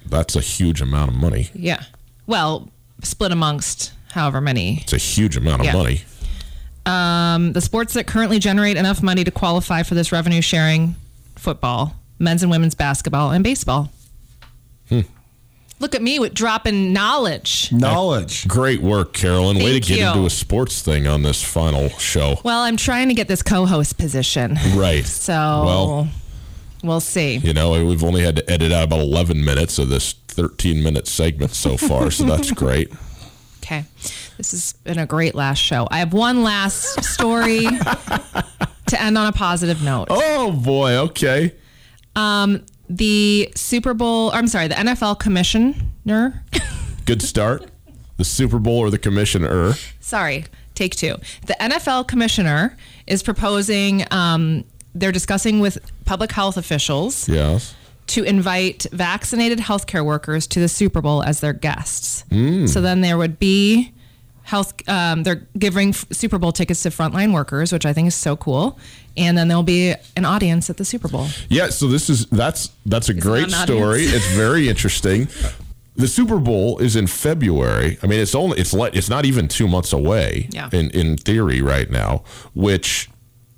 that's 0.07 0.35
a 0.37 0.41
huge 0.41 0.81
amount 0.81 1.11
of 1.11 1.17
money. 1.17 1.51
Yeah. 1.55 1.83
Well, 2.27 2.71
split 3.03 3.33
amongst 3.33 3.93
however 4.13 4.41
many. 4.41 4.79
It's 4.83 4.93
a 4.93 4.99
huge 4.99 5.37
amount 5.37 5.61
of 5.61 5.67
Yeah. 5.67 5.73
money. 5.75 6.03
Um, 6.85 7.53
the 7.53 7.61
sports 7.61 7.95
that 7.95 8.07
currently 8.07 8.39
generate 8.39 8.77
enough 8.77 9.03
money 9.03 9.25
to 9.25 9.31
qualify 9.31 9.83
for 9.83 9.95
this 9.95 10.11
revenue 10.13 10.41
sharing 10.41 10.97
football, 11.37 11.95
men's 12.19 12.43
and 12.43 12.51
women's 12.51 12.75
basketball, 12.75 13.31
and 13.31 13.45
baseball. 13.45 13.91
Hmm. 14.89 15.01
Look 15.79 15.95
at 15.97 16.03
me 16.03 16.19
with 16.21 16.33
dropping 16.35 16.93
knowledge. 16.93 17.71
Knowledge. 17.73 18.47
Great 18.47 18.81
work, 18.83 19.13
Carolyn. 19.15 19.57
Way 19.59 19.65
to 19.65 19.71
Thank 19.73 19.85
get 19.87 19.99
you. 19.99 20.07
into 20.09 20.27
a 20.27 20.31
sports 20.31 20.81
thing 20.83 21.07
on 21.09 21.23
this 21.23 21.43
final 21.43 21.89
show. 21.99 22.39
Well, 22.45 22.61
I'm 22.63 22.77
trying 22.77 23.09
to 23.09 23.15
get 23.15 23.27
this 23.27 23.43
co 23.43 23.67
host 23.67 23.99
position. 23.99 24.59
Right. 24.75 25.05
So 25.05 25.33
Well, 25.33 26.09
we'll 26.85 27.01
see. 27.01 27.39
You 27.39 27.53
know, 27.53 27.85
we've 27.85 28.05
only 28.05 28.23
had 28.23 28.37
to 28.37 28.49
edit 28.51 28.71
out 28.73 28.85
about 28.85 29.01
11 29.01 29.45
minutes 29.45 29.79
of 29.81 29.89
this 29.89 30.13
13 30.33 30.83
minute 30.83 31.07
segment 31.07 31.53
so 31.55 31.77
far, 31.77 32.11
so 32.11 32.25
that's 32.25 32.51
great. 32.63 32.93
Okay. 33.63 33.85
This 34.37 34.51
has 34.51 34.73
been 34.85 34.99
a 34.99 35.07
great 35.07 35.35
last 35.35 35.59
show. 35.59 35.87
I 35.91 35.99
have 35.99 36.13
one 36.13 36.43
last 36.43 37.05
story 37.05 37.61
to 38.87 39.01
end 39.03 39.17
on 39.17 39.27
a 39.29 39.33
positive 39.33 39.83
note. 39.83 40.09
Oh 40.11 40.53
boy, 40.53 40.97
okay. 40.97 41.55
Um, 42.17 42.65
the 42.89 43.51
Super 43.55 43.95
Bowl, 43.95 44.31
I'm 44.33 44.49
sorry, 44.49 44.69
the 44.69 44.75
NFL 44.75 45.19
commissioner, 45.21 46.43
Good 47.07 47.23
start. 47.23 47.69
The 48.17 48.25
Super 48.25 48.59
Bowl 48.59 48.79
or 48.79 48.91
the 48.91 48.99
commissioner. 48.99 49.73
sorry, 50.01 50.45
take 50.75 50.95
two. 50.95 51.17
The 51.47 51.57
NFL 51.61 52.07
commissioner 52.09 52.77
is 53.07 53.23
proposing, 53.23 54.05
um, 54.13 54.65
they're 54.95 55.13
discussing 55.13 55.61
with 55.61 55.79
public 56.05 56.31
health 56.33 56.57
officials 56.57 57.29
Yes. 57.29 57.75
To 58.09 58.23
invite 58.25 58.87
vaccinated 58.93 59.59
healthcare 59.59 60.05
workers 60.05 60.47
to 60.49 60.61
the 60.61 60.69
Super 60.69 61.01
Bowl 61.01 61.23
as 61.23 61.41
their 61.41 61.53
guests. 61.53 62.25
Mm. 62.31 62.69
So 62.69 62.81
then 62.81 63.01
there 63.01 63.17
would 63.17 63.39
be 63.39 63.93
health. 64.43 64.75
Um, 64.89 65.23
they're 65.23 65.47
giving 65.59 65.91
f- 65.91 66.05
Super 66.13 66.39
Bowl 66.39 66.53
tickets 66.53 66.83
to 66.83 66.91
frontline 66.91 67.33
workers, 67.33 67.73
which 67.73 67.87
I 67.87 67.93
think 67.93 68.09
is 68.09 68.15
so 68.15 68.37
cool. 68.37 68.79
And 69.17 69.39
then 69.39 69.49
there'll 69.49 69.63
be 69.63 69.95
an 70.17 70.25
audience 70.25 70.69
at 70.69 70.77
the 70.79 70.85
Super 70.85 71.09
Bowl. 71.09 71.29
Yeah, 71.49 71.69
so 71.69 71.87
this 71.87 72.11
is 72.11 72.27
that's 72.27 72.71
that's 72.87 73.09
a 73.09 73.15
great 73.15 73.51
story. 73.51 74.05
audience? 74.07 74.15
It's 74.15 74.33
very 74.35 74.69
interesting. 74.75 75.29
the 75.95 76.09
Super 76.09 76.39
Bowl 76.39 76.79
is 76.79 76.97
in 76.97 77.07
February. 77.07 77.99
I 78.03 78.07
mean, 78.07 78.21
it's 78.21 78.35
only 78.35 78.59
it's 78.59 78.73
le- 78.75 78.91
it's 78.93 79.09
not 79.11 79.25
even 79.25 79.49
two 79.49 79.69
months 79.69 79.93
away. 79.93 80.49
Yeah. 80.51 80.69
In 80.73 80.91
in 80.91 81.17
theory, 81.17 81.63
right 81.63 81.89
now, 81.91 82.25
which 82.55 83.09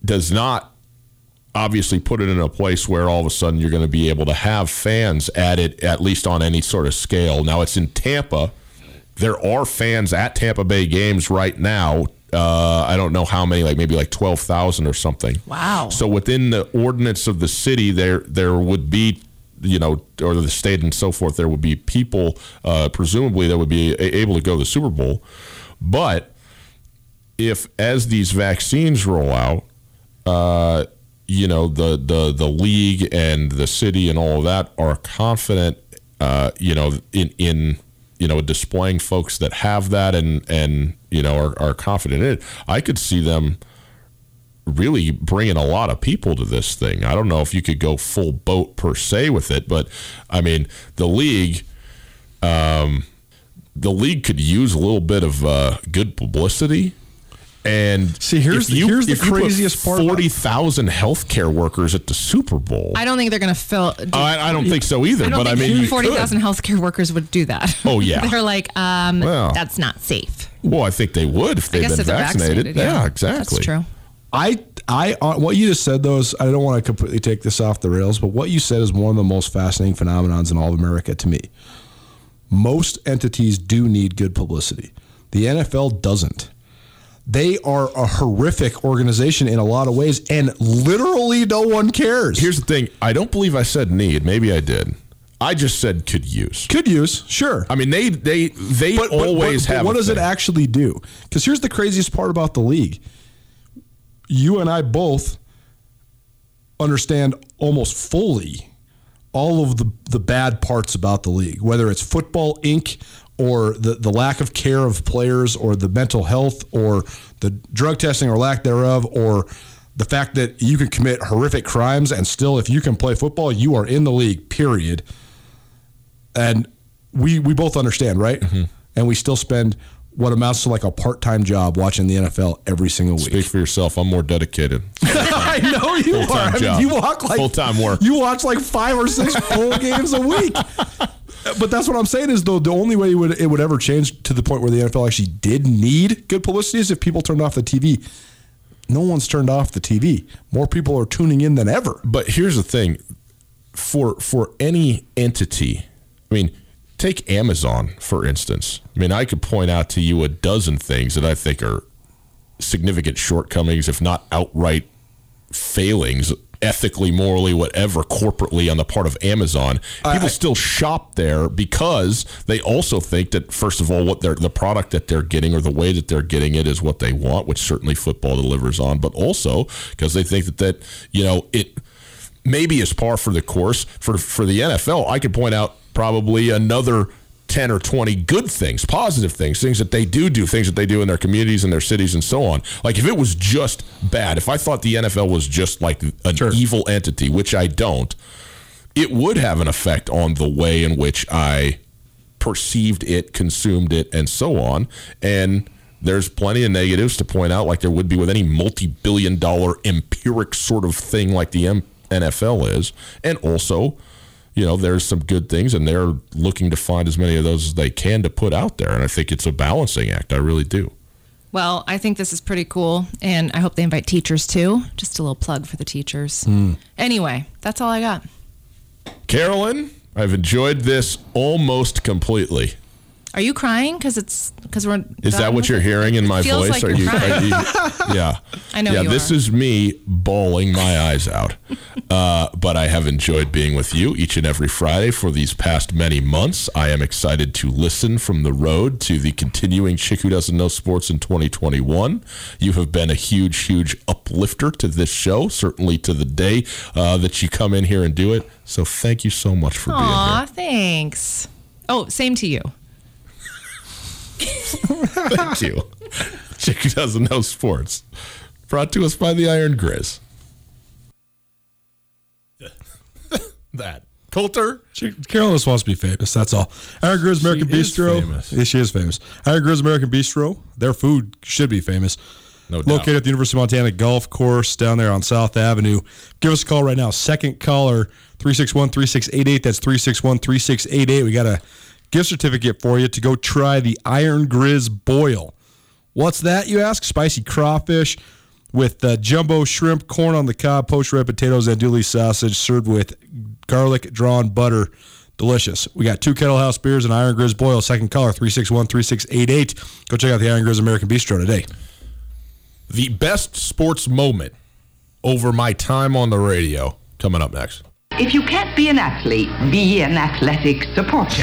does 0.04 0.30
not 0.30 0.73
obviously 1.54 2.00
put 2.00 2.20
it 2.20 2.28
in 2.28 2.40
a 2.40 2.48
place 2.48 2.88
where 2.88 3.08
all 3.08 3.20
of 3.20 3.26
a 3.26 3.30
sudden 3.30 3.60
you're 3.60 3.70
going 3.70 3.82
to 3.82 3.88
be 3.88 4.08
able 4.08 4.24
to 4.26 4.34
have 4.34 4.68
fans 4.68 5.28
at 5.30 5.58
it 5.58 5.82
at 5.84 6.00
least 6.00 6.26
on 6.26 6.42
any 6.42 6.60
sort 6.60 6.86
of 6.86 6.94
scale. 6.94 7.44
Now 7.44 7.60
it's 7.60 7.76
in 7.76 7.88
Tampa. 7.88 8.52
There 9.16 9.38
are 9.46 9.64
fans 9.64 10.12
at 10.12 10.34
Tampa 10.34 10.64
Bay 10.64 10.86
games 10.86 11.30
right 11.30 11.56
now. 11.58 12.06
Uh, 12.32 12.84
I 12.88 12.96
don't 12.96 13.12
know 13.12 13.24
how 13.24 13.46
many, 13.46 13.62
like 13.62 13.76
maybe 13.76 13.94
like 13.94 14.10
twelve 14.10 14.40
thousand 14.40 14.88
or 14.88 14.92
something. 14.94 15.36
Wow. 15.46 15.88
So 15.90 16.08
within 16.08 16.50
the 16.50 16.68
ordinance 16.72 17.28
of 17.28 17.38
the 17.38 17.46
city, 17.46 17.92
there 17.92 18.18
there 18.26 18.56
would 18.56 18.90
be, 18.90 19.22
you 19.60 19.78
know, 19.78 20.04
or 20.20 20.34
the 20.34 20.50
state 20.50 20.82
and 20.82 20.92
so 20.92 21.12
forth, 21.12 21.36
there 21.36 21.48
would 21.48 21.60
be 21.60 21.76
people, 21.76 22.36
uh, 22.64 22.88
presumably, 22.88 23.46
that 23.46 23.56
would 23.56 23.68
be 23.68 23.92
a- 23.92 24.16
able 24.16 24.34
to 24.34 24.40
go 24.40 24.54
to 24.54 24.58
the 24.58 24.64
Super 24.64 24.90
Bowl. 24.90 25.22
But 25.80 26.34
if 27.38 27.68
as 27.78 28.08
these 28.08 28.32
vaccines 28.32 29.06
roll 29.06 29.30
out, 29.30 29.64
uh, 30.26 30.86
you 31.26 31.48
know, 31.48 31.68
the 31.68 31.96
the 31.96 32.32
the 32.32 32.48
league 32.48 33.08
and 33.12 33.52
the 33.52 33.66
city 33.66 34.10
and 34.10 34.18
all 34.18 34.38
of 34.38 34.44
that 34.44 34.72
are 34.76 34.96
confident, 34.96 35.78
uh, 36.20 36.50
you 36.58 36.74
know, 36.74 36.92
in 37.12 37.34
in 37.38 37.78
you 38.18 38.28
know 38.28 38.40
displaying 38.40 38.98
folks 38.98 39.38
that 39.38 39.52
have 39.52 39.90
that 39.90 40.14
and 40.14 40.44
and 40.50 40.94
you 41.10 41.22
know 41.22 41.36
are, 41.36 41.58
are 41.60 41.74
confident 41.74 42.22
in 42.22 42.32
it. 42.32 42.42
I 42.68 42.80
could 42.80 42.98
see 42.98 43.20
them 43.20 43.58
really 44.66 45.10
bringing 45.10 45.56
a 45.56 45.64
lot 45.64 45.90
of 45.90 46.00
people 46.00 46.34
to 46.36 46.44
this 46.44 46.74
thing. 46.74 47.04
I 47.04 47.14
don't 47.14 47.28
know 47.28 47.40
if 47.40 47.54
you 47.54 47.62
could 47.62 47.78
go 47.78 47.96
full 47.96 48.32
boat 48.32 48.76
per 48.76 48.94
se 48.94 49.30
with 49.30 49.50
it, 49.50 49.68
but 49.68 49.88
I 50.30 50.40
mean, 50.40 50.66
the 50.96 51.06
league, 51.06 51.64
um, 52.42 53.04
the 53.76 53.90
league 53.90 54.24
could 54.24 54.40
use 54.40 54.74
a 54.74 54.78
little 54.78 55.00
bit 55.00 55.22
of 55.22 55.44
uh, 55.44 55.78
good 55.90 56.16
publicity. 56.16 56.94
And 57.66 58.20
See, 58.22 58.40
here's 58.40 58.68
if 58.68 58.74
the- 58.74 58.86
here's 58.86 59.06
the 59.06 59.12
if 59.12 59.24
you 59.24 59.30
put 59.30 59.40
craziest 59.42 59.82
part 59.84 59.98
Forty 60.00 60.28
thousand 60.28 60.90
healthcare 60.90 61.50
workers 61.52 61.94
at 61.94 62.06
the 62.06 62.12
Super 62.14 62.58
Bowl. 62.58 62.92
I 62.94 63.06
don't 63.06 63.16
think 63.16 63.30
they're 63.30 63.38
going 63.40 63.54
to 63.54 63.58
fill. 63.58 63.94
Oh, 63.98 64.06
I, 64.12 64.50
I 64.50 64.52
don't 64.52 64.68
think 64.68 64.82
so 64.82 65.06
either. 65.06 65.24
I 65.24 65.28
don't 65.30 65.44
but 65.44 65.46
I 65.50 65.54
mean, 65.54 65.78
you 65.78 65.86
forty 65.86 66.08
could. 66.08 66.18
thousand 66.18 66.40
healthcare 66.42 66.78
workers 66.78 67.10
would 67.12 67.30
do 67.30 67.46
that. 67.46 67.74
Oh, 67.86 68.00
yeah. 68.00 68.26
they're 68.28 68.42
like, 68.42 68.68
um, 68.76 69.20
Well. 69.20 69.52
that's 69.54 69.78
not 69.78 70.00
safe. 70.00 70.50
Well, 70.62 70.82
I 70.82 70.90
think 70.90 71.14
they 71.14 71.24
would 71.26 71.56
if 71.58 71.70
they've 71.70 71.88
been 71.88 72.00
if 72.00 72.06
vaccinated. 72.06 72.66
vaccinated, 72.66 72.76
Yeah, 72.76 73.00
yeah, 73.00 73.06
exactly. 73.06 73.56
That's 73.56 73.64
true. 73.64 73.84
I, 74.32 74.58
I, 74.88 75.14
uh, 75.22 75.38
what 75.38 75.56
you 75.56 75.68
just 75.68 75.84
said 75.84 76.02
though 76.02 76.18
is 76.18 76.34
I 76.40 76.46
don't 76.46 76.64
want 76.64 76.84
to 76.84 76.86
completely 76.86 77.18
take 77.20 77.42
this 77.42 77.60
off 77.60 77.80
the 77.80 77.88
rails, 77.88 78.18
but 78.18 78.28
what 78.28 78.50
you 78.50 78.58
said 78.60 78.82
is 78.82 78.92
one 78.92 79.10
of 79.10 79.16
the 79.16 79.24
most 79.24 79.52
fascinating 79.52 79.94
phenomenons 79.94 80.50
in 80.50 80.58
all 80.58 80.72
of 80.74 80.78
America 80.78 81.14
to 81.14 81.28
me. 81.28 81.38
Most 82.50 82.98
entities 83.06 83.58
do 83.58 83.88
need 83.88 84.16
good 84.16 84.34
publicity. 84.34 84.92
The 85.30 85.46
NFL 85.46 86.02
doesn't. 86.02 86.50
They 87.26 87.58
are 87.64 87.88
a 87.96 88.06
horrific 88.06 88.84
organization 88.84 89.48
in 89.48 89.58
a 89.58 89.64
lot 89.64 89.88
of 89.88 89.96
ways, 89.96 90.20
and 90.28 90.58
literally 90.60 91.46
no 91.46 91.62
one 91.62 91.90
cares. 91.90 92.38
Here's 92.38 92.60
the 92.60 92.66
thing: 92.66 92.88
I 93.00 93.12
don't 93.14 93.30
believe 93.32 93.54
I 93.54 93.62
said 93.62 93.90
need. 93.90 94.24
Maybe 94.24 94.52
I 94.52 94.60
did. 94.60 94.94
I 95.40 95.54
just 95.54 95.80
said 95.80 96.06
could 96.06 96.26
use. 96.26 96.66
Could 96.68 96.86
use, 96.86 97.24
sure. 97.26 97.66
I 97.70 97.74
mean, 97.76 97.90
they 97.90 98.08
they 98.10 98.48
they 98.48 98.96
But- 98.96 99.10
always 99.10 99.62
but- 99.66 99.68
but 99.72 99.76
have. 99.76 99.86
What 99.86 99.96
does 99.96 100.08
it 100.10 100.18
actually 100.18 100.66
do? 100.66 101.00
Because 101.24 101.44
here's 101.44 101.60
the 101.60 101.68
craziest 101.68 102.12
part 102.12 102.30
about 102.30 102.54
the 102.54 102.60
league. 102.60 103.00
You 104.28 104.60
and 104.60 104.68
I 104.70 104.82
both 104.82 105.38
understand 106.80 107.34
almost 107.58 107.94
fully 108.10 108.68
all 109.32 109.64
of 109.64 109.76
the, 109.78 109.90
the 110.10 110.20
bad 110.20 110.60
parts 110.60 110.94
about 110.94 111.22
the 111.24 111.30
league, 111.30 111.60
whether 111.60 111.90
it's 111.90 112.00
football 112.02 112.58
inc. 112.62 112.96
or 113.38 113.74
the, 113.74 113.94
the 113.94 114.10
lack 114.10 114.40
of 114.40 114.54
care 114.54 114.80
of 114.80 115.04
players 115.04 115.56
or 115.56 115.74
the 115.74 115.88
mental 115.88 116.24
health 116.24 116.64
or 116.72 117.02
the 117.40 117.50
drug 117.72 117.98
testing 117.98 118.30
or 118.30 118.36
lack 118.36 118.62
thereof 118.62 119.04
or 119.06 119.46
the 119.96 120.04
fact 120.04 120.34
that 120.34 120.60
you 120.60 120.78
can 120.78 120.88
commit 120.88 121.22
horrific 121.22 121.64
crimes 121.64 122.12
and 122.12 122.26
still 122.26 122.58
if 122.58 122.68
you 122.68 122.80
can 122.80 122.96
play 122.96 123.14
football, 123.14 123.52
you 123.52 123.74
are 123.74 123.86
in 123.86 124.04
the 124.04 124.12
league, 124.12 124.48
period 124.48 125.02
and 126.34 126.68
we 127.12 127.38
we 127.38 127.54
both 127.54 127.76
understand, 127.76 128.18
right? 128.18 128.40
Mm-hmm. 128.40 128.64
And 128.96 129.06
we 129.06 129.14
still 129.14 129.36
spend 129.36 129.76
what 130.10 130.32
amounts 130.32 130.62
to 130.62 130.68
like 130.68 130.84
a 130.84 130.90
part 130.90 131.20
time 131.20 131.42
job 131.42 131.76
watching 131.76 132.06
the 132.06 132.16
NFL 132.16 132.60
every 132.66 132.88
single 132.88 133.16
week. 133.16 133.26
Speak 133.26 133.46
for 133.46 133.58
yourself. 133.58 133.98
I'm 133.98 134.06
more 134.06 134.22
dedicated. 134.22 134.82
I 135.02 135.58
know 135.60 135.96
you 135.96 136.18
are. 136.18 136.52
Full-time 136.52 136.54
I 136.54 136.78
mean, 136.78 136.88
you 136.88 136.94
walk 136.94 137.24
like 137.24 137.36
Full-time 137.36 137.78
work. 137.80 138.00
You 138.02 138.18
watch 138.18 138.44
like 138.44 138.60
five 138.60 138.96
or 138.96 139.08
six 139.08 139.34
full 139.34 139.76
games 139.78 140.12
a 140.12 140.20
week. 140.20 140.54
But 141.58 141.70
that's 141.70 141.86
what 141.88 141.96
I'm 141.96 142.06
saying 142.06 142.30
is 142.30 142.44
though 142.44 142.58
the 142.58 142.72
only 142.72 142.96
way 142.96 143.10
it 143.10 143.14
would 143.14 143.40
it 143.40 143.46
would 143.46 143.60
ever 143.60 143.78
change 143.78 144.22
to 144.24 144.32
the 144.32 144.42
point 144.42 144.62
where 144.62 144.70
the 144.70 144.78
NFL 144.78 145.06
actually 145.06 145.28
did 145.28 145.66
need 145.66 146.26
good 146.28 146.42
publicity 146.42 146.78
is 146.78 146.90
if 146.90 147.00
people 147.00 147.22
turned 147.22 147.42
off 147.42 147.54
the 147.54 147.62
TV. 147.62 148.06
No 148.88 149.00
one's 149.00 149.26
turned 149.26 149.48
off 149.48 149.72
the 149.72 149.80
TV. 149.80 150.26
More 150.52 150.66
people 150.66 150.98
are 150.98 151.06
tuning 151.06 151.40
in 151.40 151.54
than 151.54 151.68
ever. 151.68 152.00
But 152.04 152.28
here's 152.28 152.56
the 152.56 152.62
thing: 152.62 152.98
for 153.72 154.18
for 154.20 154.50
any 154.58 155.06
entity, 155.16 155.86
I 156.30 156.34
mean, 156.34 156.50
take 156.98 157.30
Amazon 157.30 157.94
for 157.98 158.26
instance. 158.26 158.80
I 158.96 159.00
mean, 159.00 159.12
I 159.12 159.24
could 159.24 159.42
point 159.42 159.70
out 159.70 159.88
to 159.90 160.00
you 160.00 160.22
a 160.24 160.28
dozen 160.28 160.76
things 160.76 161.14
that 161.14 161.24
I 161.24 161.34
think 161.34 161.62
are 161.62 161.84
significant 162.58 163.18
shortcomings, 163.18 163.88
if 163.88 164.00
not 164.00 164.26
outright 164.32 164.88
failings, 165.52 166.32
ethically, 166.64 167.12
morally, 167.12 167.54
whatever, 167.54 168.02
corporately 168.02 168.70
on 168.70 168.76
the 168.76 168.84
part 168.84 169.06
of 169.06 169.16
Amazon. 169.22 169.80
Uh, 170.04 170.12
people 170.14 170.28
still 170.28 170.54
shop 170.54 171.14
there 171.14 171.48
because 171.48 172.24
they 172.46 172.60
also 172.60 173.00
think 173.00 173.30
that 173.32 173.52
first 173.52 173.80
of 173.80 173.90
all, 173.90 174.04
what 174.04 174.20
they're 174.20 174.34
the 174.34 174.50
product 174.50 174.90
that 174.90 175.08
they're 175.08 175.22
getting 175.22 175.54
or 175.54 175.60
the 175.60 175.70
way 175.70 175.92
that 175.92 176.08
they're 176.08 176.22
getting 176.22 176.54
it 176.54 176.66
is 176.66 176.82
what 176.82 176.98
they 176.98 177.12
want, 177.12 177.46
which 177.46 177.58
certainly 177.58 177.94
football 177.94 178.36
delivers 178.36 178.80
on, 178.80 178.98
but 178.98 179.14
also 179.14 179.66
because 179.90 180.14
they 180.14 180.22
think 180.22 180.46
that 180.46 180.58
that 180.58 180.82
you 181.10 181.22
know 181.22 181.46
it 181.52 181.78
maybe 182.44 182.80
is 182.80 182.92
par 182.92 183.16
for 183.16 183.30
the 183.30 183.42
course 183.42 183.84
for 183.84 184.18
for 184.18 184.44
the 184.44 184.60
NFL. 184.60 185.08
I 185.08 185.18
could 185.18 185.34
point 185.34 185.54
out 185.54 185.76
probably 185.92 186.50
another 186.50 187.08
10 187.48 187.70
or 187.70 187.78
20 187.78 188.14
good 188.16 188.50
things, 188.50 188.84
positive 188.84 189.32
things, 189.32 189.60
things 189.60 189.78
that 189.78 189.90
they 189.90 190.04
do 190.04 190.28
do, 190.30 190.46
things 190.46 190.66
that 190.66 190.76
they 190.76 190.86
do 190.86 191.02
in 191.02 191.08
their 191.08 191.18
communities 191.18 191.62
and 191.64 191.72
their 191.72 191.80
cities 191.80 192.14
and 192.14 192.24
so 192.24 192.44
on. 192.44 192.62
Like 192.82 192.98
if 192.98 193.06
it 193.06 193.16
was 193.16 193.34
just 193.34 193.84
bad, 194.10 194.38
if 194.38 194.48
I 194.48 194.56
thought 194.56 194.82
the 194.82 194.94
NFL 194.94 195.30
was 195.30 195.46
just 195.46 195.80
like 195.80 196.02
an 196.02 196.12
evil 196.54 196.88
entity, 196.88 197.28
which 197.28 197.54
I 197.54 197.66
don't, 197.66 198.14
it 198.94 199.10
would 199.10 199.36
have 199.36 199.60
an 199.60 199.68
effect 199.68 200.08
on 200.08 200.34
the 200.34 200.48
way 200.48 200.84
in 200.84 200.96
which 200.96 201.26
I 201.30 201.78
perceived 202.38 203.04
it, 203.04 203.32
consumed 203.32 203.92
it, 203.92 204.12
and 204.12 204.28
so 204.28 204.58
on. 204.58 204.88
And 205.22 205.68
there's 206.00 206.28
plenty 206.28 206.64
of 206.64 206.70
negatives 206.70 207.16
to 207.16 207.24
point 207.24 207.52
out, 207.52 207.66
like 207.66 207.80
there 207.80 207.90
would 207.90 208.08
be 208.08 208.16
with 208.16 208.30
any 208.30 208.42
multi 208.42 208.86
billion 208.86 209.38
dollar 209.38 209.74
empiric 209.84 210.54
sort 210.54 210.84
of 210.84 210.94
thing 210.94 211.32
like 211.32 211.50
the 211.50 211.66
M- 211.66 211.82
NFL 212.10 212.68
is. 212.68 212.92
And 213.22 213.38
also, 213.38 213.96
you 214.54 214.64
know, 214.64 214.76
there's 214.76 215.04
some 215.04 215.18
good 215.18 215.48
things, 215.48 215.74
and 215.74 215.86
they're 215.86 216.14
looking 216.34 216.70
to 216.70 216.76
find 216.76 217.08
as 217.08 217.18
many 217.18 217.36
of 217.36 217.44
those 217.44 217.66
as 217.66 217.74
they 217.74 217.90
can 217.90 218.22
to 218.22 218.30
put 218.30 218.52
out 218.52 218.78
there. 218.78 218.92
And 218.92 219.02
I 219.02 219.08
think 219.08 219.32
it's 219.32 219.46
a 219.46 219.52
balancing 219.52 220.10
act. 220.10 220.32
I 220.32 220.36
really 220.36 220.64
do. 220.64 220.92
Well, 221.50 221.84
I 221.86 221.98
think 221.98 222.18
this 222.18 222.32
is 222.32 222.40
pretty 222.40 222.64
cool, 222.64 223.06
and 223.22 223.52
I 223.52 223.60
hope 223.60 223.76
they 223.76 223.84
invite 223.84 224.06
teachers 224.06 224.46
too. 224.46 224.82
Just 224.96 225.18
a 225.18 225.22
little 225.22 225.36
plug 225.36 225.66
for 225.66 225.76
the 225.76 225.84
teachers. 225.84 226.44
Hmm. 226.44 226.72
Anyway, 226.98 227.46
that's 227.60 227.80
all 227.80 227.90
I 227.90 228.00
got. 228.00 228.24
Carolyn, 229.26 229.90
I've 230.16 230.34
enjoyed 230.34 230.80
this 230.80 231.18
almost 231.32 232.02
completely. 232.02 232.74
Are 233.34 233.40
you 233.40 233.52
crying 233.52 233.98
because 233.98 234.16
it's 234.16 234.52
because 234.62 234.86
we're? 234.86 235.04
Is 235.24 235.36
that 235.38 235.52
what 235.52 235.68
you're 235.68 235.80
hearing 235.80 236.14
in 236.14 236.24
my 236.26 236.40
voice? 236.40 236.70
like 236.70 236.84
are, 236.84 236.90
you, 236.92 237.08
are 237.08 237.42
you? 237.42 237.50
Yeah. 238.14 238.38
I 238.72 238.82
know 238.82 238.92
Yeah, 238.92 239.02
this 239.02 239.30
are. 239.30 239.34
is 239.34 239.50
me 239.50 240.00
bawling 240.06 240.72
my 240.72 240.98
eyes 241.00 241.26
out. 241.26 241.56
Uh, 242.10 242.48
but 242.56 242.76
I 242.76 242.86
have 242.86 243.08
enjoyed 243.08 243.50
being 243.50 243.74
with 243.74 243.92
you 243.92 244.14
each 244.14 244.36
and 244.36 244.46
every 244.46 244.68
Friday 244.68 245.10
for 245.10 245.32
these 245.32 245.52
past 245.52 245.92
many 245.92 246.20
months. 246.20 246.70
I 246.76 246.90
am 246.90 247.02
excited 247.02 247.54
to 247.56 247.70
listen 247.70 248.18
from 248.18 248.44
the 248.44 248.52
road 248.52 249.00
to 249.02 249.18
the 249.18 249.32
continuing 249.32 249.96
Chick 249.96 250.20
Who 250.20 250.28
Doesn't 250.28 250.56
Know 250.56 250.68
Sports 250.68 251.10
in 251.10 251.18
2021. 251.18 252.22
You 252.60 252.72
have 252.72 252.92
been 252.92 253.10
a 253.10 253.14
huge, 253.14 253.56
huge 253.64 253.96
uplifter 254.06 254.70
to 254.70 254.86
this 254.86 255.10
show, 255.10 255.48
certainly 255.48 255.98
to 255.98 256.14
the 256.14 256.24
day 256.24 256.66
uh, 256.94 257.16
that 257.16 257.42
you 257.42 257.48
come 257.48 257.74
in 257.74 257.84
here 257.84 258.04
and 258.04 258.14
do 258.14 258.32
it. 258.32 258.48
So 258.64 258.84
thank 258.84 259.24
you 259.24 259.30
so 259.30 259.56
much 259.56 259.76
for 259.76 259.90
being 259.90 260.02
here. 260.02 260.08
Aw, 260.12 260.46
thanks. 260.46 261.48
Oh, 261.88 262.06
same 262.08 262.36
to 262.36 262.46
you. 262.46 262.60
Thank 264.86 265.62
you. 265.62 265.82
Chick 266.58 266.78
Who 266.78 266.90
Doesn't 266.90 267.30
Know 267.30 267.40
Sports. 267.40 268.04
Brought 268.68 268.92
to 268.92 269.04
us 269.04 269.14
by 269.16 269.34
the 269.34 269.48
Iron 269.48 269.76
Grizz. 269.76 270.20
that. 273.74 274.04
Colter? 274.30 274.82
She, 274.92 275.12
Carolyn 275.12 275.54
just 275.54 275.66
wants 275.66 275.84
to 275.84 275.90
be 275.90 275.94
famous. 275.94 276.32
That's 276.34 276.52
all. 276.52 276.72
Iron 277.02 277.20
Grizz 277.20 277.42
American 277.42 277.70
is 277.70 277.92
Bistro. 277.92 278.20
famous. 278.20 278.52
Yeah, 278.52 278.64
she 278.64 278.80
is 278.80 278.90
famous. 278.90 279.20
Iron 279.46 279.62
Grizz 279.62 279.80
American 279.80 280.10
Bistro. 280.10 280.58
Their 280.76 280.92
food 280.92 281.36
should 281.42 281.70
be 281.70 281.80
famous. 281.80 282.16
No 282.68 282.82
doubt. 282.82 282.86
Located 282.92 283.16
at 283.16 283.24
the 283.24 283.30
University 283.30 283.58
of 283.58 283.62
Montana 283.62 283.90
Golf 283.92 284.28
Course 284.30 284.74
down 284.74 284.98
there 284.98 285.12
on 285.12 285.22
South 285.22 285.56
Avenue. 285.56 286.00
Give 286.40 286.50
us 286.50 286.62
a 286.62 286.66
call 286.66 286.82
right 286.82 286.96
now. 286.96 287.10
Second 287.10 287.60
caller 287.60 288.06
361 288.38 288.88
3688. 288.88 289.62
That's 289.62 289.78
361 289.78 290.38
3688. 290.38 291.22
We 291.22 291.30
got 291.30 291.42
to 291.44 291.60
gift 292.14 292.28
certificate 292.28 292.80
for 292.80 293.00
you 293.00 293.08
to 293.08 293.20
go 293.20 293.34
try 293.34 293.80
the 293.80 293.98
Iron 294.04 294.46
Grizz 294.46 294.88
Boil. 295.04 295.52
What's 296.12 296.42
that, 296.42 296.68
you 296.68 296.80
ask? 296.80 297.02
Spicy 297.02 297.42
crawfish 297.42 298.16
with 298.72 299.04
uh, 299.04 299.16
jumbo 299.16 299.64
shrimp, 299.64 300.06
corn 300.06 300.36
on 300.36 300.46
the 300.46 300.54
cob, 300.54 300.86
poached 300.86 301.12
red 301.12 301.26
potatoes, 301.26 301.66
and 301.66 301.80
andouille 301.80 302.04
sausage 302.04 302.56
served 302.56 302.86
with 302.86 303.16
garlic 303.66 304.12
drawn 304.12 304.50
butter. 304.50 304.92
Delicious. 305.38 305.88
We 305.96 306.04
got 306.04 306.20
two 306.20 306.32
Kettle 306.32 306.56
House 306.56 306.78
beers 306.78 307.04
and 307.04 307.12
Iron 307.12 307.34
Grizz 307.34 307.56
Boil, 307.56 307.80
second 307.80 308.12
color, 308.12 308.30
361 308.30 308.86
3688. 308.86 309.74
Go 310.08 310.16
check 310.16 310.30
out 310.30 310.38
the 310.38 310.48
Iron 310.48 310.62
Grizz 310.62 310.78
American 310.78 311.08
Bistro 311.08 311.40
today. 311.40 311.66
The 312.88 313.08
best 313.08 313.56
sports 313.56 314.06
moment 314.06 314.52
over 315.24 315.52
my 315.52 315.72
time 315.72 316.16
on 316.16 316.30
the 316.30 316.38
radio 316.38 316.96
coming 317.18 317.42
up 317.42 317.52
next. 317.52 317.82
If 318.12 318.32
you 318.32 318.42
can't 318.42 318.76
be 318.76 318.88
an 318.88 319.00
athlete, 319.00 319.48
be 319.72 320.00
an 320.02 320.16
athletic 320.16 320.84
supporter. 320.94 321.42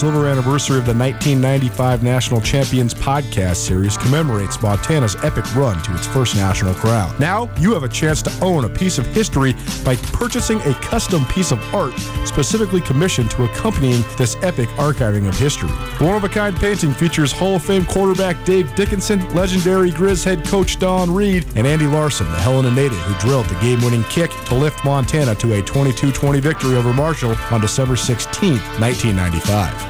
Silver 0.00 0.28
anniversary 0.28 0.78
of 0.78 0.86
the 0.86 0.94
1995 0.94 2.02
National 2.02 2.40
Champions 2.40 2.94
podcast 2.94 3.56
series, 3.56 3.98
commemorates 3.98 4.62
Montana's 4.62 5.14
epic 5.16 5.44
run 5.54 5.78
to 5.82 5.94
its 5.94 6.06
first 6.06 6.36
national 6.36 6.72
crown. 6.72 7.14
Now, 7.18 7.54
you 7.58 7.74
have 7.74 7.82
a 7.82 7.88
chance 7.88 8.22
to 8.22 8.32
own 8.42 8.64
a 8.64 8.68
piece 8.70 8.96
of 8.96 9.06
history 9.08 9.54
by 9.84 9.96
purchasing 9.96 10.58
a 10.62 10.72
custom 10.76 11.26
piece 11.26 11.52
of 11.52 11.62
art 11.74 11.92
specifically 12.24 12.80
commissioned 12.80 13.30
to 13.32 13.44
accompanying 13.44 14.02
this 14.16 14.36
epic 14.40 14.70
archiving 14.70 15.28
of 15.28 15.38
history. 15.38 15.68
The 15.98 16.06
one 16.06 16.16
of 16.16 16.24
a 16.24 16.30
kind 16.30 16.56
painting 16.56 16.94
features 16.94 17.30
Hall 17.30 17.56
of 17.56 17.62
Fame 17.62 17.84
quarterback 17.84 18.42
Dave 18.46 18.74
Dickenson, 18.76 19.20
legendary 19.34 19.90
Grizz 19.90 20.24
head 20.24 20.46
coach 20.46 20.78
Don 20.78 21.12
Read, 21.12 21.44
and 21.56 21.66
Andy 21.66 21.86
Larson, 21.86 22.26
the 22.30 22.38
Helena 22.38 22.70
native 22.70 22.98
who 23.00 23.28
drilled 23.28 23.44
the 23.46 23.60
game 23.60 23.82
winning 23.82 24.04
kick 24.04 24.30
to 24.46 24.54
lift 24.54 24.82
Montana 24.82 25.34
to 25.34 25.58
a 25.58 25.62
22 25.62 26.10
20 26.10 26.40
victory 26.40 26.76
over 26.76 26.94
Marshall 26.94 27.34
on 27.50 27.60
December 27.60 27.96
16, 27.96 28.52
1995. 28.52 29.89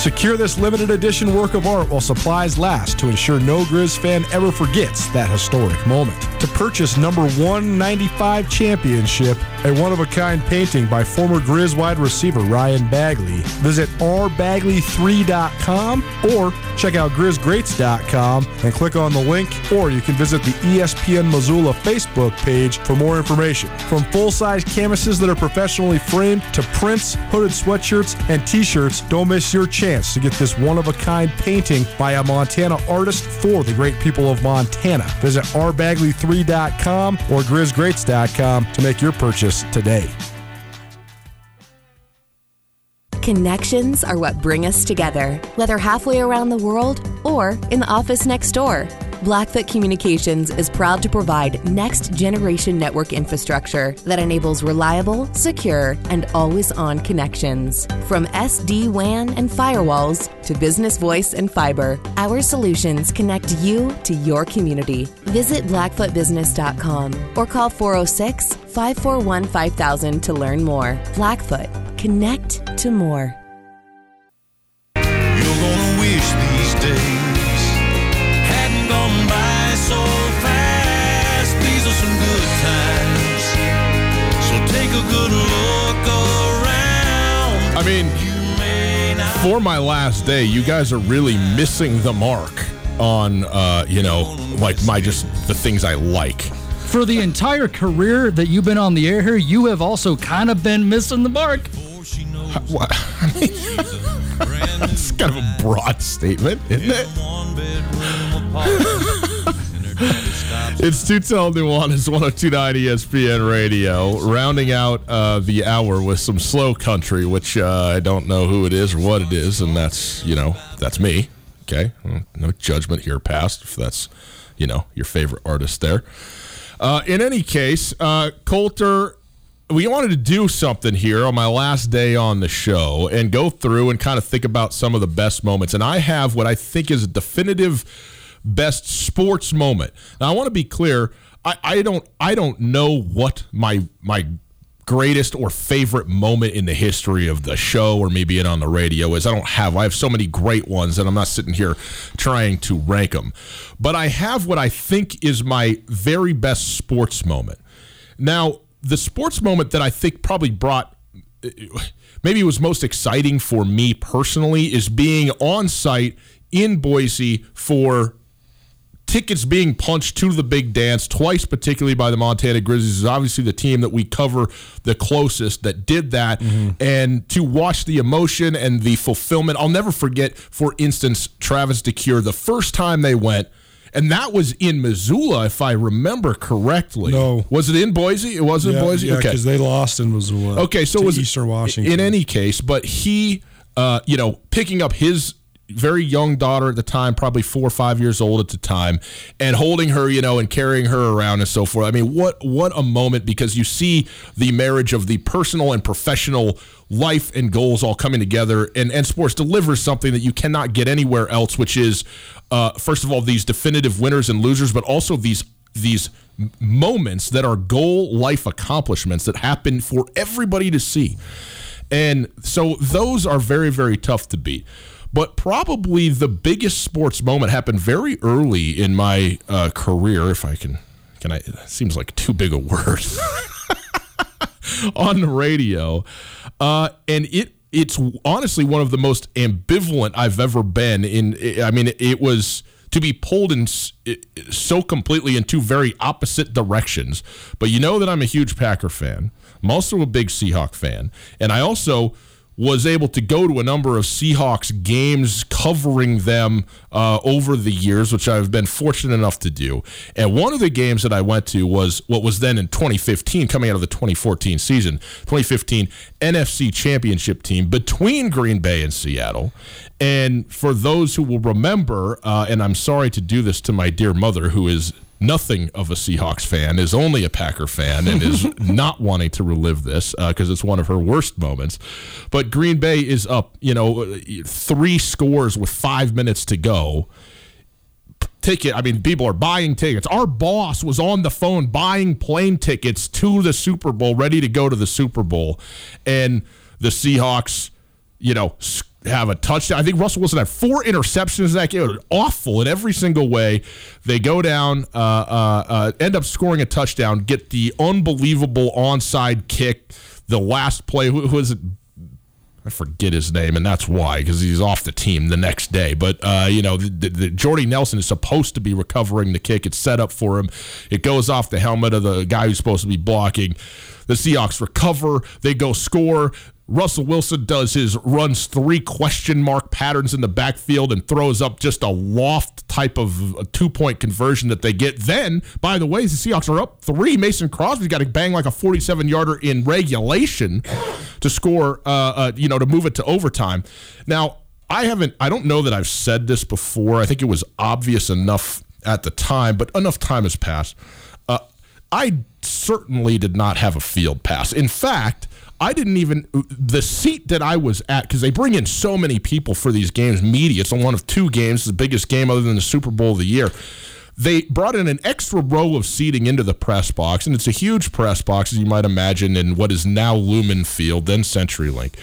Secure 0.00 0.36
this 0.38 0.56
limited 0.56 0.88
edition 0.88 1.34
work 1.34 1.52
of 1.52 1.66
art 1.66 1.90
while 1.90 2.00
supplies 2.00 2.56
last 2.56 2.98
to 2.98 3.10
ensure 3.10 3.38
no 3.38 3.64
Grizz 3.64 3.98
fan 3.98 4.24
ever 4.32 4.50
forgets 4.50 5.06
that 5.08 5.28
historic 5.28 5.86
moment. 5.86 6.18
To 6.40 6.46
purchase 6.46 6.96
number 6.96 7.20
195 7.20 8.48
championship, 8.48 9.36
a 9.64 9.78
one 9.78 9.92
of 9.92 10.00
a 10.00 10.06
kind 10.06 10.42
painting 10.46 10.86
by 10.86 11.04
former 11.04 11.38
Grizz 11.38 11.76
wide 11.76 11.98
receiver 11.98 12.40
Ryan 12.40 12.88
Bagley, 12.88 13.42
visit 13.60 13.90
rbagley3.com 13.98 16.02
or 16.34 16.54
check 16.78 16.94
out 16.94 17.10
grizzgreats.com 17.10 18.46
and 18.64 18.72
click 18.72 18.96
on 18.96 19.12
the 19.12 19.20
link, 19.20 19.54
or 19.70 19.90
you 19.90 20.00
can 20.00 20.14
visit 20.14 20.42
the 20.44 20.52
ESPN 20.52 21.30
Missoula 21.30 21.74
Facebook 21.74 22.34
page 22.38 22.78
for 22.78 22.96
more 22.96 23.18
information. 23.18 23.68
From 23.80 24.02
full 24.04 24.30
size 24.30 24.64
canvases 24.64 25.18
that 25.18 25.28
are 25.28 25.36
professionally 25.36 25.98
framed 25.98 26.42
to 26.54 26.62
prints, 26.62 27.16
hooded 27.28 27.50
sweatshirts, 27.50 28.16
and 28.30 28.46
t 28.46 28.62
shirts, 28.62 29.02
don't 29.02 29.28
miss 29.28 29.52
your 29.52 29.66
chance 29.66 29.89
to 29.90 30.20
get 30.20 30.32
this 30.34 30.56
one 30.56 30.78
of 30.78 30.88
a 30.88 30.92
kind 30.92 31.30
painting 31.38 31.84
by 31.98 32.12
a 32.12 32.22
Montana 32.24 32.78
artist 32.88 33.24
for 33.24 33.64
the 33.64 33.74
great 33.74 33.98
people 33.98 34.30
of 34.30 34.42
Montana. 34.42 35.04
Visit 35.20 35.44
rbagley3.com 35.46 37.14
or 37.30 37.40
grizzgreats.com 37.42 38.72
to 38.72 38.82
make 38.82 39.02
your 39.02 39.12
purchase 39.12 39.64
today. 39.72 40.08
Connections 43.22 44.02
are 44.02 44.16
what 44.16 44.40
bring 44.40 44.64
us 44.64 44.84
together, 44.84 45.34
whether 45.56 45.76
halfway 45.76 46.20
around 46.20 46.48
the 46.48 46.56
world 46.56 47.06
or 47.24 47.58
in 47.70 47.80
the 47.80 47.86
office 47.86 48.26
next 48.26 48.52
door. 48.52 48.88
Blackfoot 49.22 49.66
Communications 49.66 50.50
is 50.50 50.70
proud 50.70 51.02
to 51.02 51.08
provide 51.08 51.62
next 51.70 52.12
generation 52.14 52.78
network 52.78 53.12
infrastructure 53.12 53.92
that 54.06 54.18
enables 54.18 54.62
reliable, 54.62 55.26
secure, 55.34 55.96
and 56.08 56.24
always 56.32 56.72
on 56.72 57.00
connections. 57.00 57.86
From 58.08 58.26
SD 58.28 58.90
WAN 58.90 59.30
and 59.34 59.50
firewalls 59.50 60.30
to 60.44 60.54
business 60.54 60.96
voice 60.96 61.34
and 61.34 61.50
fiber, 61.50 62.00
our 62.16 62.40
solutions 62.40 63.12
connect 63.12 63.58
you 63.58 63.94
to 64.04 64.14
your 64.14 64.46
community. 64.46 65.04
Visit 65.26 65.64
blackfootbusiness.com 65.64 67.36
or 67.36 67.46
call 67.46 67.68
406 67.68 68.54
541 68.54 69.44
5000 69.44 70.20
to 70.22 70.32
learn 70.32 70.64
more. 70.64 70.98
Blackfoot, 71.14 71.68
connect 71.98 72.78
to 72.78 72.90
more. 72.90 73.39
Mean, 87.90 88.06
for 89.42 89.60
my 89.60 89.76
last 89.76 90.24
day, 90.24 90.44
you 90.44 90.62
guys 90.62 90.92
are 90.92 90.98
really 90.98 91.36
missing 91.56 92.00
the 92.02 92.12
mark 92.12 92.52
on, 93.00 93.44
uh, 93.46 93.84
you 93.88 94.02
know, 94.02 94.36
like 94.60 94.76
my 94.84 95.00
just 95.00 95.26
the 95.48 95.54
things 95.54 95.82
I 95.82 95.94
like. 95.94 96.40
For 96.86 97.04
the 97.04 97.20
entire 97.20 97.66
career 97.66 98.30
that 98.30 98.46
you've 98.46 98.64
been 98.64 98.78
on 98.78 98.94
the 98.94 99.08
air 99.08 99.22
here, 99.22 99.36
you 99.36 99.66
have 99.66 99.82
also 99.82 100.14
kind 100.14 100.50
of 100.50 100.62
been 100.62 100.88
missing 100.88 101.24
the 101.24 101.28
mark. 101.28 101.66
What? 102.68 102.90
That's 104.78 105.10
kind 105.10 105.36
of 105.36 105.38
a 105.38 105.56
broad 105.60 106.00
statement, 106.00 106.60
isn't 106.70 106.90
it? 106.90 107.08
It's 110.82 111.04
Tutel 111.04 111.52
Nuanez, 111.52 112.08
1029 112.08 112.74
ESPN 112.74 113.50
Radio, 113.50 114.18
rounding 114.18 114.72
out 114.72 115.02
uh, 115.08 115.38
the 115.38 115.66
hour 115.66 116.02
with 116.02 116.20
some 116.20 116.38
slow 116.38 116.72
country, 116.72 117.26
which 117.26 117.58
uh, 117.58 117.92
I 117.94 118.00
don't 118.00 118.26
know 118.26 118.46
who 118.46 118.64
it 118.64 118.72
is 118.72 118.94
or 118.94 118.98
what 118.98 119.20
it 119.20 119.30
is, 119.30 119.60
and 119.60 119.76
that's, 119.76 120.24
you 120.24 120.34
know, 120.34 120.56
that's 120.78 120.98
me. 120.98 121.28
Okay? 121.64 121.92
No 122.34 122.52
judgment 122.52 123.02
here 123.02 123.20
passed 123.20 123.60
if 123.60 123.76
that's, 123.76 124.08
you 124.56 124.66
know, 124.66 124.86
your 124.94 125.04
favorite 125.04 125.42
artist 125.44 125.82
there. 125.82 126.02
Uh, 126.80 127.02
in 127.06 127.20
any 127.20 127.42
case, 127.42 127.92
uh, 128.00 128.30
Colter, 128.46 129.18
we 129.68 129.86
wanted 129.86 130.08
to 130.08 130.16
do 130.16 130.48
something 130.48 130.94
here 130.94 131.26
on 131.26 131.34
my 131.34 131.46
last 131.46 131.88
day 131.88 132.16
on 132.16 132.40
the 132.40 132.48
show 132.48 133.06
and 133.12 133.30
go 133.30 133.50
through 133.50 133.90
and 133.90 134.00
kind 134.00 134.16
of 134.16 134.24
think 134.24 134.46
about 134.46 134.72
some 134.72 134.94
of 134.94 135.02
the 135.02 135.06
best 135.06 135.44
moments. 135.44 135.74
And 135.74 135.84
I 135.84 135.98
have 135.98 136.34
what 136.34 136.46
I 136.46 136.54
think 136.54 136.90
is 136.90 137.04
a 137.04 137.06
definitive 137.06 137.84
best 138.44 138.86
sports 138.86 139.52
moment. 139.52 139.92
Now, 140.20 140.30
I 140.30 140.34
want 140.34 140.46
to 140.46 140.52
be 140.52 140.64
clear. 140.64 141.12
I, 141.44 141.56
I 141.62 141.82
don't 141.82 142.06
I 142.18 142.34
don't 142.34 142.60
know 142.60 143.00
what 143.00 143.44
my 143.52 143.88
my 144.02 144.26
greatest 144.86 145.36
or 145.36 145.50
favorite 145.50 146.08
moment 146.08 146.52
in 146.52 146.64
the 146.64 146.74
history 146.74 147.28
of 147.28 147.44
the 147.44 147.56
show 147.56 147.96
or 147.96 148.10
maybe 148.10 148.40
it 148.40 148.46
on 148.46 148.58
the 148.58 148.66
radio 148.66 149.14
is. 149.14 149.24
I 149.24 149.32
don't 149.32 149.48
have. 149.50 149.76
I 149.76 149.84
have 149.84 149.94
so 149.94 150.10
many 150.10 150.26
great 150.26 150.66
ones 150.66 150.98
and 150.98 151.06
I'm 151.06 151.14
not 151.14 151.28
sitting 151.28 151.54
here 151.54 151.76
trying 152.16 152.58
to 152.58 152.76
rank 152.76 153.12
them. 153.12 153.32
But 153.78 153.94
I 153.94 154.08
have 154.08 154.48
what 154.48 154.58
I 154.58 154.68
think 154.68 155.24
is 155.24 155.44
my 155.44 155.80
very 155.86 156.32
best 156.32 156.76
sports 156.76 157.24
moment. 157.24 157.60
Now, 158.18 158.62
the 158.82 158.96
sports 158.96 159.40
moment 159.40 159.70
that 159.70 159.80
I 159.80 159.90
think 159.90 160.22
probably 160.22 160.50
brought 160.50 160.96
maybe 162.22 162.42
was 162.42 162.58
most 162.60 162.82
exciting 162.82 163.38
for 163.38 163.64
me 163.64 163.94
personally 163.94 164.74
is 164.74 164.88
being 164.88 165.30
on 165.38 165.68
site 165.68 166.18
in 166.50 166.78
Boise 166.78 167.44
for 167.54 168.16
tickets 169.10 169.44
being 169.44 169.74
punched 169.74 170.16
to 170.18 170.30
the 170.32 170.42
big 170.44 170.72
dance 170.72 171.08
twice, 171.08 171.44
particularly 171.44 171.94
by 171.94 172.10
the 172.12 172.16
Montana 172.16 172.60
Grizzlies, 172.60 172.98
is 172.98 173.04
obviously 173.04 173.42
the 173.42 173.52
team 173.52 173.80
that 173.80 173.88
we 173.88 174.04
cover 174.04 174.46
the 174.84 174.94
closest 174.94 175.64
that 175.64 175.84
did 175.84 176.12
that. 176.12 176.40
And 176.80 177.28
to 177.30 177.42
watch 177.42 177.84
the 177.86 177.98
emotion 177.98 178.54
and 178.54 178.82
the 178.82 178.94
fulfillment, 178.96 179.58
I'll 179.58 179.68
never 179.68 179.90
forget, 179.90 180.36
for 180.36 180.74
instance, 180.78 181.28
Travis 181.40 181.82
DeCuire, 181.82 182.22
the 182.22 182.32
first 182.32 182.72
time 182.74 183.02
they 183.02 183.14
went. 183.16 183.48
And 183.92 184.12
that 184.12 184.32
was 184.32 184.52
in 184.60 184.80
Missoula, 184.80 185.46
if 185.46 185.60
I 185.60 185.72
remember 185.72 186.32
correctly. 186.34 187.10
No. 187.10 187.44
Was 187.50 187.68
it 187.68 187.74
in 187.74 187.92
Boise? 187.92 188.36
It 188.36 188.42
was 188.44 188.64
in 188.64 188.74
Yeah, 188.74 188.80
Boise? 188.82 189.08
yeah, 189.08 189.14
okay. 189.14 189.22
because 189.30 189.42
they 189.42 189.58
lost 189.58 189.98
in 189.98 190.12
Missoula. 190.12 190.60
Okay, 190.62 190.84
so 190.84 191.00
it 191.00 191.04
was 191.04 191.18
Eastern 191.18 191.48
Washington. 191.48 191.92
In 191.92 191.98
any 191.98 192.22
case, 192.22 192.60
but 192.60 192.84
he, 192.84 193.42
uh, 193.76 193.98
you 194.06 194.16
know, 194.16 194.38
picking 194.52 194.80
up 194.80 194.92
his 194.92 195.34
very 195.74 196.04
young 196.04 196.36
daughter 196.36 196.68
at 196.70 196.76
the 196.76 196.82
time, 196.82 197.14
probably 197.14 197.42
four 197.42 197.66
or 197.66 197.70
five 197.70 198.00
years 198.00 198.20
old 198.20 198.40
at 198.40 198.48
the 198.48 198.56
time, 198.56 199.00
and 199.38 199.56
holding 199.56 199.90
her, 199.90 200.08
you 200.08 200.20
know, 200.20 200.38
and 200.38 200.48
carrying 200.48 200.86
her 200.86 201.12
around 201.12 201.40
and 201.40 201.48
so 201.48 201.64
forth. 201.64 201.86
I 201.86 201.90
mean, 201.90 202.14
what 202.14 202.44
what 202.44 202.72
a 202.76 202.82
moment 202.82 203.24
because 203.26 203.56
you 203.56 203.64
see 203.64 204.06
the 204.36 204.52
marriage 204.52 204.92
of 204.92 205.06
the 205.06 205.18
personal 205.18 205.72
and 205.72 205.82
professional 205.82 206.58
life 206.88 207.34
and 207.34 207.52
goals 207.52 207.82
all 207.82 207.94
coming 207.94 208.20
together, 208.20 208.70
and 208.74 208.90
and 208.92 209.06
sports 209.06 209.34
delivers 209.34 209.80
something 209.82 210.12
that 210.12 210.20
you 210.20 210.32
cannot 210.32 210.72
get 210.72 210.88
anywhere 210.88 211.28
else, 211.28 211.58
which 211.58 211.76
is, 211.76 212.04
uh, 212.50 212.72
first 212.72 213.04
of 213.04 213.12
all, 213.12 213.20
these 213.20 213.44
definitive 213.44 214.00
winners 214.00 214.28
and 214.28 214.40
losers, 214.40 214.72
but 214.72 214.84
also 214.84 215.16
these 215.16 215.44
these 215.74 216.10
moments 216.58 217.30
that 217.30 217.44
are 217.44 217.56
goal 217.56 218.14
life 218.14 218.46
accomplishments 218.46 219.24
that 219.26 219.36
happen 219.36 219.80
for 219.80 220.06
everybody 220.16 220.70
to 220.70 220.80
see. 220.80 221.18
And 221.90 222.28
so 222.42 222.76
those 222.80 223.26
are 223.26 223.38
very, 223.38 223.70
very 223.70 223.96
tough 223.96 224.28
to 224.28 224.36
beat. 224.36 224.64
But 225.12 225.36
probably 225.36 226.08
the 226.08 226.28
biggest 226.28 226.82
sports 226.82 227.22
moment 227.22 227.50
happened 227.50 227.80
very 227.80 228.18
early 228.22 228.70
in 228.70 228.94
my 228.94 229.38
uh, 229.48 229.70
career, 229.74 230.30
if 230.30 230.44
I 230.44 230.54
can. 230.54 230.78
Can 231.20 231.32
I? 231.32 231.36
It 231.36 231.68
seems 231.68 231.96
like 231.96 232.14
too 232.14 232.32
big 232.32 232.52
a 232.52 232.58
word 232.58 233.04
on 234.96 235.20
the 235.20 235.28
radio, 235.28 236.04
uh, 236.60 236.90
and 237.08 237.26
it 237.32 237.54
it's 237.72 238.00
honestly 238.24 238.64
one 238.64 238.80
of 238.80 238.90
the 238.90 238.98
most 238.98 239.32
ambivalent 239.34 240.12
I've 240.14 240.40
ever 240.40 240.62
been 240.62 241.04
in. 241.04 241.36
I 241.62 241.70
mean, 241.70 241.92
it 241.98 242.20
was 242.20 242.62
to 242.90 243.00
be 243.00 243.12
pulled 243.12 243.52
in 243.52 243.66
so 243.66 244.82
completely 244.82 245.36
in 245.36 245.44
two 245.44 245.60
very 245.60 245.94
opposite 246.00 246.52
directions. 246.52 247.22
But 247.58 247.70
you 247.70 247.80
know 247.80 247.98
that 247.98 248.08
I'm 248.08 248.22
a 248.22 248.26
huge 248.26 248.56
Packer 248.56 248.88
fan. 248.88 249.30
I'm 249.62 249.70
also 249.70 250.00
a 250.00 250.06
big 250.06 250.28
Seahawk 250.28 250.74
fan, 250.74 251.12
and 251.38 251.52
I 251.52 251.60
also 251.60 252.14
was 252.60 252.84
able 252.84 253.08
to 253.08 253.22
go 253.22 253.48
to 253.48 253.58
a 253.58 253.62
number 253.62 253.96
of 253.96 254.04
Seahawks 254.04 254.82
games 254.82 255.44
covering 255.44 256.18
them 256.18 256.66
uh, 256.92 257.18
over 257.24 257.56
the 257.56 257.70
years, 257.70 258.12
which 258.12 258.28
I've 258.28 258.50
been 258.50 258.66
fortunate 258.66 259.14
enough 259.14 259.38
to 259.38 259.50
do. 259.50 259.82
And 260.14 260.34
one 260.34 260.52
of 260.52 260.60
the 260.60 260.68
games 260.68 261.02
that 261.04 261.12
I 261.12 261.22
went 261.22 261.46
to 261.46 261.66
was 261.66 262.02
what 262.06 262.22
was 262.22 262.40
then 262.40 262.58
in 262.58 262.68
2015, 262.68 263.48
coming 263.48 263.70
out 263.70 263.76
of 263.76 263.80
the 263.80 263.86
2014 263.86 264.58
season, 264.58 264.98
2015 264.98 265.88
NFC 266.20 266.72
Championship 266.72 267.42
team 267.42 267.70
between 267.70 268.28
Green 268.28 268.58
Bay 268.58 268.82
and 268.82 268.92
Seattle. 268.92 269.54
And 269.98 270.52
for 270.52 270.74
those 270.74 271.14
who 271.14 271.22
will 271.22 271.40
remember, 271.40 272.18
uh, 272.22 272.44
and 272.46 272.62
I'm 272.62 272.74
sorry 272.74 273.08
to 273.08 273.22
do 273.22 273.40
this 273.40 273.62
to 273.62 273.72
my 273.72 273.88
dear 273.88 274.12
mother, 274.12 274.50
who 274.50 274.68
is 274.68 274.92
nothing 275.20 275.70
of 275.74 275.90
a 275.90 275.94
Seahawks 275.94 276.46
fan, 276.46 276.78
is 276.78 276.94
only 276.94 277.24
a 277.24 277.30
Packer 277.30 277.66
fan, 277.66 278.08
and 278.08 278.22
is 278.22 278.44
not 278.58 279.00
wanting 279.00 279.30
to 279.30 279.42
relive 279.42 279.84
this 279.84 280.14
uh, 280.18 280.28
because 280.28 280.50
it's 280.50 280.64
one 280.64 280.80
of 280.80 280.88
her 280.88 280.98
worst 280.98 281.38
moments. 281.38 281.78
But 282.30 282.50
Green 282.50 282.78
Bay 282.78 283.00
is 283.00 283.26
up, 283.26 283.56
you 283.60 283.74
know, 283.74 284.16
three 284.44 284.98
scores 284.98 285.56
with 285.58 285.70
five 285.70 286.14
minutes 286.14 286.44
to 286.46 286.56
go. 286.56 287.08
Ticket, 288.40 288.74
I 288.74 288.80
mean, 288.80 289.02
people 289.02 289.26
are 289.26 289.34
buying 289.34 289.76
tickets. 289.76 290.06
Our 290.06 290.26
boss 290.26 290.82
was 290.82 290.98
on 290.98 291.22
the 291.22 291.30
phone 291.30 291.66
buying 291.66 292.16
plane 292.16 292.56
tickets 292.56 293.06
to 293.08 293.42
the 293.42 293.52
Super 293.52 293.92
Bowl, 293.92 294.14
ready 294.14 294.40
to 294.40 294.48
go 294.48 294.70
to 294.70 294.76
the 294.76 294.86
Super 294.86 295.22
Bowl. 295.22 295.60
And 296.06 296.42
the 296.78 296.88
Seahawks, 296.88 297.70
you 298.18 298.32
know, 298.32 298.54
have 299.04 299.28
a 299.28 299.34
touchdown. 299.34 299.78
I 299.78 299.82
think 299.82 299.98
Russell 299.98 300.20
Wilson 300.20 300.38
had 300.38 300.48
four 300.48 300.82
interceptions 300.84 301.54
that 301.54 301.70
game. 301.70 301.98
Awful 302.10 302.60
in 302.60 302.68
every 302.68 302.92
single 302.92 303.28
way. 303.28 303.62
They 304.04 304.18
go 304.18 304.42
down, 304.42 304.84
uh, 304.94 304.98
uh, 304.98 305.64
uh, 305.68 305.92
end 306.00 306.16
up 306.16 306.24
scoring 306.24 306.60
a 306.60 306.66
touchdown, 306.66 307.20
get 307.20 307.50
the 307.50 307.72
unbelievable 307.78 308.72
onside 308.76 309.48
kick. 309.48 309.92
The 310.28 310.38
last 310.38 310.86
play, 310.86 311.06
who, 311.08 311.26
who 311.26 311.36
was 311.36 311.50
it? 311.50 311.58
I 312.64 312.68
forget 312.68 313.14
his 313.14 313.32
name, 313.32 313.56
and 313.56 313.64
that's 313.64 313.88
why 313.88 314.18
because 314.18 314.42
he's 314.42 314.60
off 314.60 314.84
the 314.84 314.92
team 314.92 315.28
the 315.28 315.36
next 315.36 315.72
day. 315.72 315.94
But 315.94 316.18
uh, 316.22 316.46
you 316.50 316.60
know, 316.60 316.76
the, 316.76 317.08
the 317.08 317.30
Jordy 317.30 317.64
Nelson 317.64 317.98
is 317.98 318.06
supposed 318.06 318.54
to 318.54 318.60
be 318.60 318.74
recovering 318.74 319.32
the 319.32 319.38
kick. 319.38 319.64
It's 319.64 319.78
set 319.78 319.98
up 319.98 320.12
for 320.12 320.38
him. 320.38 320.50
It 320.90 321.02
goes 321.02 321.30
off 321.30 321.48
the 321.48 321.58
helmet 321.58 321.94
of 321.94 322.02
the 322.02 322.24
guy 322.24 322.46
who's 322.46 322.58
supposed 322.58 322.82
to 322.82 322.88
be 322.88 322.98
blocking. 322.98 323.56
The 324.08 324.14
Seahawks 324.14 324.60
recover. 324.60 325.22
They 325.40 325.54
go 325.54 325.72
score. 325.72 326.32
Russell 326.70 327.04
Wilson 327.04 327.44
does 327.46 327.74
his 327.74 327.96
runs 327.98 328.46
three 328.46 328.78
question 328.78 329.42
mark 329.42 329.72
patterns 329.72 330.14
in 330.14 330.20
the 330.20 330.28
backfield 330.28 330.92
and 330.92 331.06
throws 331.06 331.42
up 331.42 331.58
just 331.58 331.82
a 331.82 331.88
loft 331.88 332.66
type 332.68 332.96
of 332.96 333.50
two 333.50 333.68
point 333.68 333.98
conversion 333.98 334.48
that 334.50 334.62
they 334.62 334.72
get. 334.72 335.00
Then, 335.00 335.42
by 335.60 335.78
the 335.78 335.86
way, 335.86 336.02
the 336.02 336.08
Seahawks 336.08 336.48
are 336.48 336.60
up 336.60 336.80
three. 336.80 337.16
Mason 337.16 337.48
Crosby's 337.48 337.88
got 337.88 337.98
to 337.98 338.06
bang 338.06 338.32
like 338.32 338.46
a 338.46 338.52
47 338.52 339.08
yarder 339.08 339.34
in 339.34 339.64
regulation 339.64 340.62
to 341.20 341.28
score, 341.28 341.80
uh, 341.84 341.90
uh, 341.90 342.32
you 342.36 342.48
know, 342.48 342.58
to 342.58 342.66
move 342.66 342.86
it 342.86 342.94
to 342.94 343.04
overtime. 343.04 343.64
Now, 344.06 344.38
I 344.70 344.84
haven't, 344.84 345.14
I 345.18 345.28
don't 345.28 345.46
know 345.46 345.62
that 345.62 345.72
I've 345.72 345.88
said 345.88 346.28
this 346.28 346.44
before. 346.44 347.00
I 347.00 347.06
think 347.06 347.20
it 347.20 347.26
was 347.26 347.42
obvious 347.58 348.08
enough 348.08 348.62
at 348.86 349.02
the 349.02 349.10
time, 349.10 349.56
but 349.56 349.72
enough 349.74 349.98
time 349.98 350.22
has 350.22 350.36
passed. 350.36 350.76
Uh, 351.28 351.40
I 351.90 352.18
certainly 352.42 353.18
did 353.18 353.36
not 353.36 353.56
have 353.56 353.74
a 353.74 353.80
field 353.80 354.22
pass. 354.22 354.52
In 354.52 354.68
fact, 354.68 355.26
I 355.60 355.74
didn't 355.74 355.98
even 355.98 356.26
the 356.32 356.80
seat 356.80 357.28
that 357.28 357.42
I 357.42 357.58
was 357.58 357.82
at 357.88 358.02
because 358.04 358.22
they 358.22 358.30
bring 358.30 358.54
in 358.54 358.64
so 358.64 358.96
many 358.96 359.18
people 359.18 359.54
for 359.54 359.70
these 359.70 359.90
games. 359.90 360.22
Media, 360.22 360.62
it's 360.62 360.72
one 360.72 360.94
of 360.94 361.06
two 361.06 361.28
games, 361.28 361.66
the 361.66 361.74
biggest 361.74 362.08
game 362.08 362.30
other 362.30 362.40
than 362.40 362.54
the 362.54 362.62
Super 362.62 362.90
Bowl 362.90 363.12
of 363.12 363.18
the 363.18 363.26
year. 363.26 363.50
They 364.16 364.42
brought 364.42 364.74
in 364.74 364.88
an 364.88 364.98
extra 365.04 365.40
row 365.40 365.76
of 365.76 365.86
seating 365.86 366.26
into 366.26 366.42
the 366.42 366.54
press 366.54 366.90
box, 366.90 367.26
and 367.26 367.34
it's 367.34 367.46
a 367.46 367.52
huge 367.52 367.92
press 367.92 368.22
box, 368.22 368.52
as 368.52 368.58
you 368.58 368.66
might 368.66 368.84
imagine, 368.84 369.36
in 369.36 369.54
what 369.54 369.70
is 369.70 369.86
now 369.86 370.14
Lumen 370.14 370.64
Field, 370.64 371.06
then 371.06 371.20
CenturyLink. 371.20 371.94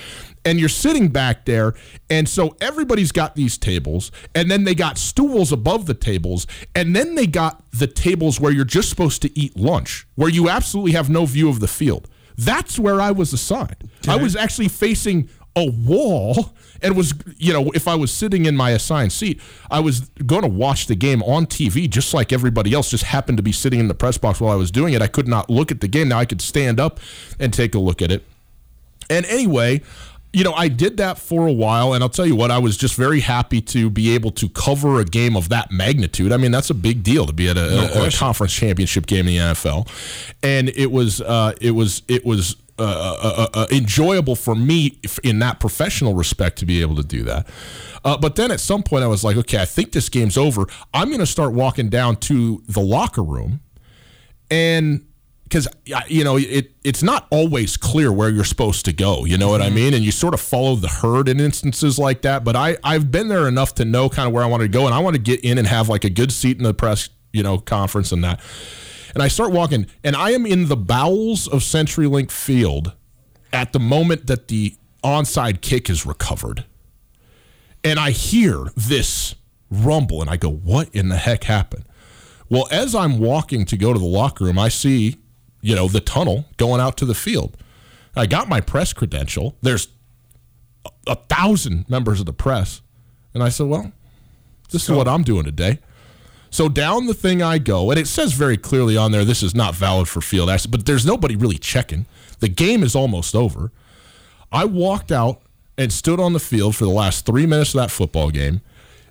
And 0.46 0.60
you're 0.60 0.70
sitting 0.70 1.10
back 1.10 1.46
there, 1.46 1.74
and 2.10 2.28
so 2.28 2.56
everybody's 2.62 3.12
got 3.12 3.36
these 3.36 3.58
tables, 3.58 4.12
and 4.34 4.50
then 4.50 4.64
they 4.64 4.74
got 4.74 4.98
stools 4.98 5.52
above 5.52 5.86
the 5.86 5.94
tables, 5.94 6.48
and 6.74 6.96
then 6.96 7.16
they 7.16 7.28
got 7.28 7.64
the 7.72 7.88
tables 7.88 8.40
where 8.40 8.52
you're 8.52 8.66
just 8.66 8.90
supposed 8.90 9.22
to 9.24 9.38
eat 9.38 9.58
lunch, 9.58 10.08
where 10.16 10.30
you 10.30 10.48
absolutely 10.48 10.94
have 10.94 11.10
no 11.10 11.26
view 11.26 11.50
of 11.50 11.60
the 11.60 11.68
field. 11.68 12.08
That's 12.38 12.78
where 12.78 13.02
I 13.02 13.12
was 13.12 13.34
assigned. 13.34 13.90
I 14.08 14.16
was 14.16 14.36
actually 14.36 14.68
facing 14.68 15.30
a 15.56 15.72
wall 15.72 16.54
and 16.84 16.96
was, 16.96 17.14
you 17.38 17.52
know, 17.52 17.72
if 17.74 17.88
I 17.88 17.96
was 17.96 18.12
sitting 18.12 18.46
in 18.46 18.56
my 18.56 18.70
assigned 18.72 19.12
seat, 19.12 19.42
I 19.72 19.80
was 19.80 20.02
going 20.26 20.44
to 20.44 20.48
watch 20.48 20.86
the 20.86 20.96
game 20.96 21.24
on 21.24 21.48
TV 21.48 21.90
just 21.90 22.14
like 22.14 22.32
everybody 22.32 22.74
else, 22.74 22.92
just 22.92 23.06
happened 23.06 23.38
to 23.38 23.44
be 23.44 23.52
sitting 23.52 23.80
in 23.80 23.88
the 23.88 23.96
press 23.96 24.20
box 24.20 24.40
while 24.40 24.52
I 24.52 24.56
was 24.56 24.70
doing 24.70 24.94
it. 24.94 25.02
I 25.02 25.08
could 25.08 25.28
not 25.28 25.50
look 25.50 25.72
at 25.72 25.82
the 25.82 25.88
game. 25.88 26.10
Now 26.10 26.20
I 26.20 26.26
could 26.26 26.42
stand 26.42 26.80
up 26.80 27.00
and 27.40 27.52
take 27.52 27.74
a 27.74 27.80
look 27.80 28.04
at 28.04 28.12
it. 28.12 28.24
And 29.10 29.26
anyway, 29.26 29.82
you 30.38 30.44
know, 30.44 30.54
I 30.54 30.68
did 30.68 30.98
that 30.98 31.18
for 31.18 31.48
a 31.48 31.52
while, 31.52 31.94
and 31.94 32.04
I'll 32.04 32.10
tell 32.10 32.26
you 32.28 32.36
what, 32.36 32.52
I 32.52 32.60
was 32.60 32.78
just 32.78 32.94
very 32.96 33.22
happy 33.22 33.60
to 33.62 33.90
be 33.90 34.14
able 34.14 34.30
to 34.32 34.48
cover 34.50 35.00
a 35.00 35.06
game 35.06 35.36
of 35.36 35.50
that 35.50 35.72
magnitude. 35.72 36.32
I 36.32 36.38
mean, 36.38 36.52
that's 36.52 36.70
a 36.70 36.76
big 36.76 37.02
deal 37.02 37.26
to 37.26 37.34
be 37.34 37.50
at 37.50 37.58
a, 37.58 37.64
a- 38.04 38.08
a 38.08 38.12
conference 38.12 38.54
championship 38.54 39.08
game 39.08 39.22
in 39.22 39.26
the 39.28 39.38
NFL, 39.38 39.88
and 40.44 40.70
it 40.70 40.92
was, 40.92 41.22
uh, 41.22 41.54
it 41.60 41.72
was, 41.72 42.04
it 42.08 42.24
was. 42.26 42.56
Uh, 42.80 42.84
uh, 42.84 43.20
uh, 43.24 43.48
uh, 43.62 43.68
enjoyable 43.72 44.36
for 44.36 44.54
me 44.54 45.00
in 45.24 45.40
that 45.40 45.60
professional 45.60 46.14
respect 46.14 46.60
to 46.60 46.66
be 46.68 46.80
able 46.82 46.96
to 46.96 47.02
do 47.02 47.24
that. 47.24 47.48
Uh, 48.06 48.16
but 48.16 48.36
then 48.36 48.52
at 48.52 48.60
some 48.60 48.84
point, 48.84 49.04
I 49.04 49.08
was 49.08 49.24
like, 49.24 49.36
okay, 49.36 49.60
I 49.60 49.66
think 49.66 49.94
this 49.94 50.10
game's 50.10 50.38
over. 50.38 50.68
I'm 50.94 51.08
going 51.08 51.20
to 51.20 51.26
start 51.26 51.54
walking 51.54 51.90
down 51.90 52.18
to 52.18 52.62
the 52.68 52.80
locker 52.80 53.24
room 53.24 53.62
and 54.52 55.07
because 55.48 55.68
you 56.08 56.24
know 56.24 56.38
it 56.38 56.74
it's 56.84 57.02
not 57.02 57.28
always 57.32 57.78
clear 57.78 58.12
where 58.12 58.30
you're 58.30 58.44
supposed 58.44 58.86
to 58.86 58.94
go 58.94 59.24
you 59.26 59.38
know 59.38 59.50
what 59.50 59.62
i 59.62 59.68
mm-hmm. 59.68 59.76
mean? 59.76 59.94
And 59.94 60.04
you 60.04 60.12
sort 60.12 60.34
of 60.34 60.42
follow 60.42 60.76
the 60.76 60.90
herd 60.90 61.30
in 61.30 61.40
instances 61.40 61.98
like 61.98 62.22
that 62.24 62.44
but 62.44 62.56
i 62.56 62.78
i've 62.84 63.12
been 63.12 63.28
there 63.28 63.48
enough 63.48 63.76
to 63.76 63.86
know 63.86 64.10
kind 64.10 64.28
of 64.28 64.34
where 64.34 64.44
i 64.44 64.48
want 64.48 64.62
to 64.62 64.68
go 64.68 64.86
and 64.86 64.94
i 64.94 65.00
want 65.00 65.16
to 65.16 65.22
get 65.22 65.40
in 65.42 65.58
and 65.58 65.68
have 65.68 65.90
like 65.90 66.04
a 66.04 66.10
good 66.10 66.32
seat 66.32 66.58
in 66.58 66.64
the 66.64 66.74
press 66.74 67.10
you 67.32 67.44
know 67.44 67.58
conference 67.58 68.12
and 68.12 68.24
that. 68.24 68.42
And 69.14 69.24
i 69.24 69.28
start 69.28 69.52
walking 69.52 69.88
and 70.04 70.16
i 70.16 70.32
am 70.32 70.46
in 70.46 70.68
the 70.68 70.78
bowels 70.78 71.48
of 71.48 71.62
centurylink 71.62 72.32
field 72.32 72.94
at 73.54 73.74
the 73.74 73.80
moment 73.80 74.28
that 74.28 74.50
the 74.50 74.76
onside 75.04 75.62
kick 75.62 75.90
is 75.90 76.06
recovered. 76.06 76.66
And 77.84 78.00
i 78.00 78.12
hear 78.12 78.68
this 78.76 79.36
rumble 79.70 80.22
and 80.22 80.30
i 80.30 80.38
go 80.38 80.50
what 80.50 80.94
in 80.94 81.10
the 81.10 81.18
heck 81.18 81.46
happened? 81.46 81.86
Well, 82.50 82.68
as 82.72 82.96
I'm 82.96 83.20
walking 83.20 83.66
to 83.66 83.78
go 83.78 83.92
to 83.92 84.00
the 84.00 84.06
locker 84.06 84.46
room, 84.46 84.58
I 84.58 84.70
see, 84.70 85.18
you 85.62 85.76
know, 85.76 85.88
the 85.88 86.00
tunnel 86.00 86.46
going 86.58 86.82
out 86.82 86.98
to 86.98 87.06
the 87.06 87.16
field. 87.16 87.58
I 88.16 88.26
got 88.26 88.50
my 88.50 88.62
press 88.62 88.94
credential. 88.94 89.56
There's 89.62 89.90
a, 90.86 90.90
a 91.08 91.16
thousand 91.16 91.90
members 91.90 92.20
of 92.20 92.26
the 92.26 92.34
press. 92.34 92.82
And 93.34 93.44
I 93.44 93.50
said, 93.50 93.68
well, 93.68 93.92
this 94.72 94.84
is 94.84 94.92
what 94.92 95.08
I'm 95.08 95.24
doing 95.24 95.44
today. 95.44 95.80
So 96.50 96.70
down 96.70 97.08
the 97.08 97.14
thing 97.14 97.42
I 97.42 97.58
go, 97.58 97.92
and 97.92 98.00
it 98.00 98.08
says 98.08 98.34
very 98.34 98.58
clearly 98.58 98.98
on 98.98 99.12
there, 99.12 99.26
this 99.26 99.44
is 99.44 99.54
not 99.54 99.76
valid 99.76 100.08
for 100.08 100.22
field 100.22 100.50
access, 100.50 100.66
but 100.66 100.86
there's 100.86 101.06
nobody 101.06 101.36
really 101.36 101.58
checking. 101.58 102.06
The 102.40 102.50
game 102.50 102.84
is 102.84 102.96
almost 102.96 103.36
over. 103.36 103.72
I 104.52 104.66
walked 104.66 105.12
out 105.12 105.42
and 105.78 105.92
stood 105.92 106.20
on 106.20 106.34
the 106.34 106.40
field 106.40 106.76
for 106.76 106.86
the 106.86 106.92
last 106.92 107.26
three 107.26 107.46
minutes 107.46 107.76
of 107.76 107.82
that 107.82 107.92
football 107.92 108.32
game. 108.32 108.62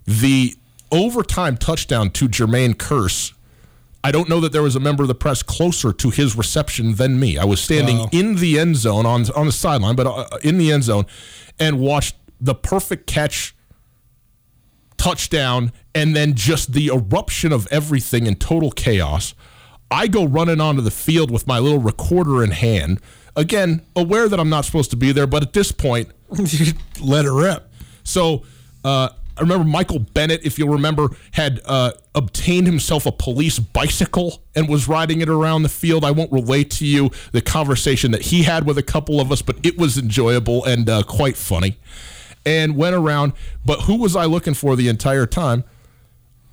The 0.06 0.54
overtime 0.90 1.56
touchdown 1.56 2.10
to 2.10 2.28
Jermaine 2.28 2.74
Kearse. 2.74 3.32
I 4.06 4.12
don't 4.12 4.28
know 4.28 4.40
that 4.40 4.52
there 4.52 4.62
was 4.62 4.76
a 4.76 4.80
member 4.80 5.02
of 5.02 5.08
the 5.08 5.14
press 5.16 5.42
closer 5.42 5.92
to 5.92 6.10
his 6.10 6.36
reception 6.36 6.94
than 6.94 7.18
me. 7.18 7.38
I 7.38 7.44
was 7.44 7.60
standing 7.60 7.98
Wow. 7.98 8.08
in 8.12 8.36
the 8.36 8.58
end 8.58 8.76
zone 8.76 9.04
on 9.04 9.28
on 9.32 9.46
the 9.46 9.52
sideline, 9.52 9.96
but 9.96 10.06
uh, 10.06 10.38
in 10.42 10.58
the 10.58 10.70
end 10.70 10.84
zone, 10.84 11.06
and 11.58 11.80
watched 11.80 12.14
the 12.40 12.54
perfect 12.54 13.06
catch 13.08 13.54
touchdown 14.96 15.72
and 15.94 16.14
then 16.16 16.34
just 16.34 16.72
the 16.72 16.86
eruption 16.88 17.52
of 17.52 17.66
everything 17.70 18.26
in 18.26 18.34
total 18.36 18.70
chaos. 18.70 19.34
I 19.90 20.06
go 20.08 20.24
running 20.24 20.60
onto 20.60 20.82
the 20.82 20.90
field 20.90 21.30
with 21.30 21.46
my 21.46 21.58
little 21.58 21.78
recorder 21.80 22.42
in 22.44 22.50
hand. 22.52 23.00
Again, 23.36 23.82
aware 23.94 24.28
that 24.28 24.40
I'm 24.40 24.48
not 24.48 24.64
supposed 24.64 24.90
to 24.92 24.96
be 24.96 25.12
there, 25.12 25.26
but 25.26 25.42
at 25.42 25.52
this 25.52 25.70
point, 25.72 26.08
Let 27.00 27.24
it 27.24 27.30
rip. 27.30 27.68
so 28.04 28.42
uh, 28.84 29.10
I 29.36 29.42
remember 29.42 29.64
Michael 29.64 29.98
Bennett, 29.98 30.44
if 30.44 30.58
you'll 30.58 30.70
remember, 30.70 31.10
had 31.32 31.60
uh, 31.66 31.92
obtained 32.14 32.66
himself 32.66 33.04
a 33.04 33.12
police 33.12 33.58
bicycle 33.58 34.42
and 34.54 34.68
was 34.68 34.88
riding 34.88 35.20
it 35.20 35.28
around 35.28 35.62
the 35.62 35.68
field. 35.68 36.04
I 36.04 36.10
won't 36.10 36.32
relate 36.32 36.70
to 36.72 36.86
you 36.86 37.10
the 37.32 37.42
conversation 37.42 38.12
that 38.12 38.22
he 38.22 38.44
had 38.44 38.66
with 38.66 38.78
a 38.78 38.82
couple 38.82 39.20
of 39.20 39.30
us, 39.30 39.42
but 39.42 39.56
it 39.62 39.76
was 39.76 39.98
enjoyable 39.98 40.64
and 40.64 40.88
uh, 40.88 41.02
quite 41.02 41.36
funny. 41.36 41.78
And 42.46 42.76
went 42.76 42.94
around, 42.94 43.32
but 43.64 43.82
who 43.82 43.96
was 43.96 44.16
I 44.16 44.24
looking 44.24 44.54
for 44.54 44.76
the 44.76 44.88
entire 44.88 45.26
time? 45.26 45.64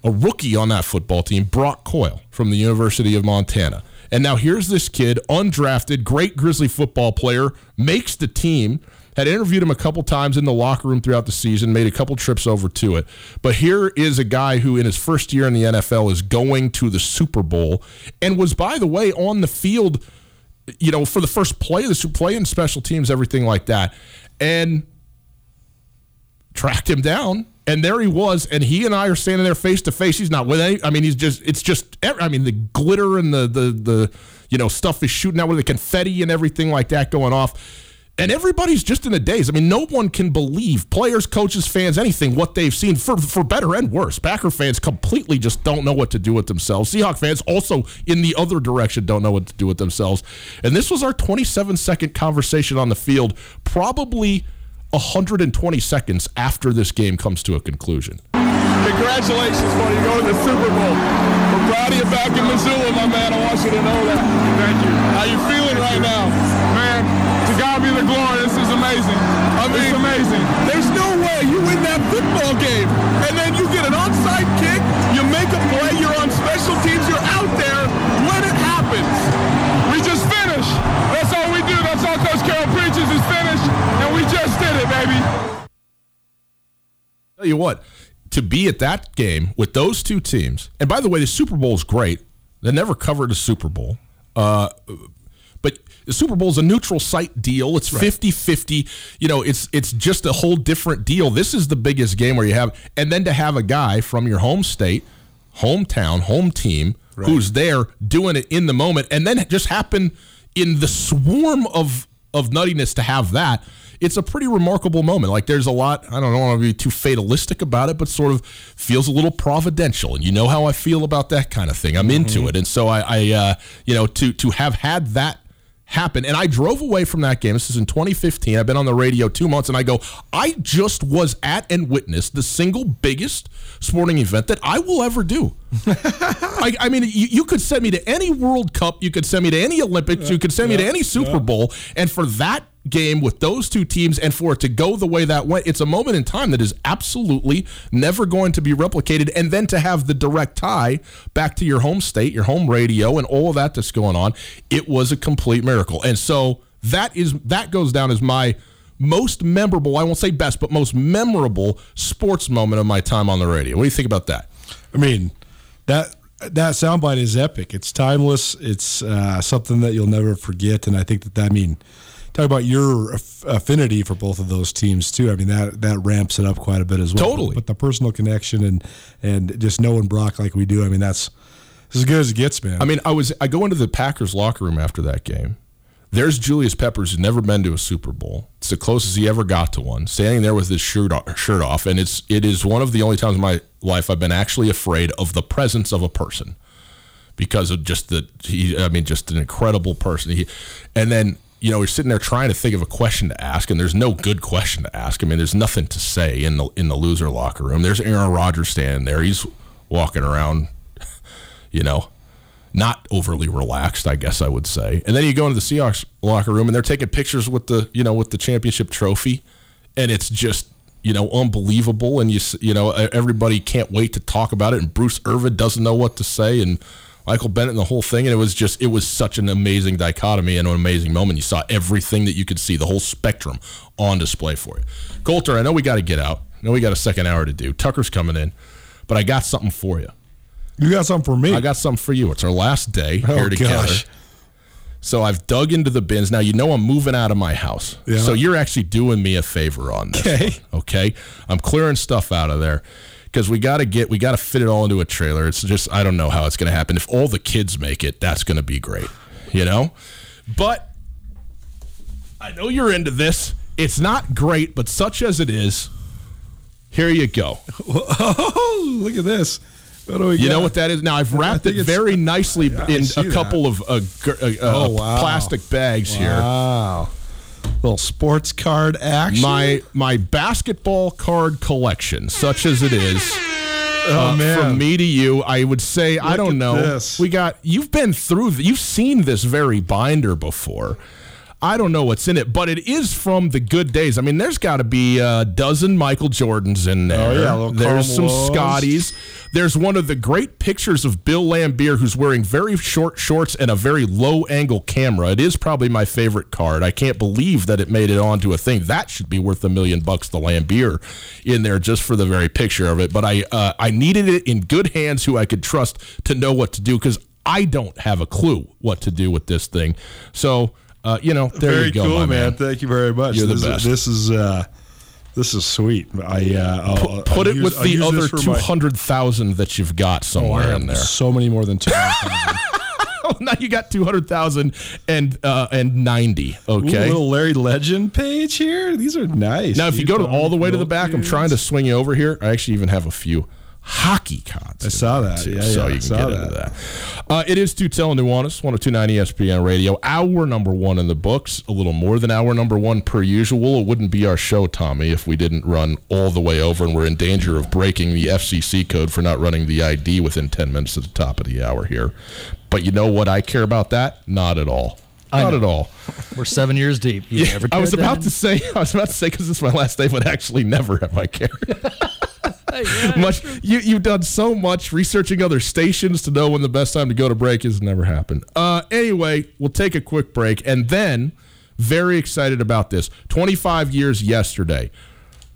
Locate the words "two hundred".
328.28-328.98, 331.80-332.60, 333.90-334.28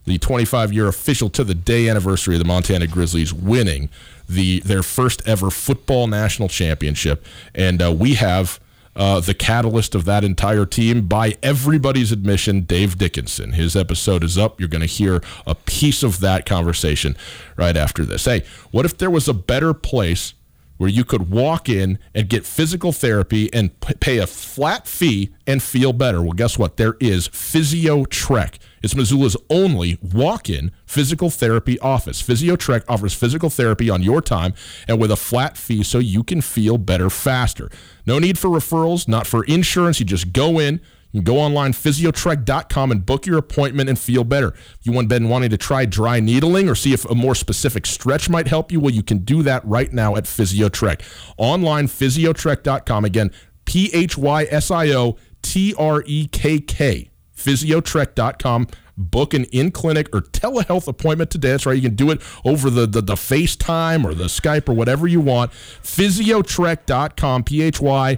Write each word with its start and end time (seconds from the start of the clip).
the 0.05 0.18
25 0.18 0.74
year 0.74 0.88
official 0.88 1.30
to 1.30 1.43
the 1.43 1.53
day 1.53 1.89
anniversary 1.89 2.36
of 2.36 2.39
the 2.39 2.45
Montana 2.47 2.88
Grizzlies 2.88 3.34
winning 3.34 3.89
the 4.28 4.61
their 4.61 4.84
first 4.84 5.22
ever 5.28 5.49
football 5.49 6.07
national 6.07 6.49
championship, 6.49 7.26
and 7.53 7.82
uh, 7.82 7.91
we 7.91 8.15
have. 8.15 8.59
Uh, 8.98 9.20
the 9.20 9.36
catalyst 9.36 9.93
of 9.93 10.06
that 10.06 10.24
entire 10.24 10.66
team, 10.66 11.08
by 11.08 11.38
everybody's 11.43 12.12
admission, 12.12 12.62
Dave 12.62 12.98
Dickenson. 12.98 13.52
His 13.52 13.76
episode 13.76 14.24
is 14.24 14.39
up. 14.39 14.60
You're 14.60 14.68
going 14.68 14.82
to 14.82 14.88
hear 14.88 15.22
a 15.45 15.54
piece 15.54 16.02
of 16.02 16.20
that 16.22 16.48
conversation 16.48 17.16
right 17.56 17.78
after 17.78 18.04
this. 18.04 18.26
Hey, 18.26 18.43
what 18.72 18.86
if 18.86 18.98
there 18.98 19.12
was 19.12 19.28
a 19.28 19.34
better 19.36 19.76
place 19.76 20.34
where 20.78 20.89
you 20.89 21.03
could 21.03 21.30
walk 21.30 21.67
in 21.69 21.99
and 22.13 22.30
get 22.30 22.45
physical 22.45 22.91
therapy 22.91 23.51
and 23.53 23.80
p- 23.80 23.95
pay 23.95 24.17
a 24.17 24.28
flat 24.28 24.88
fee 24.88 25.32
and 25.45 25.61
feel 25.61 25.93
better. 25.93 26.21
Well, 26.21 26.34
guess 26.34 26.57
what? 26.57 26.78
There 26.78 26.95
is 26.99 27.28
PhysioTrek. 27.30 28.57
It's 28.84 28.95
Missoula's 28.95 29.36
only 29.49 29.97
walk-in 30.01 30.71
physical 30.86 31.30
therapy 31.30 31.80
office. 31.80 32.21
PhysioTrek 32.21 32.84
offers 32.88 33.13
physical 33.13 33.49
therapy 33.49 33.89
on 33.89 34.03
your 34.03 34.21
time 34.21 34.53
and 34.88 34.99
with 34.99 35.11
a 35.11 35.15
flat 35.15 35.57
fee 35.57 35.84
so 35.84 35.99
you 35.99 36.23
can 36.23 36.41
feel 36.41 36.78
better 36.78 37.09
faster. 37.09 37.69
No 38.05 38.19
need 38.19 38.38
for 38.38 38.49
referrals, 38.49 39.07
not 39.07 39.25
for 39.28 39.43
insurance. 39.45 39.99
You 39.99 40.05
just 40.05 40.32
go 40.32 40.59
in, 40.59 40.80
you 41.18 41.24
go 41.24 41.39
online, 41.39 41.74
physiotrek.com, 41.74 42.91
and 42.91 43.05
book 43.05 43.26
your 43.26 43.38
appointment 43.38 43.89
and 43.89 43.99
feel 43.99 44.24
better. 44.24 44.49
If 44.49 44.80
you 44.84 44.91
want 44.91 45.09
been 45.09 45.30
wanting 45.30 45.49
to 45.49 45.57
try 45.57 45.86
dry 45.86 46.20
needling 46.20 46.70
or 46.70 46.76
see 46.76 46.93
if 46.93 47.05
a 47.05 47.15
more 47.15 47.36
specific 47.36 47.86
stretch 47.86 48.30
might 48.30 48.47
help 48.47 48.72
you, 48.72 48.80
well, 48.80 48.93
you 48.93 49.03
can 49.03 49.20
do 49.20 49.43
that 49.43 49.65
right 49.65 49.91
now 49.91 50.15
at 50.15 50.24
Physiotrek. 50.26 51.01
Online, 51.38 51.88
physiotrek.com. 51.88 53.05
Again, 53.05 53.32
P 53.65 53.89
H 53.93 54.18
Y 54.18 54.47
S 54.49 54.72
I 54.72 54.89
O 54.89 55.18
T 55.41 55.74
R 55.78 56.03
E 56.05 56.28
K 56.28 56.59
K. 56.59 57.09
Physiotrek.com. 57.36 58.68
Book 58.99 59.36
an 59.36 59.43
in 59.45 59.70
clinic 59.72 60.09
or 60.13 60.22
telehealth 60.22 60.88
appointment 60.88 61.30
today. 61.30 61.51
That's 61.51 61.68
right. 61.68 61.76
You 61.76 61.84
can 61.84 61.95
do 61.95 62.09
it 62.09 62.20
over 62.43 62.72
the, 62.72 62.88
the, 62.88 63.01
the 63.01 63.13
FaceTime 63.13 64.03
or 64.03 64.15
the 64.15 64.24
Skype 64.26 64.68
or 64.68 64.74
whatever 64.74 65.07
you 65.07 65.22
want. 65.22 65.51
Physiotrek.com. 65.51 67.43
P 67.43 67.61
H 67.61 67.80
Y. 67.80 68.18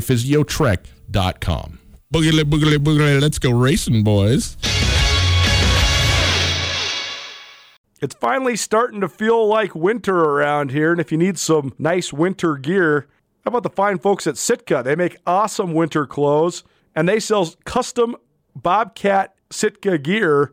Physiotrek.com. 0.00 1.78
Boogly, 2.12 2.42
boogly, 2.42 2.76
boogly. 2.76 3.20
Let's 3.20 3.38
go 3.38 3.50
racing, 3.50 4.04
boys. 4.04 4.56
It's 8.00 8.14
finally 8.16 8.56
starting 8.56 9.00
to 9.00 9.08
feel 9.08 9.46
like 9.46 9.74
winter 9.74 10.14
around 10.14 10.70
here, 10.70 10.92
and 10.92 11.00
if 11.00 11.10
you 11.10 11.16
need 11.16 11.38
some 11.38 11.72
nice 11.78 12.12
winter 12.12 12.56
gear, 12.56 13.08
how 13.44 13.48
about 13.48 13.62
the 13.62 13.70
fine 13.70 13.98
folks 13.98 14.26
at 14.26 14.36
Sitka? 14.36 14.82
They 14.84 14.94
make 14.94 15.16
awesome 15.26 15.72
winter 15.72 16.06
clothes, 16.06 16.64
and 16.94 17.08
they 17.08 17.18
sell 17.18 17.54
custom 17.64 18.16
Bobcat 18.54 19.34
Sitka 19.50 19.96
gear 19.96 20.52